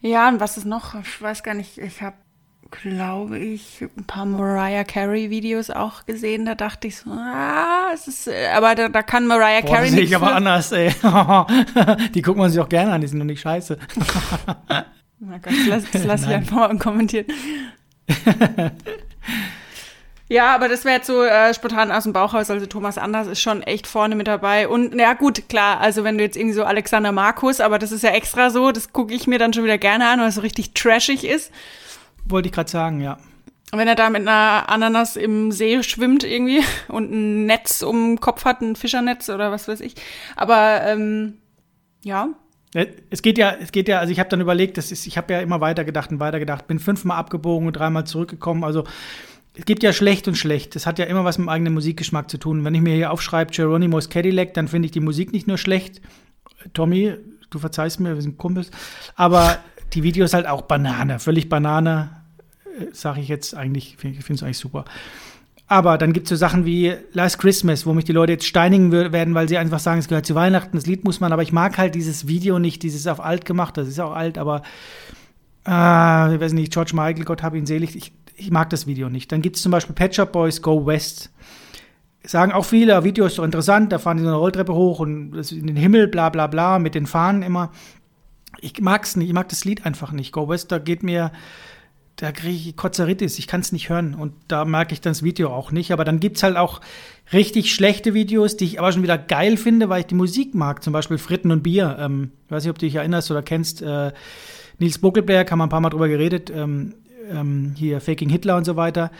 Ja, 0.00 0.28
und 0.28 0.40
was 0.40 0.56
ist 0.56 0.66
noch? 0.66 0.94
Ich 0.94 1.20
weiß 1.20 1.42
gar 1.42 1.54
nicht, 1.54 1.78
ich 1.78 2.02
habe, 2.02 2.16
glaube 2.70 3.38
ich, 3.38 3.82
ein 3.96 4.04
paar 4.04 4.26
Mariah 4.26 4.84
Carey 4.84 5.30
Videos 5.30 5.70
auch 5.70 6.04
gesehen. 6.06 6.44
Da 6.44 6.54
dachte 6.54 6.88
ich 6.88 6.96
so, 6.98 7.10
ah, 7.10 7.88
es 7.92 8.06
ist, 8.08 8.28
aber 8.54 8.74
da, 8.74 8.88
da 8.88 9.02
kann 9.02 9.26
Mariah 9.26 9.60
Boah, 9.62 9.70
Carey 9.74 9.90
nicht. 9.90 9.94
sehe 9.94 10.04
ich 10.04 10.16
aber 10.16 10.34
anders, 10.34 10.72
ey. 10.72 10.90
die 12.14 12.22
gucken 12.22 12.40
man 12.40 12.50
sich 12.50 12.60
auch 12.60 12.68
gerne 12.68 12.92
an, 12.92 13.00
die 13.00 13.06
sind 13.06 13.18
noch 13.18 13.24
nicht 13.24 13.40
scheiße. 13.40 13.78
Na 15.20 15.38
Gott, 15.38 15.52
das 15.52 15.66
lasse 15.66 15.86
das 15.92 16.04
lass 16.04 16.22
ich 16.22 16.28
einfach 16.28 16.56
mal 16.56 16.78
kommentieren. 16.78 17.26
Ja, 20.28 20.54
aber 20.54 20.68
das 20.68 20.84
wäre 20.84 20.96
jetzt 20.96 21.06
so 21.06 21.22
äh, 21.22 21.52
spontan 21.52 21.92
aus 21.92 22.04
dem 22.04 22.14
Bauchhaus. 22.14 22.50
Also 22.50 22.64
Thomas 22.66 22.96
Anders 22.96 23.26
ist 23.26 23.40
schon 23.40 23.62
echt 23.62 23.86
vorne 23.86 24.14
mit 24.14 24.26
dabei. 24.26 24.68
Und 24.68 24.98
ja 24.98 25.12
gut, 25.12 25.48
klar, 25.48 25.80
also 25.80 26.02
wenn 26.02 26.16
du 26.16 26.24
jetzt 26.24 26.36
irgendwie 26.36 26.54
so 26.54 26.64
Alexander 26.64 27.12
Markus, 27.12 27.60
aber 27.60 27.78
das 27.78 27.92
ist 27.92 28.02
ja 28.02 28.10
extra 28.10 28.48
so, 28.48 28.72
das 28.72 28.92
gucke 28.92 29.12
ich 29.12 29.26
mir 29.26 29.38
dann 29.38 29.52
schon 29.52 29.64
wieder 29.64 29.76
gerne 29.76 30.08
an, 30.08 30.20
weil 30.20 30.28
es 30.28 30.36
so 30.36 30.40
richtig 30.40 30.72
trashig 30.72 31.24
ist. 31.24 31.52
Wollte 32.24 32.48
ich 32.48 32.54
gerade 32.54 32.70
sagen, 32.70 33.00
ja. 33.00 33.18
Wenn 33.70 33.86
er 33.86 33.96
da 33.96 34.08
mit 34.08 34.22
einer 34.22 34.68
Ananas 34.68 35.16
im 35.16 35.52
See 35.52 35.82
schwimmt 35.82 36.24
irgendwie 36.24 36.64
und 36.88 37.10
ein 37.10 37.46
Netz 37.46 37.82
um 37.82 38.12
den 38.12 38.20
Kopf 38.20 38.44
hat, 38.46 38.62
ein 38.62 38.76
Fischernetz 38.76 39.28
oder 39.28 39.50
was 39.52 39.68
weiß 39.68 39.80
ich. 39.80 39.94
Aber 40.36 40.80
ähm, 40.84 41.38
ja, 42.02 42.28
es 43.10 43.22
geht 43.22 43.38
ja, 43.38 43.54
es 43.60 43.70
geht 43.72 43.88
ja, 43.88 44.00
also 44.00 44.12
ich 44.12 44.18
habe 44.18 44.28
dann 44.28 44.40
überlegt, 44.40 44.76
das 44.76 44.90
ist, 44.90 45.06
ich 45.06 45.16
habe 45.16 45.32
ja 45.32 45.40
immer 45.40 45.60
weitergedacht 45.60 46.10
und 46.10 46.20
weitergedacht, 46.20 46.66
bin 46.66 46.78
fünfmal 46.78 47.18
abgebogen 47.18 47.68
und 47.68 47.74
dreimal 47.74 48.04
zurückgekommen. 48.04 48.64
Also 48.64 48.84
es 49.56 49.64
gibt 49.64 49.84
ja 49.84 49.92
schlecht 49.92 50.26
und 50.26 50.36
schlecht. 50.36 50.74
Das 50.74 50.86
hat 50.86 50.98
ja 50.98 51.04
immer 51.04 51.24
was 51.24 51.38
mit 51.38 51.46
dem 51.46 51.48
eigenen 51.50 51.74
Musikgeschmack 51.74 52.28
zu 52.28 52.38
tun. 52.38 52.64
Wenn 52.64 52.74
ich 52.74 52.80
mir 52.80 52.94
hier 52.94 53.12
aufschreibe 53.12 53.52
Geronimo's 53.52 54.10
Cadillac, 54.10 54.54
dann 54.54 54.66
finde 54.66 54.86
ich 54.86 54.92
die 54.92 55.00
Musik 55.00 55.32
nicht 55.32 55.46
nur 55.46 55.58
schlecht. 55.58 56.00
Tommy, 56.72 57.14
du 57.50 57.58
verzeihst 57.60 58.00
mir, 58.00 58.16
wir 58.16 58.22
sind 58.22 58.38
Kumpels. 58.38 58.70
Aber 59.14 59.58
die 59.92 60.02
Videos 60.02 60.34
halt 60.34 60.48
auch 60.48 60.62
Banane, 60.62 61.20
völlig 61.20 61.48
Banane, 61.48 62.22
äh, 62.80 62.86
sage 62.92 63.20
ich 63.20 63.28
jetzt 63.28 63.54
eigentlich, 63.54 63.94
ich 63.94 64.00
finde 64.00 64.34
es 64.34 64.42
eigentlich 64.42 64.58
super. 64.58 64.84
Aber 65.66 65.96
dann 65.96 66.12
gibt 66.12 66.26
es 66.26 66.30
so 66.30 66.36
Sachen 66.36 66.66
wie 66.66 66.94
Last 67.12 67.38
Christmas, 67.38 67.86
wo 67.86 67.94
mich 67.94 68.04
die 68.04 68.12
Leute 68.12 68.32
jetzt 68.32 68.46
steinigen 68.46 68.92
werden, 68.92 69.34
weil 69.34 69.48
sie 69.48 69.56
einfach 69.56 69.78
sagen, 69.78 69.98
es 69.98 70.08
gehört 70.08 70.26
zu 70.26 70.34
Weihnachten, 70.34 70.76
das 70.76 70.86
Lied 70.86 71.04
muss 71.04 71.20
man, 71.20 71.32
aber 71.32 71.42
ich 71.42 71.52
mag 71.52 71.78
halt 71.78 71.94
dieses 71.94 72.28
Video 72.28 72.58
nicht, 72.58 72.82
dieses 72.82 73.06
auf 73.06 73.18
alt 73.18 73.46
gemacht, 73.46 73.76
das 73.78 73.88
ist 73.88 73.98
auch 73.98 74.12
alt, 74.12 74.36
aber 74.36 74.62
äh, 75.66 76.34
ich 76.34 76.40
weiß 76.40 76.52
nicht, 76.52 76.72
George 76.72 76.92
Michael, 76.94 77.24
Gott 77.24 77.42
hab 77.42 77.54
ihn 77.54 77.64
selig, 77.64 77.96
ich, 77.96 78.12
ich 78.36 78.50
mag 78.50 78.68
das 78.70 78.86
Video 78.86 79.08
nicht. 79.08 79.32
Dann 79.32 79.40
gibt 79.40 79.56
es 79.56 79.62
zum 79.62 79.72
Beispiel 79.72 79.94
Pet 79.94 80.14
Shop 80.14 80.32
Boys 80.32 80.60
Go 80.60 80.84
West. 80.84 81.30
Sagen 82.26 82.52
auch 82.52 82.64
viele, 82.64 83.02
Video 83.04 83.26
ist 83.26 83.38
doch 83.38 83.44
interessant, 83.44 83.92
da 83.92 83.98
fahren 83.98 84.18
die 84.18 84.22
so 84.22 84.28
eine 84.28 84.36
Rolltreppe 84.36 84.74
hoch 84.74 85.00
und 85.00 85.34
in 85.50 85.66
den 85.66 85.76
Himmel, 85.76 86.08
bla 86.08 86.28
bla 86.28 86.46
bla, 86.46 86.78
mit 86.78 86.94
den 86.94 87.06
Fahnen 87.06 87.42
immer. 87.42 87.70
Ich 88.60 88.80
mag's 88.80 89.16
nicht, 89.16 89.28
ich 89.28 89.34
mag 89.34 89.48
das 89.48 89.64
Lied 89.64 89.84
einfach 89.84 90.12
nicht. 90.12 90.32
Go 90.32 90.48
West, 90.48 90.72
da 90.72 90.78
geht 90.78 91.02
mir 91.02 91.32
da 92.24 92.32
kriege 92.32 92.70
ich 92.70 92.74
Kotzeritis, 92.74 93.38
ich 93.38 93.46
kann 93.46 93.60
es 93.60 93.70
nicht 93.70 93.90
hören 93.90 94.14
und 94.14 94.32
da 94.48 94.64
merke 94.64 94.94
ich 94.94 95.02
dann 95.02 95.12
das 95.12 95.22
Video 95.22 95.50
auch 95.50 95.72
nicht. 95.72 95.92
Aber 95.92 96.06
dann 96.06 96.20
gibt 96.20 96.38
es 96.38 96.42
halt 96.42 96.56
auch 96.56 96.80
richtig 97.34 97.74
schlechte 97.74 98.14
Videos, 98.14 98.56
die 98.56 98.64
ich 98.64 98.78
aber 98.78 98.90
schon 98.92 99.02
wieder 99.02 99.18
geil 99.18 99.58
finde, 99.58 99.90
weil 99.90 100.00
ich 100.00 100.06
die 100.06 100.14
Musik 100.14 100.54
mag. 100.54 100.82
Zum 100.82 100.94
Beispiel 100.94 101.18
Fritten 101.18 101.50
und 101.50 101.62
Bier. 101.62 101.98
Ähm, 102.00 102.32
ich 102.46 102.50
weiß 102.50 102.64
nicht, 102.64 102.70
ob 102.70 102.78
du 102.78 102.86
dich 102.86 102.94
erinnerst 102.94 103.30
oder 103.30 103.42
kennst. 103.42 103.82
Äh, 103.82 104.12
Nils 104.78 104.98
Buckelberg, 104.98 105.50
haben 105.50 105.58
wir 105.58 105.64
ein 105.64 105.68
paar 105.68 105.82
Mal 105.82 105.90
drüber 105.90 106.08
geredet. 106.08 106.48
Ähm, 106.48 106.94
ähm, 107.30 107.74
hier 107.76 108.00
Faking 108.00 108.30
Hitler 108.30 108.56
und 108.56 108.64
so 108.64 108.74
weiter. 108.76 109.10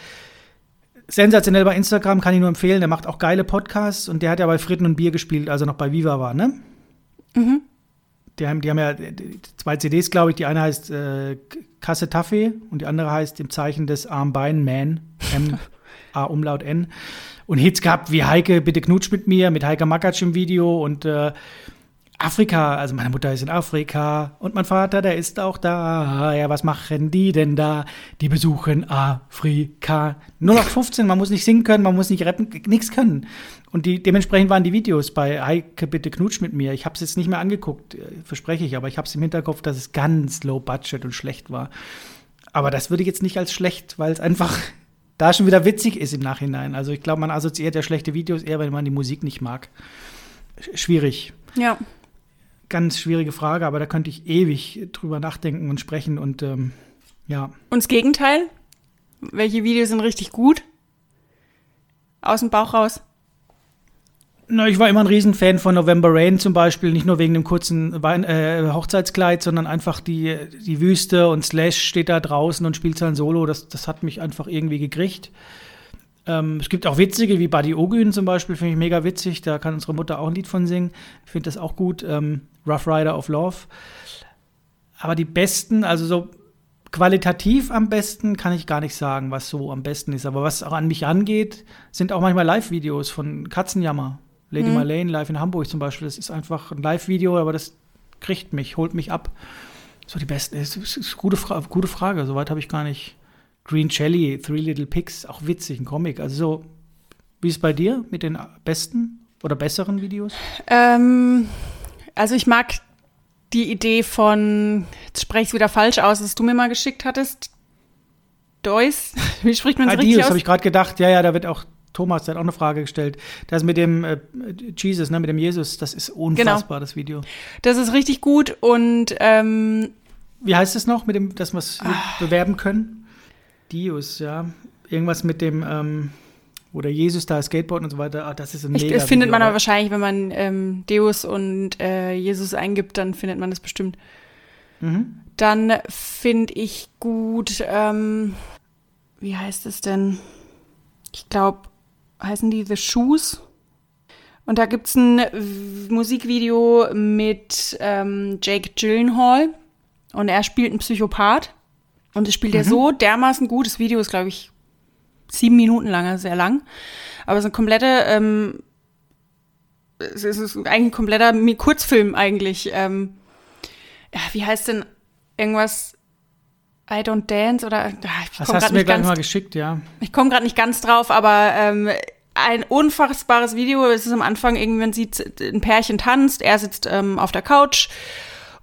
Sensationell 1.07 1.67
bei 1.67 1.77
Instagram, 1.77 2.23
kann 2.23 2.33
ich 2.33 2.41
nur 2.41 2.49
empfehlen. 2.49 2.81
Der 2.81 2.89
macht 2.89 3.07
auch 3.07 3.19
geile 3.19 3.45
Podcasts 3.45 4.09
und 4.09 4.23
der 4.23 4.31
hat 4.31 4.41
ja 4.41 4.47
bei 4.47 4.57
Fritten 4.57 4.87
und 4.87 4.97
Bier 4.97 5.11
gespielt, 5.11 5.51
als 5.51 5.61
er 5.61 5.67
noch 5.67 5.75
bei 5.75 5.93
Viva 5.93 6.19
war, 6.19 6.33
ne? 6.33 6.55
Mhm 7.37 7.61
die 8.39 8.49
haben, 8.49 8.61
die 8.61 8.71
haben 8.71 8.79
ja 8.79 8.95
zwei 9.57 9.77
CDs, 9.77 10.11
glaube 10.11 10.31
ich. 10.31 10.37
Die 10.37 10.47
eine 10.47 10.61
heißt 10.61 10.91
äh, 10.91 11.37
Kasse 11.81 12.11
Taffee 12.11 12.53
und 12.71 12.83
die 12.83 12.87
andere 12.87 13.11
heißt 13.11 13.41
im 13.41 13.51
Zeichen 13.51 13.87
des 13.87 14.07
Armbein 14.07 14.65
Man, 14.65 15.01
M, 15.35 15.59
A 16.13 16.25
Umlaut 16.25 16.63
N. 16.63 16.89
Und 17.47 17.59
Hits 17.59 17.83
gehabt 17.83 18.11
wie 18.11 18.25
Heike, 18.25 18.61
bitte 18.61 18.81
knutsch 18.81 19.13
mit 19.13 19.27
mir, 19.27 19.51
mit 19.51 19.65
Heike 19.65 19.85
Makatsch 19.85 20.23
im 20.23 20.35
Video 20.35 20.83
und 20.83 21.05
äh, 21.05 21.33
Afrika, 22.25 22.77
also 22.77 22.95
meine 22.95 23.11
Mutter 23.11 23.33
ist 23.33 23.43
in 23.43 23.51
Afrika 23.51 24.37
und 24.39 24.55
mein 24.55 24.65
Vater, 24.65 25.03
der 25.03 25.17
ist 25.17 25.39
auch 25.39 25.59
da. 25.59 26.35
Ja, 26.35 26.49
was 26.49 26.65
machen 26.65 27.11
die 27.11 27.33
denn 27.33 27.55
da? 27.55 27.85
Die 28.23 28.31
besuchen 28.31 28.89
Afrika. 28.89 30.17
Nur 30.39 30.55
noch 30.55 30.65
15, 30.65 31.07
man 31.07 31.19
muss 31.19 31.29
nicht 31.29 31.45
singen 31.45 31.65
können, 31.65 31.85
man 31.85 31.95
muss 31.95 32.09
nicht 32.09 32.25
rappen, 32.25 32.49
nichts 32.67 32.91
können. 32.91 33.27
Und 33.71 33.85
die, 33.85 34.03
dementsprechend 34.03 34.49
waren 34.49 34.65
die 34.65 34.73
Videos 34.73 35.13
bei 35.13 35.43
Heike, 35.43 35.87
bitte 35.87 36.11
knutsch 36.11 36.41
mit 36.41 36.55
mir. 36.55 36.73
Ich 36.73 36.87
habe 36.87 36.95
es 36.95 37.03
jetzt 37.03 37.19
nicht 37.19 37.29
mehr 37.29 37.41
angeguckt, 37.41 37.95
äh, 37.95 38.07
verspreche 38.25 38.65
ich, 38.65 38.75
aber 38.75 38.89
ich 38.89 38.97
habe 38.97 39.07
es 39.07 39.15
im 39.15 39.21
Hinterkopf, 39.21 39.61
dass 39.61 39.77
es 39.77 39.93
ganz 39.93 40.45
low 40.45 40.61
budget 40.61 41.05
und 41.05 41.13
schlecht 41.13 41.51
war. 41.51 41.69
Aber 42.55 42.71
das 42.71 42.89
würde 42.89 43.03
ich 43.03 43.07
jetzt 43.07 43.23
nicht 43.23 43.37
als 43.37 43.53
schlecht, 43.53 43.99
weil 43.99 44.13
es 44.13 44.21
einfach 44.21 44.59
da 45.19 45.35
schon 45.35 45.47
wieder 45.47 45.67
witzig 45.67 46.01
ist 46.01 46.15
im 46.15 46.21
Nachhinein. 46.21 46.75
Also 46.75 46.91
ich 46.91 47.03
glaube, 47.03 47.21
man 47.21 47.31
assoziiert 47.31 47.75
ja 47.75 47.83
schlechte 47.83 48.15
Videos 48.15 48.43
eher, 48.43 48.61
wenn 48.61 48.73
man 48.73 48.87
die 48.87 48.91
Musik 48.91 49.23
nicht 49.23 49.43
mag. 49.43 49.69
Schwierig. 50.75 51.35
Ja 51.57 51.77
ganz 52.69 52.99
schwierige 52.99 53.33
Frage, 53.33 53.67
aber 53.67 53.79
da 53.79 53.87
könnte 53.87 54.11
ich 54.11 54.27
ewig 54.27 54.89
drüber 54.93 55.21
nachdenken 55.21 55.71
und 55.71 55.81
sprechen 55.81 56.19
und 56.19 56.43
ähm, 56.43 56.73
ja. 57.27 57.51
Und 57.71 57.79
das 57.79 57.89
Gegenteil? 57.89 58.49
Welche 59.21 59.65
Videos 59.65 59.89
sind 59.89 60.01
richtig 60.01 60.31
gut? 60.31 60.63
Aus 62.21 62.41
dem 62.41 62.51
Bauch 62.51 62.75
raus? 62.75 63.01
Na, 64.47 64.69
ich 64.69 64.79
war 64.79 64.91
immer 64.91 65.01
ein 65.01 65.07
Riesenfan 65.07 65.59
von 65.59 65.75
November 65.75 66.13
Rain 66.13 66.39
zum 66.39 66.53
Beispiel, 66.53 66.93
nicht 66.93 67.07
nur 67.07 67.19
wegen 67.19 67.33
dem 67.33 67.45
kurzen 67.45 68.03
Wein 68.03 68.25
äh, 68.25 68.69
Hochzeitskleid, 68.73 69.43
sondern 69.43 69.67
einfach 69.67 70.01
die, 70.01 70.37
die 70.67 70.81
Wüste 70.81 71.29
und 71.29 71.45
Slash 71.45 71.83
steht 71.83 72.11
da 72.11 72.21
draußen 72.21 72.67
und 72.67 72.77
spielt 72.77 72.99
sein 72.99 73.15
Solo. 73.15 73.47
Das, 73.47 73.69
das 73.69 73.89
hat 73.89 74.03
mich 74.03 74.21
einfach 74.21 74.47
irgendwie 74.47 74.79
gekriegt. 74.79 75.31
Ähm, 76.27 76.59
es 76.61 76.69
gibt 76.69 76.87
auch 76.87 76.99
witzige, 76.99 77.39
wie 77.39 77.49
Buddy 77.49 77.75
Ogün 77.75 78.13
zum 78.13 78.27
Beispiel, 78.27 78.57
finde 78.57 78.73
ich 78.73 78.79
mega 78.79 79.03
witzig. 79.03 79.41
Da 79.41 79.59
kann 79.59 79.75
unsere 79.75 79.95
Mutter 79.95 80.19
auch 80.19 80.29
ein 80.29 80.35
Lied 80.35 80.47
von 80.47 80.67
singen. 80.67 80.91
Ich 81.25 81.33
finde 81.33 81.47
das 81.47 81.57
auch 81.57 81.75
gut. 81.75 82.05
Ähm, 82.07 82.43
Rough 82.67 82.87
Rider 82.87 83.17
of 83.17 83.29
Love. 83.29 83.57
Aber 84.99 85.15
die 85.15 85.25
besten, 85.25 85.85
also 85.85 86.07
so 86.07 86.31
qualitativ 86.91 87.71
am 87.71 87.89
besten, 87.89 88.37
kann 88.37 88.53
ich 88.53 88.67
gar 88.67 88.81
nicht 88.81 88.95
sagen, 88.95 89.31
was 89.31 89.49
so 89.49 89.73
am 89.73 89.83
besten 89.83 90.13
ist. 90.13 90.27
Aber 90.27 90.43
was 90.43 90.63
auch 90.63 90.73
an 90.73 90.87
mich 90.87 91.07
angeht, 91.07 91.65
sind 91.91 92.13
auch 92.13 92.21
manchmal 92.21 92.45
Live-Videos 92.45 93.11
von 93.11 93.49
Katzenjammer. 93.49 94.21
Lady 94.51 94.69
mhm. 94.69 94.75
Marlene 94.75 95.11
live 95.11 95.31
in 95.31 95.41
Hamburg 95.41 95.67
zum 95.67 95.81
Beispiel. 95.81 96.07
Das 96.07 96.19
ist 96.19 96.31
einfach 96.31 96.71
ein 96.71 96.83
Live-Video, 96.83 97.37
aber 97.37 97.53
das 97.53 97.77
kriegt 98.21 98.53
mich, 98.53 98.77
holt 98.77 98.95
mich 98.95 99.11
ab. 99.11 99.31
So 100.07 100.19
die 100.19 100.25
besten. 100.25 100.57
Das 100.57 100.77
ist 100.77 100.97
eine 100.97 101.17
gute, 101.17 101.37
Fra 101.37 101.61
gute 101.69 101.89
Frage. 101.89 102.25
Soweit 102.27 102.51
habe 102.51 102.61
ich 102.61 102.69
gar 102.69 102.85
nicht. 102.85 103.17
Green 103.65 103.89
Jelly, 103.89 104.39
Three 104.39 104.61
Little 104.61 104.87
Pigs, 104.87 105.25
auch 105.25 105.41
witzig, 105.47 105.81
ein 105.81 105.87
Comic. 105.87 106.21
Also 106.21 106.37
so, 106.37 106.65
wie 107.41 107.49
ist 107.49 107.57
es 107.57 107.61
bei 107.61 107.73
dir 107.73 108.05
mit 108.11 108.23
den 108.23 108.39
besten 108.65 109.27
oder 109.43 109.57
besseren 109.57 110.03
Videos? 110.03 110.35
Ähm, 110.67 111.49
also 112.15 112.35
ich 112.35 112.47
mag 112.47 112.75
die 113.53 113.71
Idee 113.71 114.03
von, 114.03 114.87
jetzt 115.07 115.23
spreche 115.23 115.43
ich 115.43 115.49
es 115.49 115.55
wieder 115.55 115.69
falsch 115.69 115.99
aus, 115.99 116.23
was 116.23 116.35
du 116.35 116.43
mir 116.43 116.55
mal 116.55 116.69
geschickt 116.69 117.05
hattest. 117.05 117.51
Deus, 118.63 119.13
wie 119.43 119.55
spricht 119.55 119.79
man 119.79 119.89
es 119.89 119.99
richtig 119.99 120.19
aus? 120.19 120.29
habe 120.31 120.39
ich 120.39 120.45
gerade 120.45 120.63
gedacht. 120.63 120.99
Ja, 121.01 121.09
ja, 121.09 121.23
da 121.23 121.35
wird 121.35 121.47
auch 121.47 121.65
Thomas, 121.93 122.25
der 122.25 122.35
hat 122.35 122.39
auch 122.39 122.45
eine 122.45 122.53
Frage 122.53 122.83
gestellt. 122.83 123.17
Das 123.47 123.63
mit 123.63 123.77
dem 123.77 124.05
äh, 124.05 124.19
Jesus, 124.77 125.11
ne, 125.11 125.21
mit 125.21 125.29
dem 125.29 125.39
Jesus, 125.39 125.79
das 125.79 125.95
ist 125.95 126.11
unfassbar, 126.11 126.79
genau. 126.79 126.81
das 126.81 126.97
Video. 126.97 127.21
Das 127.63 127.77
ist 127.77 127.93
richtig 127.93 128.21
gut 128.21 128.57
und 128.61 129.15
ähm, 129.21 129.91
wie 130.41 130.55
heißt 130.55 130.77
es 130.77 130.87
noch, 130.87 131.07
mit 131.07 131.17
dem, 131.17 131.35
dass 131.35 131.55
wir 131.55 131.59
es 131.59 131.81
ah. 131.81 131.95
bewerben 132.19 132.57
können? 132.57 133.07
Dios, 133.73 134.19
ja. 134.19 134.47
Irgendwas 134.91 135.25
mit 135.25 135.41
dem, 135.41 135.65
ähm, 135.67 136.11
oder 136.75 136.91
Jesus 136.91 137.25
da 137.25 137.41
Skateboard 137.41 137.85
und 137.85 137.91
so 137.91 137.99
weiter. 137.99 138.27
Ah, 138.27 138.35
das 138.35 138.55
ist 138.55 138.65
ein 138.65 138.75
ich, 138.75 138.89
Das 138.89 139.05
findet 139.05 139.31
man 139.31 139.41
aber 139.41 139.53
wahrscheinlich, 139.53 139.93
wenn 139.93 140.01
man 140.01 140.31
ähm, 140.33 140.85
Deus 140.89 141.25
und 141.25 141.81
äh, 141.81 142.13
Jesus 142.15 142.53
eingibt, 142.53 142.99
dann 142.99 143.15
findet 143.15 143.39
man 143.39 143.49
das 143.49 143.61
bestimmt. 143.61 143.97
Mhm. 144.81 145.21
Dann 145.37 145.73
finde 145.89 146.53
ich 146.55 146.89
gut, 146.99 147.65
ähm, 147.67 148.35
wie 149.21 149.37
heißt 149.37 149.67
es 149.67 149.83
denn? 149.83 150.19
Ich 151.13 151.29
glaube, 151.29 151.61
heißen 152.21 152.51
die 152.51 152.65
The 152.65 152.77
Shoes? 152.77 153.41
Und 154.45 154.59
da 154.59 154.67
gibt 154.67 154.89
es 154.89 154.97
ein 154.97 155.23
Musikvideo 155.89 156.89
mit 156.93 157.77
ähm, 157.79 158.41
Jake 158.43 158.71
Gyllenhaal 158.75 159.51
und 160.13 160.29
er 160.29 160.43
spielt 160.43 160.71
einen 160.71 160.81
Psychopath. 160.81 161.55
Und 162.15 162.27
es 162.27 162.35
spielt 162.35 162.55
mhm. 162.55 162.59
er 162.59 162.65
so 162.65 162.91
dermaßen 162.91 163.47
gut. 163.47 163.67
Das 163.67 163.79
Video 163.79 164.01
ist, 164.01 164.11
glaube 164.11 164.29
ich, 164.29 164.51
sieben 165.35 165.57
Minuten 165.57 165.89
lang, 165.89 166.07
also 166.07 166.23
sehr 166.23 166.37
lang. 166.37 166.63
Aber 167.27 167.39
es 167.39 167.45
ist 167.45 167.51
ein 167.51 167.53
kompletter, 167.53 168.07
ähm, 168.07 168.63
es 169.99 170.25
ist 170.25 170.57
eigentlich 170.57 170.73
ein 170.73 170.91
kompletter 170.91 171.33
Kurzfilm 171.57 172.15
eigentlich. 172.15 172.71
Ähm, 172.73 173.15
ja, 174.13 174.21
wie 174.33 174.45
heißt 174.45 174.69
denn 174.69 174.85
irgendwas? 175.37 175.97
I 176.91 176.97
Don't 176.97 177.27
Dance 177.27 177.65
oder 177.65 177.89
ich 177.89 178.39
Das 178.39 178.53
hast 178.53 178.69
du 178.69 178.75
mir 178.75 178.85
gleich 178.85 179.03
mal 179.03 179.17
geschickt, 179.17 179.55
ja. 179.55 179.81
Ich 180.01 180.13
komme 180.13 180.29
gerade 180.29 180.45
nicht 180.45 180.57
ganz 180.57 180.83
drauf, 180.83 181.11
aber 181.11 181.53
ähm, 181.55 181.89
ein 182.35 182.63
unfassbares 182.65 183.57
Video. 183.57 183.87
Es 183.87 184.07
ist 184.07 184.13
am 184.13 184.21
Anfang 184.21 184.57
irgendwie, 184.57 184.81
man 184.81 184.93
sieht 184.93 185.41
ein 185.41 185.61
Pärchen 185.61 185.97
tanzt, 185.97 186.43
er 186.43 186.59
sitzt 186.59 186.87
ähm, 186.91 187.19
auf 187.19 187.33
der 187.33 187.43
Couch 187.43 187.89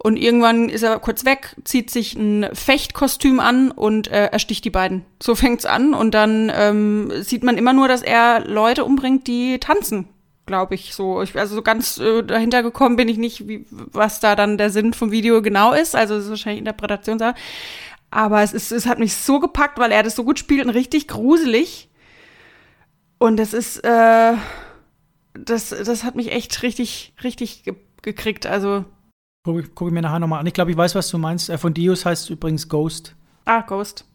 und 0.04 0.18
irgendwann 0.18 0.70
ist 0.70 0.82
er 0.82 0.98
kurz 1.00 1.26
weg, 1.26 1.56
zieht 1.64 1.92
sich 1.92 2.16
ein 2.16 2.48
Fechtkostüm 2.54 3.40
an 3.40 3.70
und 3.70 4.08
äh, 4.08 4.28
ersticht 4.28 4.66
die 4.66 4.72
beiden. 4.72 5.06
So 5.22 5.36
fängt's 5.36 5.66
an 5.66 5.94
und 5.94 6.16
dann 6.16 6.52
ähm, 6.56 7.12
sieht 7.22 7.44
man 7.44 7.58
immer 7.58 7.74
nur, 7.74 7.88
dass 7.88 8.02
er 8.02 8.44
Leute 8.46 8.84
umbringt, 8.84 9.28
die 9.28 9.60
tanzen 9.60 10.08
glaube 10.48 10.76
ich, 10.76 10.94
so. 10.94 11.22
Ich, 11.22 11.38
also 11.38 11.56
so 11.56 11.62
ganz 11.62 11.98
äh, 11.98 12.24
dahinter 12.24 12.62
gekommen 12.62 12.98
bin 12.98 13.08
ich 13.08 13.18
nicht, 13.18 13.48
wie, 13.48 13.66
was 13.70 14.20
da 14.20 14.36
dann 14.36 14.58
der 14.58 14.70
Sinn 14.70 14.94
vom 14.94 15.12
Video 15.12 15.42
genau 15.42 15.72
ist. 15.72 15.96
Also 15.96 16.16
es 16.16 16.26
ist 16.26 16.30
wahrscheinlich 16.30 16.60
Interpretationssache. 16.60 17.36
Aber 18.10 18.42
es, 18.42 18.52
ist, 18.52 18.72
es 18.72 18.86
hat 18.86 19.00
mich 19.00 19.16
so 19.16 19.40
gepackt, 19.40 19.80
weil 19.80 19.94
er 19.94 20.04
das 20.04 20.16
so 20.16 20.26
gut 20.26 20.40
spielt 20.40 20.66
und 20.66 20.72
richtig 20.72 21.08
gruselig. 21.08 21.90
Und 23.18 23.38
das 23.38 23.54
ist, 23.54 23.78
äh, 23.86 24.34
das, 25.34 25.70
das 25.70 26.04
hat 26.04 26.16
mich 26.16 26.34
echt 26.34 26.64
richtig, 26.64 27.14
richtig 27.24 27.64
ge 27.64 27.76
gekriegt. 28.02 28.46
Also. 28.48 28.84
Gucke 29.44 29.64
guck 29.74 29.88
ich 29.88 29.94
mir 29.94 30.04
nachher 30.04 30.20
nochmal 30.20 30.40
an. 30.40 30.46
Ich 30.46 30.54
glaube, 30.54 30.70
ich 30.70 30.78
weiß, 30.78 30.94
was 30.94 31.10
du 31.10 31.18
meinst. 31.18 31.50
Äh, 31.50 31.58
von 31.58 31.74
Dios 31.74 32.06
heißt 32.06 32.30
übrigens 32.30 32.70
Ghost. 32.70 33.16
Ah, 33.46 33.62
Ghost. 33.62 34.06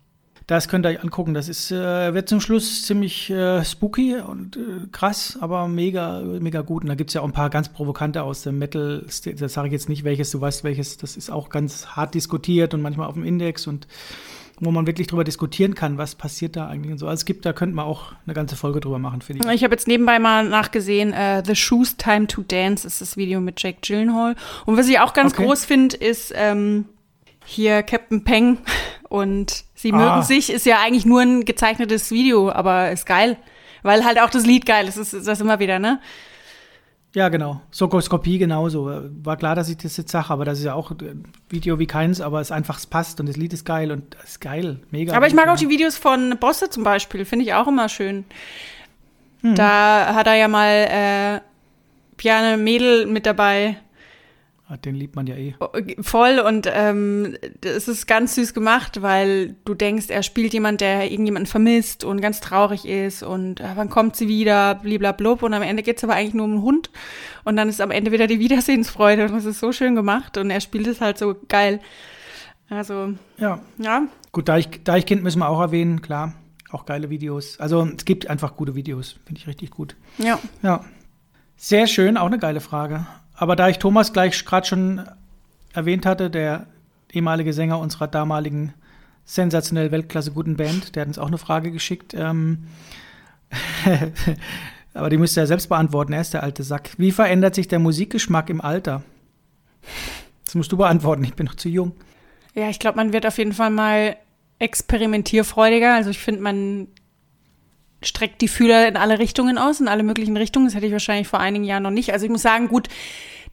Das 0.47 0.69
könnt 0.69 0.87
ihr 0.87 0.91
euch 0.91 1.03
angucken. 1.03 1.35
Das 1.35 1.49
ist, 1.49 1.73
äh, 1.73 2.15
wird 2.15 2.29
zum 2.29 2.41
Schluss 2.41 2.83
ziemlich 2.83 3.29
äh, 3.31 3.65
spooky 3.65 4.15
und 4.19 4.57
äh, 4.57 4.87
krass, 4.93 5.37
aber 5.41 5.67
mega, 5.67 6.21
mega 6.21 6.61
gut. 6.61 6.85
Und 6.85 6.89
da 6.89 6.95
gibt 6.95 7.11
es 7.11 7.15
ja 7.15 7.23
auch 7.23 7.25
ein 7.25 7.33
paar 7.33 7.51
ganz 7.51 7.69
provokante 7.71 8.23
aus 8.23 8.43
dem 8.43 8.61
Metal. 8.61 9.05
Das 9.05 9.53
sage 9.53 9.67
ich 9.67 9.73
jetzt 9.73 9.89
nicht, 9.89 10.05
welches, 10.05 10.31
du 10.31 10.41
weißt 10.41 10.63
welches. 10.63 10.97
Das 10.99 11.17
ist 11.17 11.31
auch 11.31 11.49
ganz 11.49 11.89
hart 11.89 12.15
diskutiert 12.15 12.73
und 12.75 12.83
manchmal 12.83 13.09
auf 13.09 13.15
dem 13.15 13.25
Index 13.25 13.67
und 13.67 13.89
wo 14.59 14.71
man 14.71 14.87
wirklich 14.87 15.07
drüber 15.07 15.25
diskutieren 15.25 15.75
kann, 15.75 15.99
was 15.99 16.15
passiert 16.15 16.57
da 16.57 16.67
eigentlich 16.67 16.93
und 16.93 16.99
so. 16.99 17.07
Also 17.07 17.21
es 17.21 17.25
gibt, 17.27 17.45
da 17.45 17.53
könnte 17.53 17.77
man 17.77 17.85
auch 17.85 18.13
eine 18.25 18.35
ganze 18.35 18.57
Folge 18.57 18.81
drüber 18.81 18.99
machen, 18.99 19.21
finde 19.21 19.47
ich. 19.47 19.55
Ich 19.55 19.65
habe 19.65 19.75
jetzt 19.75 19.87
nebenbei 19.87 20.19
mal 20.19 20.49
nachgesehen, 20.49 21.13
uh, 21.13 21.43
The 21.45 21.55
Shoes 21.55 21.97
Time 21.97 22.27
to 22.27 22.43
Dance 22.43 22.87
ist 22.87 23.01
das 23.01 23.17
Video 23.17 23.41
mit 23.41 23.63
Jake 23.63 23.79
Gyllenhaal. 23.83 24.35
Und 24.65 24.77
was 24.79 24.89
ich 24.89 24.99
auch 24.99 25.13
ganz 25.13 25.35
okay. 25.35 25.45
groß 25.45 25.65
finde, 25.67 25.97
ist 25.97 26.33
ähm, 26.35 26.87
hier 27.45 27.83
Captain 27.83 28.25
Peng 28.25 28.59
und 29.09 29.65
sie 29.75 29.93
ah. 29.93 29.97
mögen 29.97 30.23
sich, 30.23 30.51
ist 30.51 30.65
ja 30.65 30.81
eigentlich 30.81 31.05
nur 31.05 31.21
ein 31.21 31.45
gezeichnetes 31.45 32.11
Video, 32.11 32.51
aber 32.51 32.91
ist 32.91 33.05
geil. 33.05 33.37
Weil 33.83 34.05
halt 34.05 34.19
auch 34.19 34.31
das 34.31 34.47
Lied 34.47 34.67
geil 34.67 34.89
ist, 34.89 34.97
ist 34.97 35.27
das 35.27 35.41
immer 35.41 35.61
wieder, 35.61 35.79
ne? 35.79 36.01
Ja, 37.15 37.29
genau. 37.31 37.63
Sokoskopie 37.71 38.39
genauso. 38.39 38.91
War 39.23 39.37
klar, 39.37 39.55
dass 39.55 39.71
ich 39.71 39.79
das 39.79 39.97
jetzt 39.97 40.11
sage, 40.11 40.31
aber 40.31 40.45
das 40.45 40.59
ist 40.59 40.65
ja 40.65 40.75
auch 40.75 40.91
ein 40.91 41.25
Video 41.49 41.79
wie 41.79 41.87
keins, 41.87 42.21
aber 42.21 42.41
es 42.41 42.51
einfach 42.51 42.79
es 42.79 42.87
passt 42.87 43.21
und 43.21 43.27
das 43.27 43.37
Lied 43.37 43.55
ist 43.55 43.65
geil 43.65 43.91
und 43.91 44.15
es 44.23 44.33
ist 44.33 44.41
geil, 44.41 44.81
mega. 44.91 45.15
Aber 45.15 45.27
ich 45.27 45.35
mag 45.35 45.49
auch 45.49 45.57
die 45.57 45.71
Videos 45.71 45.97
von 45.97 46.37
Bosse 46.39 46.69
zum 46.69 46.85
Beispiel, 46.85 47.25
finde 47.25 47.47
ich 47.47 47.55
auch 47.55 47.69
immer 47.69 47.89
schön. 47.89 48.25
Hm. 49.41 49.55
Da 49.55 50.15
hat 50.15 50.27
er 50.27 50.35
ja 50.35 50.49
mal 50.49 50.67
äh, 50.69 51.41
Piane 52.17 52.57
Mädel 52.57 53.07
mit 53.07 53.25
dabei, 53.25 53.77
den 54.75 54.97
liebt 54.97 55.15
man 55.15 55.29
ja 55.29 55.37
eh. 55.37 55.55
Oh, 55.61 55.69
voll 56.01 56.41
und 56.41 56.69
ähm, 56.73 57.37
es 57.63 57.87
ist 57.87 58.07
ganz 58.07 58.35
süß 58.35 58.53
gemacht, 58.53 59.01
weil 59.01 59.55
du 59.65 59.75
denkst, 59.75 60.07
er 60.09 60.25
spielt 60.25 60.53
jemand, 60.53 60.81
der 60.81 61.11
irgendjemanden 61.11 61.47
vermisst 61.49 62.03
und 62.03 62.21
ganz 62.21 62.41
traurig 62.41 62.85
ist 62.85 63.23
und 63.23 63.61
äh, 63.61 63.69
wann 63.77 63.91
kommt 63.91 64.17
sie 64.17 64.27
wieder, 64.27 64.75
bliblablub 64.75 65.45
und 65.45 65.55
am 65.55 65.63
Ende 65.63 65.85
geht's 65.85 66.03
aber 66.03 66.15
eigentlich 66.15 66.35
nur 66.35 66.47
um 66.47 66.53
einen 66.53 66.63
Hund 66.63 66.91
und 67.45 67.57
dann 67.57 67.69
ist 67.69 67.81
am 67.81 67.93
Ende 67.93 68.11
wieder 68.11 68.27
die 68.27 68.41
Wiedersehensfreude 68.41 69.27
und 69.27 69.33
das 69.35 69.45
ist 69.45 69.61
so 69.61 69.71
schön 69.71 69.95
gemacht 69.95 70.37
und 70.37 70.51
er 70.51 70.61
spielt 70.61 70.89
es 70.89 71.01
halt 71.01 71.17
so 71.17 71.37
geil. 71.49 71.81
Also, 72.69 73.13
ja. 73.39 73.61
ja. 73.79 74.09
Gut, 74.33 74.49
da 74.49 74.59
ich, 74.59 74.83
da 74.83 74.97
ich 74.97 75.07
Kind 75.07 75.23
müssen 75.23 75.39
wir 75.39 75.49
auch 75.49 75.61
erwähnen, 75.61 76.03
klar, 76.03 76.35
auch 76.71 76.87
geile 76.87 77.11
Videos. 77.11 77.61
Also 77.61 77.89
es 77.97 78.05
gibt 78.05 78.29
einfach 78.29 78.57
gute 78.57 78.75
Videos, 78.75 79.17
finde 79.25 79.41
ich 79.41 79.47
richtig 79.47 79.71
gut. 79.71 79.95
Ja. 80.19 80.41
Ja. 80.63 80.85
Sehr 81.57 81.87
schön, 81.87 82.17
auch 82.17 82.27
eine 82.27 82.39
geile 82.39 82.61
Frage. 82.61 83.07
Aber 83.37 83.55
da 83.55 83.69
ich 83.69 83.79
Thomas 83.79 84.13
gleich 84.13 84.45
gerade 84.45 84.67
schon 84.67 85.03
erwähnt 85.73 86.07
hatte, 86.07 86.31
der 86.31 86.67
ehemalige 87.13 87.53
Sänger 87.53 87.79
unserer 87.79 88.09
damaligen 88.09 88.75
sensationell 89.25 89.93
Weltklasse 89.93 90.33
guten 90.33 90.57
Band, 90.57 90.95
der 90.95 91.03
hat 91.03 91.09
uns 91.09 91.19
auch 91.19 91.27
eine 91.27 91.39
Frage 91.39 91.71
geschickt. 91.71 92.15
Ähm, 92.15 92.65
aber 94.95 95.11
die 95.11 95.19
müsste 95.19 95.41
er 95.41 95.47
selbst 95.47 95.69
beantworten, 95.69 96.13
er 96.13 96.21
ist 96.21 96.35
der 96.35 96.43
alte 96.43 96.63
Sack. 96.63 96.91
Wie 96.97 97.13
verändert 97.13 97.55
sich 97.55 97.69
der 97.69 97.79
Musikgeschmack 97.79 98.49
im 98.49 98.61
Alter? 98.61 99.03
Das 100.45 100.55
musst 100.55 100.73
du 100.73 100.77
beantworten, 100.77 101.25
ich 101.25 101.35
bin 101.35 101.47
noch 101.47 101.57
zu 101.57 101.69
jung. 101.69 101.93
Ja, 102.55 102.71
ich 102.71 102.79
glaube, 102.79 102.97
man 102.97 103.13
wird 103.13 103.27
auf 103.27 103.37
jeden 103.39 103.53
Fall 103.53 103.71
mal 103.71 104.17
experimentierfreudiger. 104.59 105.95
Also 105.95 106.11
ich 106.11 106.19
finde, 106.19 106.41
man 106.41 106.89
streckt 108.07 108.41
die 108.41 108.49
Fühler 108.49 108.89
in 108.89 108.97
alle 108.97 109.19
Richtungen 109.19 109.59
aus, 109.59 109.81
in 109.81 109.89
alle 109.89 110.03
möglichen 110.03 110.37
Richtungen. 110.37 110.67
Das 110.67 110.75
hätte 110.75 110.87
ich 110.87 110.93
wahrscheinlich 110.93 111.29
vor 111.29 111.41
einigen 111.41 111.65
Jahren 111.65 111.83
noch 111.83 111.91
nicht. 111.91 112.13
Also 112.13 112.25
ich 112.25 112.33
muss 112.33 112.43
sagen, 112.43 112.69
gut, 112.69 112.89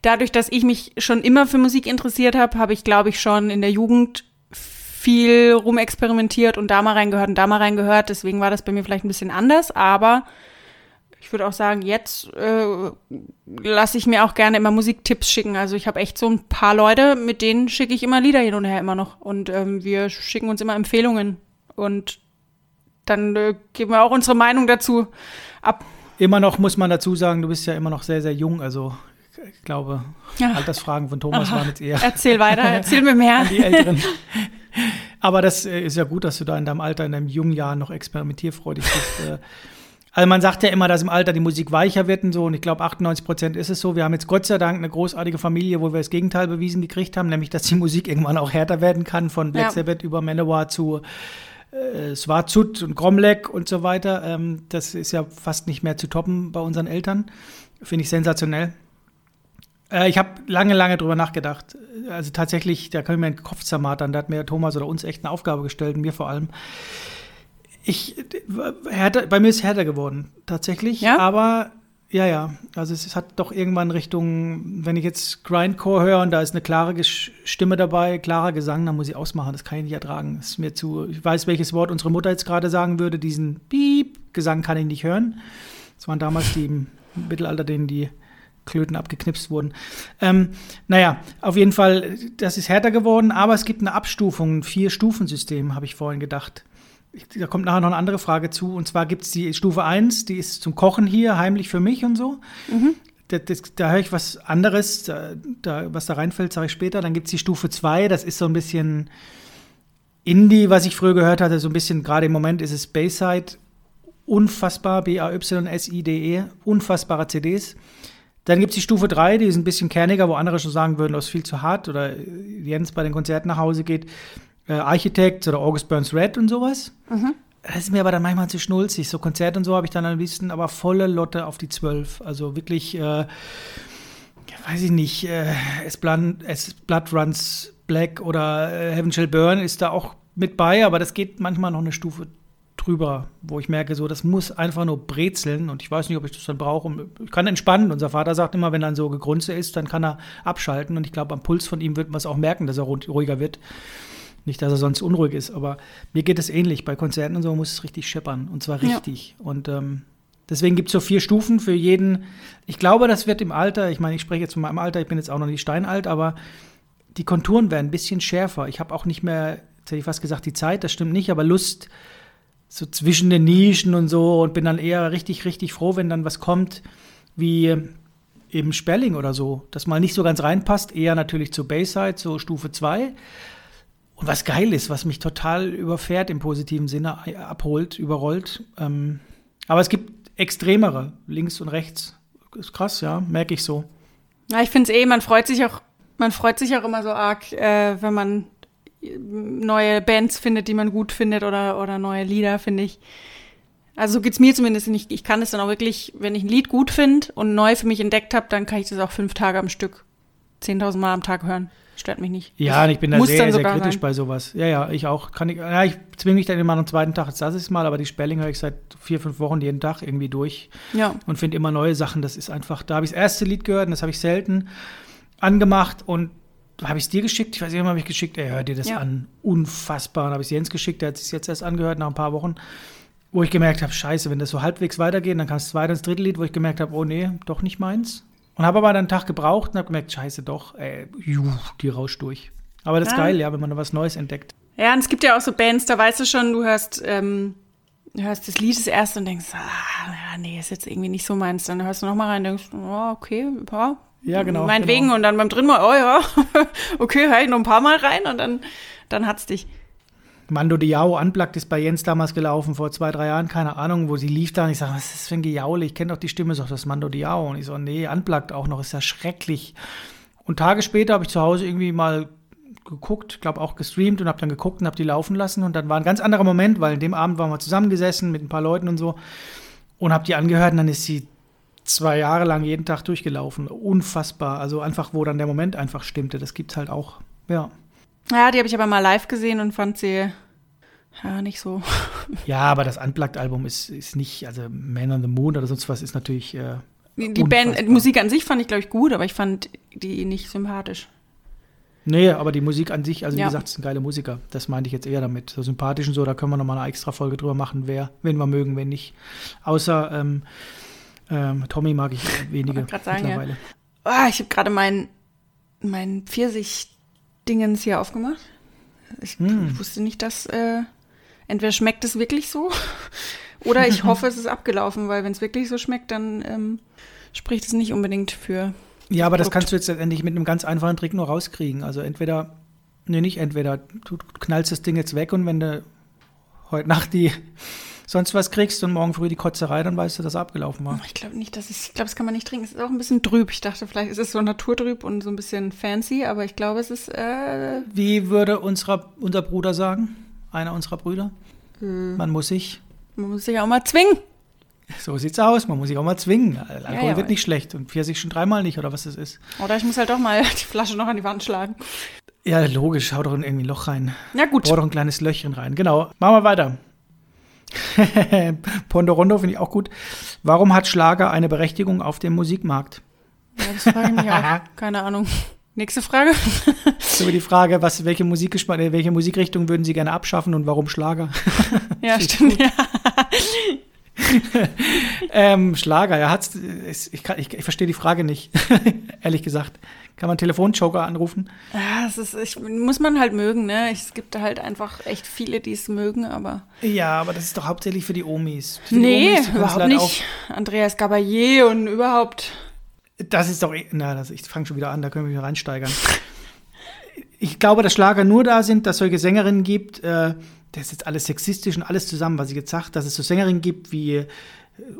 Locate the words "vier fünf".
219.00-219.38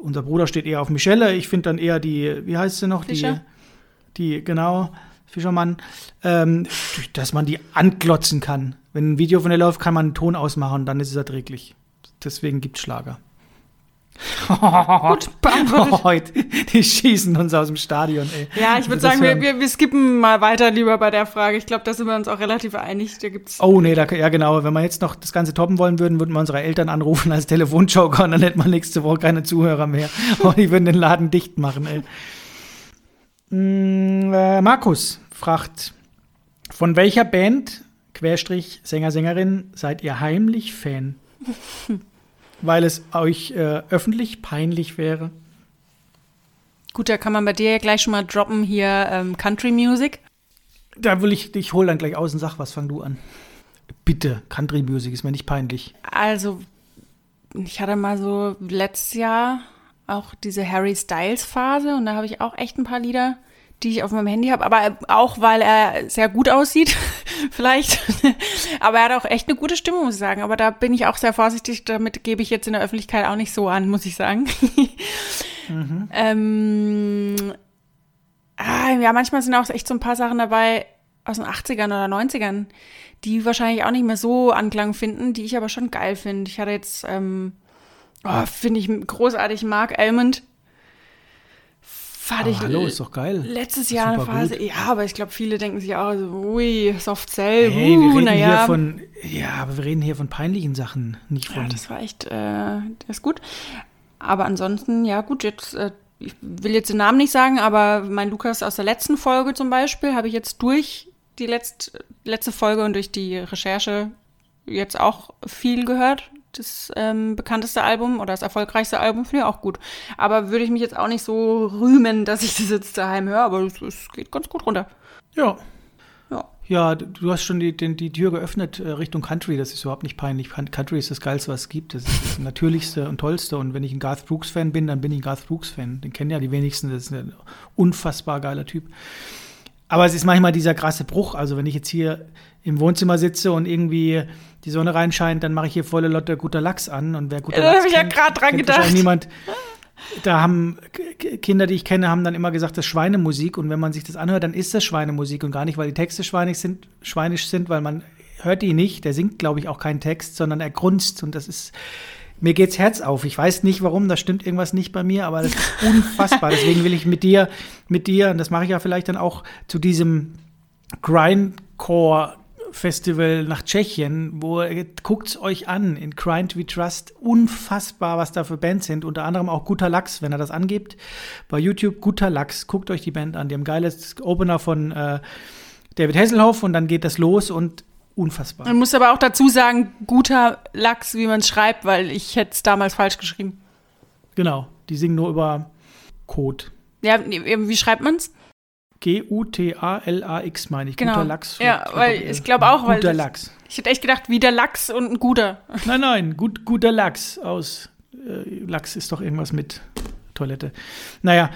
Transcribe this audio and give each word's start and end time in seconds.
unser 0.03 0.23
Bruder 0.23 0.47
steht 0.47 0.67
eher 0.67 0.81
auf 0.81 0.91
Michelle, 0.91 1.35
ich 1.35 1.49
finde 1.49 1.71
dann 1.71 1.79
eher 1.79 2.01
die, 2.01 2.47
wie 2.47 2.57
heißt 2.57 2.79
sie 2.79 2.89
noch? 2.89 3.05
Fischer? 3.05 3.45
Die, 4.17 4.43
genau, 4.45 4.91
Fischermann, 5.27 5.77
ähm, 6.23 6.67
dass 7.13 7.33
man 7.33 7.47
die 7.47 7.59
anklotzen 7.73 8.41
kann. 8.41 8.77
Wenn 8.93 9.13
ein 9.13 9.19
Video 9.19 9.41
von 9.41 9.51
ihr 9.51 9.59
läuft, 9.59 9.81
kann 9.81 9.95
man 9.95 10.07
einen 10.07 10.15
Ton 10.15 10.37
ausmachen 10.37 10.87
dann 10.87 11.01
ist 11.01 11.11
es 11.11 11.17
erträglich. 11.17 11.75
Deswegen 12.23 12.61
gibt 12.61 12.77
es 12.77 12.83
Schlager. 12.83 13.19
Gut. 14.49 15.29
Heute, 16.05 16.33
die 16.73 16.85
schießen 16.85 17.37
uns 17.37 17.53
aus 17.53 17.67
dem 17.67 17.77
Stadion, 17.77 18.29
ey. 18.39 18.47
Ja, 18.61 18.79
ich 18.79 18.89
würde 18.89 19.01
sagen, 19.01 19.21
wir, 19.21 19.41
wir, 19.41 19.59
wir 19.59 19.69
skippen 19.69 20.21
mal 20.21 20.41
weiter 20.41 20.71
lieber 20.71 20.97
bei 20.99 21.11
der 21.11 21.27
Frage. 21.27 21.57
Ich 21.57 21.67
glaube, 21.67 21.83
da 21.85 21.93
sind 21.93 22.07
wir 22.07 22.15
uns 22.15 22.29
auch 22.29 22.39
relativ 22.39 22.77
einig. 22.77 23.19
Da 23.19 23.29
gibt's 23.29 23.61
oh, 23.61 23.81
nee, 23.81 23.95
da, 23.95 24.07
ja 24.07 24.29
genau. 24.29 24.63
Wenn 24.63 24.73
wir 24.73 24.83
jetzt 24.83 25.03
noch 25.03 25.17
das 25.17 25.33
Ganze 25.33 25.53
toppen 25.53 25.79
wollen 25.79 25.99
würden, 25.99 26.21
würden 26.21 26.33
wir 26.33 26.39
unsere 26.39 26.63
Eltern 26.63 26.89
anrufen 26.89 27.33
als 27.33 27.47
Telefonjoker 27.47 28.25
und 28.25 28.31
dann 28.31 28.43
hätten 28.43 28.63
wir 28.63 28.69
nächste 28.69 29.03
Woche 29.03 29.19
keine 29.19 29.43
Zuhörer 29.43 29.89
mehr. 29.89 30.09
Und 30.41 30.57
die 30.59 30.71
würden 30.71 30.85
den 30.85 30.95
Laden 30.95 31.33
dicht 31.33 31.59
machen, 31.59 31.87
ey. 31.87 32.03
Mm, 33.51 34.33
äh, 34.33 34.61
Markus 34.63 35.21
fragt, 35.31 35.95
von 36.71 36.97
welcher 36.97 37.25
Band, 37.25 37.85
Querstrich, 38.15 38.81
Sänger, 38.85 39.11
Sängerin, 39.11 39.71
seid 39.75 40.03
ihr 40.03 40.21
heimlich 40.21 40.75
Fan? 40.75 41.17
weil 42.63 42.85
es 42.85 43.05
euch 43.13 43.53
äh, 43.53 43.83
öffentlich 43.91 44.43
peinlich 44.43 44.99
wäre? 44.99 45.31
Gut, 46.93 47.09
da 47.09 47.19
kann 47.19 47.33
man 47.33 47.45
bei 47.45 47.53
dir 47.53 47.73
ja 47.73 47.79
gleich 47.79 48.03
schon 48.03 48.13
mal 48.13 48.25
droppen 48.25 48.63
hier 48.63 49.09
ähm, 49.11 49.37
Country 49.37 49.73
Music. 49.73 50.21
Da 50.97 51.21
will 51.21 51.33
ich, 51.33 51.55
ich 51.57 51.73
hole 51.73 51.89
dann 51.89 51.99
gleich 51.99 52.17
aus 52.17 52.33
und 52.33 52.39
sag 52.39 52.59
was, 52.59 52.73
fang 52.73 52.89
du 52.89 53.03
an. 53.03 53.19
Bitte, 54.05 54.43
Country 54.49 54.83
Music 54.83 55.13
ist 55.13 55.25
mir 55.25 55.33
nicht 55.33 55.47
peinlich. 55.47 55.95
Also, 56.03 56.61
ich 57.53 57.81
hatte 57.81 57.97
mal 57.97 58.17
so 58.17 58.57
letztes 58.61 59.15
Jahr 59.15 59.61
auch 60.07 60.35
diese 60.35 60.71
Harry 60.71 60.95
Styles 60.97 61.45
Phase 61.45 61.95
und 61.97 62.07
da 62.07 62.15
habe 62.15 62.27
ich 62.27 62.41
auch 62.41 62.57
echt 62.57 62.79
ein 62.79 62.85
paar 62.85 63.01
Lieder 63.01 63.39
die 63.85 63.91
ich 63.91 64.03
auf 64.03 64.13
meinem 64.13 64.27
Handy 64.27 64.49
habe, 64.49 64.65
aber 64.65 64.97
auch, 65.09 65.41
weil 65.41 65.61
er 65.61 66.09
sehr 66.09 66.29
gut 66.29 66.49
aussieht, 66.49 66.97
vielleicht. 67.51 68.01
aber 68.81 68.99
er 68.99 69.05
hat 69.05 69.13
auch 69.13 69.31
echt 69.31 69.49
eine 69.49 69.57
gute 69.57 69.77
Stimme, 69.77 69.99
muss 69.99 70.15
ich 70.15 70.21
sagen. 70.21 70.43
Aber 70.43 70.57
da 70.57 70.71
bin 70.71 70.95
ich 70.95 71.07
auch 71.07 71.17
sehr 71.17 71.33
vorsichtig, 71.33 71.85
damit 71.85 72.25
gebe 72.25 72.43
ich 72.43 72.51
jetzt 72.51 72.67
in 72.67 72.73
der 72.73 72.83
Öffentlichkeit 72.83 73.27
auch 73.27 73.37
nicht 73.37 73.53
so 73.53 73.69
an, 73.69 73.89
muss 73.89 74.07
ich 74.07 74.17
sagen. 74.17 74.47
mhm. 75.69 76.09
ähm, 76.13 77.55
ah, 78.57 78.91
ja, 78.99 79.13
manchmal 79.13 79.43
sind 79.43 79.55
auch 79.55 79.69
echt 79.69 79.87
so 79.87 79.95
ein 79.95 80.01
paar 80.01 80.17
Sachen 80.17 80.39
dabei 80.39 80.87
aus 81.25 81.37
den 81.37 81.47
80ern 81.47 81.87
oder 81.87 82.07
90ern, 82.07 82.67
die 83.25 83.45
wahrscheinlich 83.45 83.85
auch 83.85 83.91
nicht 83.91 84.05
mehr 84.05 84.17
so 84.17 84.51
Anklang 84.51 84.95
finden, 84.95 85.33
die 85.33 85.45
ich 85.45 85.57
aber 85.57 85.69
schon 85.69 85.91
geil 85.91 86.17
finde. 86.17 86.51
Ich 86.51 86.59
hatte 86.61 86.71
jetzt, 86.71 87.05
ähm, 87.09 87.53
oh, 88.25 88.47
finde 88.47 88.81
ich 88.81 88.89
großartig, 89.07 89.63
Mark 89.63 89.99
Almond 89.99 90.43
Fand 92.25 92.47
ich 92.47 92.59
hallo, 92.59 92.87
ist 92.87 93.01
doch 93.01 93.11
geil. 93.11 93.45
Letztes 93.47 93.91
Jahr 93.91 94.15
eine 94.15 94.25
Phase, 94.25 94.57
gut. 94.57 94.67
ja, 94.67 94.75
aber 94.87 95.05
ich 95.05 95.13
glaube, 95.13 95.31
viele 95.31 95.59
denken 95.59 95.79
sich 95.79 95.95
auch 95.95 96.15
so, 96.15 96.25
ui, 96.25 96.95
Soft 96.99 97.29
Cell, 97.29 97.71
hey, 97.71 97.99
uh, 97.99 98.01
wir 98.01 98.15
reden 98.15 98.25
naja. 98.25 98.47
hier 98.47 98.59
von, 98.67 99.01
ja, 99.23 99.51
aber 99.61 99.77
wir 99.77 99.85
reden 99.85 100.01
hier 100.01 100.17
von 100.17 100.29
peinlichen 100.29 100.75
Sachen, 100.75 101.19
nicht 101.29 101.49
von. 101.49 101.65
Ja, 101.65 101.69
das 101.69 101.91
war 101.91 102.01
echt, 102.01 102.25
äh, 102.25 102.81
das 103.01 103.19
ist 103.19 103.21
gut. 103.21 103.43
Aber 104.19 104.47
ansonsten, 104.47 105.05
ja, 105.05 105.21
gut, 105.21 105.45
jetzt, 105.45 105.75
äh, 105.75 105.91
ich 106.19 106.35
will 106.41 106.73
jetzt 106.73 106.89
den 106.89 106.97
Namen 106.97 107.19
nicht 107.19 107.31
sagen, 107.31 107.59
aber 107.59 108.01
mein 108.01 108.31
Lukas 108.31 108.63
aus 108.63 108.77
der 108.77 108.87
letzten 108.87 109.19
Folge 109.19 109.53
zum 109.53 109.69
Beispiel 109.69 110.15
habe 110.15 110.27
ich 110.27 110.33
jetzt 110.33 110.63
durch 110.63 111.11
die 111.39 111.45
letzt, 111.45 111.93
letzte 112.25 112.53
Folge 112.53 112.87
und 112.87 112.95
durch 112.95 113.13
die 113.13 113.37
Recherche 113.37 114.11
jetzt 114.65 114.99
auch 114.99 115.29
viel 115.47 115.85
gehört 115.85 116.31
das 116.59 116.93
ähm, 116.97 117.37
bekannteste 117.37 117.83
Album 117.83 118.21
oder 118.21 118.33
das 118.33 118.43
erfolgreichste 118.43 119.01
Album 119.01 119.25
finde 119.25 119.45
ich 119.45 119.45
auch 119.45 119.61
gut. 119.61 119.79
Aber 120.17 120.51
würde 120.51 120.65
ich 120.65 120.71
mich 120.71 120.83
jetzt 120.83 120.97
auch 120.97 121.09
nicht 121.09 121.23
so 121.23 121.67
rühmen, 121.67 122.25
dass 122.25 122.43
ich 122.43 122.57
das 122.57 122.71
jetzt 122.71 122.99
daheim 122.99 123.29
höre, 123.29 123.41
aber 123.41 123.61
es, 123.63 124.09
geht 124.13 124.31
ganz 124.31 124.49
gut 124.49 124.67
runter. 124.67 124.89
Ja. 125.35 125.57
Ja. 126.31 126.49
Ja, 126.67 126.95
du 126.95 127.31
hast 127.31 127.43
schon 127.43 127.61
die, 127.61 127.77
die, 127.77 127.95
die 127.95 128.11
Tür 128.11 128.31
geöffnet 128.31 128.81
äh, 128.81 128.91
Richtung 128.91 129.21
Country. 129.21 129.57
Das 129.57 129.73
ist 129.73 129.83
überhaupt 129.83 130.03
nicht 130.03 130.17
peinlich. 130.17 130.49
Country 130.49 130.99
ist 130.99 131.11
das 131.11 131.21
Geilste, 131.21 131.53
was 131.53 131.63
es 131.63 131.69
gibt. 131.69 131.95
Das 131.95 132.05
ist 132.05 132.25
das 132.25 132.39
Natürlichste 132.39 133.09
und 133.09 133.19
Tollste. 133.19 133.59
Und 133.59 133.75
wenn 133.75 133.85
ich 133.85 133.93
ein 133.93 133.99
Garth 133.99 134.25
Brooks-Fan 134.27 134.73
bin, 134.73 134.87
dann 134.87 135.01
bin 135.01 135.13
ich 135.13 135.19
ein 135.19 135.23
Garth 135.23 135.47
Brooks-Fan. 135.47 136.01
Den 136.01 136.13
kennen 136.13 136.31
ja 136.31 136.39
die 136.39 136.51
wenigsten. 136.51 136.91
Das 136.91 137.05
ist 137.05 137.13
ein 137.13 137.35
unfassbar 137.77 138.41
geiler 138.41 138.65
Typ. 138.65 138.85
Aber 139.89 140.07
es 140.07 140.15
ist 140.15 140.25
manchmal 140.25 140.53
dieser 140.53 140.75
krasse 140.75 141.05
Bruch. 141.05 141.35
Also, 141.35 141.57
wenn 141.57 141.67
ich 141.67 141.75
jetzt 141.75 141.89
hier 141.89 142.27
im 142.63 142.81
Wohnzimmer 142.81 143.19
sitze 143.19 143.53
und 143.53 143.67
irgendwie 143.67 144.23
die 144.65 144.71
Sonne 144.71 144.95
reinscheint, 144.95 145.43
dann 145.45 145.53
mache 145.53 145.67
ich 145.67 145.75
hier 145.75 145.85
volle 145.85 146.09
Lotte 146.09 146.37
guter 146.37 146.61
Lachs 146.61 146.89
an. 146.89 147.15
Und 147.15 147.31
wer 147.31 147.41
guter 147.41 147.59
ja, 147.59 147.65
Lachs 147.65 147.75
Da 147.75 147.79
habe 147.81 147.89
ich 147.89 147.95
ja 147.95 148.03
gerade 148.03 148.35
dran 148.35 148.57
gedacht. 148.57 148.93
Niemand, 148.93 149.29
da 150.23 150.41
haben 150.41 150.79
Kinder, 151.43 151.67
die 151.67 151.75
ich 151.75 151.85
kenne, 151.85 152.09
haben 152.09 152.25
dann 152.25 152.35
immer 152.35 152.51
gesagt, 152.51 152.79
das 152.79 152.87
ist 152.87 152.91
Schweinemusik. 152.91 153.59
Und 153.59 153.69
wenn 153.71 153.81
man 153.81 153.93
sich 153.93 154.05
das 154.05 154.17
anhört, 154.17 154.43
dann 154.43 154.55
ist 154.55 154.73
das 154.75 154.85
Schweinemusik 154.85 155.45
und 155.45 155.51
gar 155.51 155.65
nicht, 155.65 155.77
weil 155.77 155.89
die 155.89 155.95
Texte 155.95 156.25
schweinisch 156.25 156.59
sind, 156.59 156.89
schweinisch 157.03 157.47
sind 157.47 157.69
weil 157.69 157.81
man 157.81 158.03
hört 158.41 158.63
die 158.63 158.75
nicht. 158.75 159.05
Der 159.05 159.15
singt, 159.15 159.39
glaube 159.39 159.61
ich, 159.61 159.69
auch 159.69 159.79
keinen 159.79 160.01
Text, 160.01 160.37
sondern 160.37 160.61
er 160.61 160.71
grunzt. 160.71 161.23
Und 161.23 161.35
das 161.35 161.49
ist, 161.49 161.73
mir 162.41 162.55
geht's 162.55 162.79
Herz 162.79 163.01
auf. 163.01 163.25
Ich 163.25 163.37
weiß 163.37 163.63
nicht 163.63 163.83
warum, 163.83 164.09
da 164.09 164.17
stimmt 164.17 164.45
irgendwas 164.45 164.73
nicht 164.73 164.93
bei 164.93 165.03
mir, 165.03 165.27
aber 165.27 165.43
das 165.43 165.55
ist 165.55 165.73
unfassbar. 165.83 166.51
Deswegen 166.51 166.85
will 166.85 166.93
ich 166.93 167.07
mit 167.07 167.23
dir, 167.23 167.49
mit 167.89 168.07
dir, 168.07 168.31
und 168.31 168.39
das 168.39 168.51
mache 168.51 168.65
ich 168.65 168.71
ja 168.71 168.79
vielleicht 168.81 169.09
dann 169.09 169.17
auch 169.17 169.45
zu 169.69 169.79
diesem 169.79 170.35
Grindcore 171.03 172.37
Festival 172.75 173.45
nach 173.45 173.63
Tschechien, 173.63 174.43
wo 174.43 174.63
guckt 175.05 175.41
euch 175.41 175.69
an 175.69 175.97
in 175.97 176.11
Grind 176.11 176.57
We 176.57 176.67
Trust. 176.67 177.15
Unfassbar, 177.21 178.19
was 178.19 178.33
da 178.33 178.43
für 178.43 178.57
Bands 178.57 178.87
sind. 178.87 179.05
Unter 179.05 179.25
anderem 179.25 179.49
auch 179.49 179.65
Guter 179.65 179.89
Lachs, 179.89 180.23
wenn 180.23 180.33
er 180.33 180.39
das 180.39 180.51
angibt. 180.51 180.97
Bei 181.49 181.59
YouTube 181.59 182.01
Guter 182.01 182.31
Lachs. 182.31 182.67
Guckt 182.67 182.91
euch 182.91 183.03
die 183.03 183.13
Band 183.13 183.37
an. 183.37 183.49
Die 183.49 183.55
haben 183.55 183.65
geiles 183.65 184.17
Opener 184.21 184.59
von 184.59 184.91
äh, 184.91 185.21
David 185.95 186.17
Hasselhoff 186.17 186.65
und 186.65 186.73
dann 186.73 186.89
geht 186.89 187.05
das 187.05 187.17
los 187.19 187.51
und 187.51 187.85
unfassbar. 188.17 188.67
Man 188.67 188.77
muss 188.77 188.95
aber 188.95 189.13
auch 189.13 189.19
dazu 189.19 189.49
sagen, 189.49 189.95
guter 190.07 190.59
Lachs, 190.73 191.15
wie 191.15 191.27
man 191.27 191.41
es 191.41 191.49
schreibt, 191.49 191.85
weil 191.85 192.11
ich 192.11 192.37
hätte 192.37 192.53
es 192.53 192.63
damals 192.63 192.95
falsch 192.95 193.19
geschrieben. 193.19 193.61
Genau, 194.35 194.69
die 194.89 194.97
singen 194.97 195.15
nur 195.15 195.29
über 195.31 195.71
Code. 196.27 196.65
Ja, 197.03 197.21
wie 197.27 197.77
schreibt 197.77 198.03
man 198.03 198.17
es? 198.17 198.33
G-U-T-A-L-A-X 199.01 200.71
meine 200.71 200.91
ich. 200.91 200.97
Genau. 200.97 201.13
Guter 201.15 201.27
Lachs. 201.27 201.59
Ja, 201.59 201.85
weil 201.93 202.23
ich 202.23 202.43
glaube 202.43 202.67
auch, 202.69 202.87
weil. 202.87 202.97
Guter 202.97 203.13
Lachs. 203.13 203.53
Ich 203.69 203.77
hätte 203.77 203.91
echt 203.91 204.01
gedacht, 204.01 204.29
wie 204.29 204.41
der 204.41 204.51
Lachs 204.51 204.89
und 204.89 205.11
ein 205.13 205.19
guter. 205.19 205.61
Nein, 205.85 206.01
nein, 206.01 206.37
gut, 206.37 206.65
guter 206.65 206.91
Lachs 206.91 207.39
aus. 207.39 207.91
Äh, 208.15 208.65
Lachs 208.67 208.97
ist 208.97 209.13
doch 209.13 209.21
irgendwas 209.21 209.53
mit 209.53 209.83
Toilette. 210.33 210.73
Naja, 211.23 211.51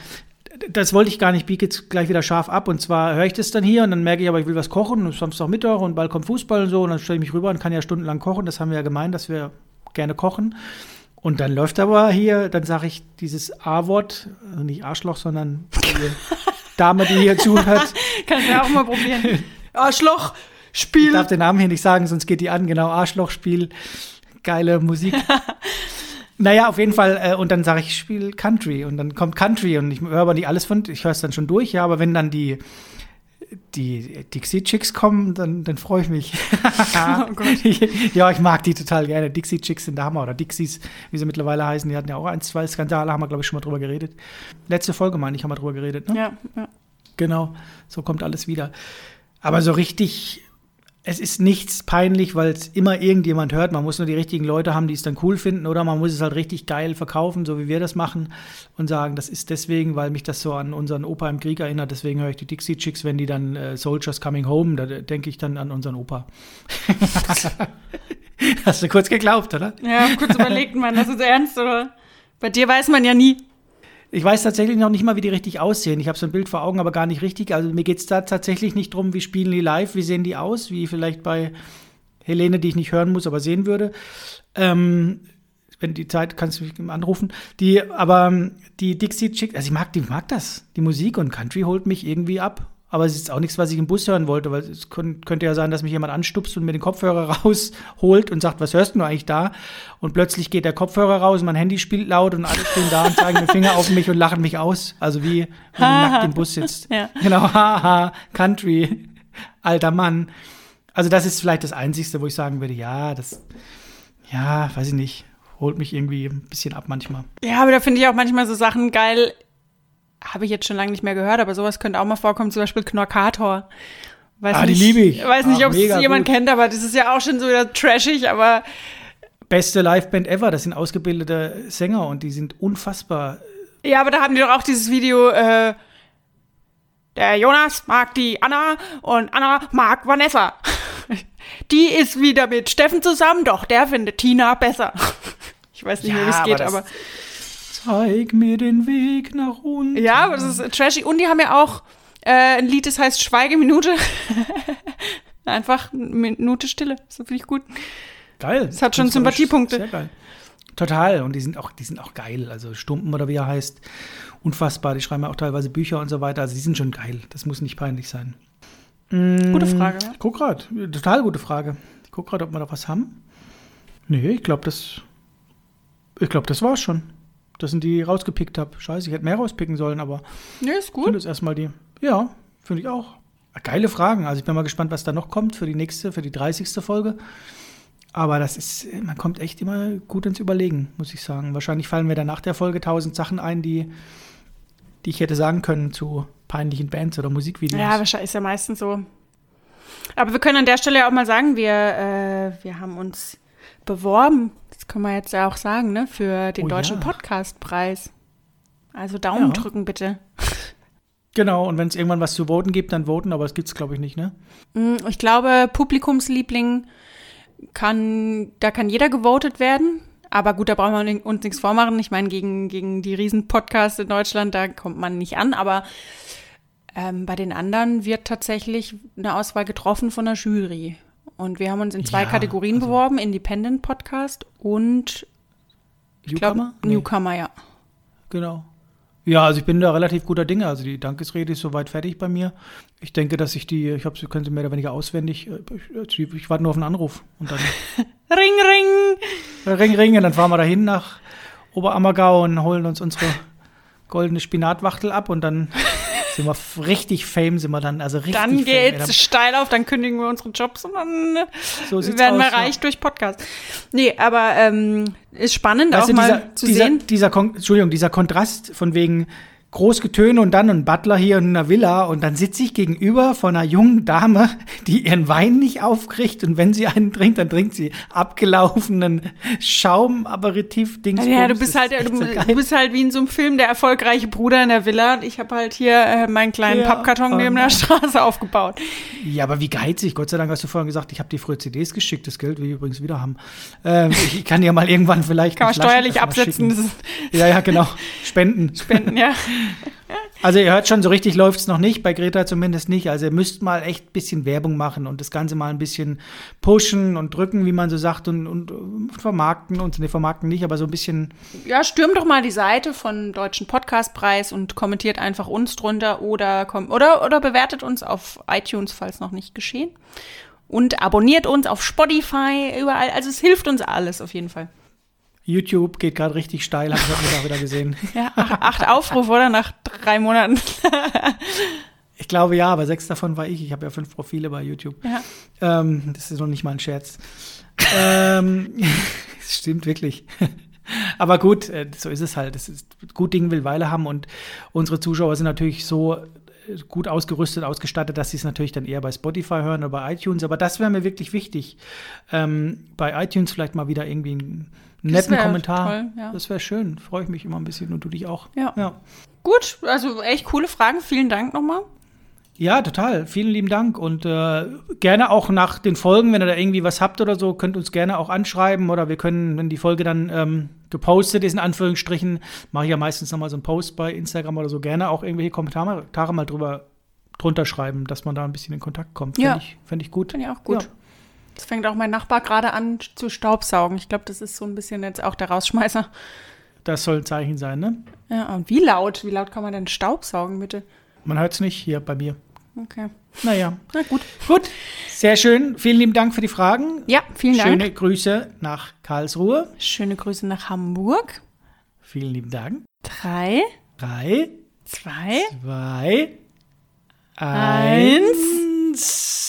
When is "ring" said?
248.30-248.53, 249.66-249.76, 249.78-249.97, 249.97-250.16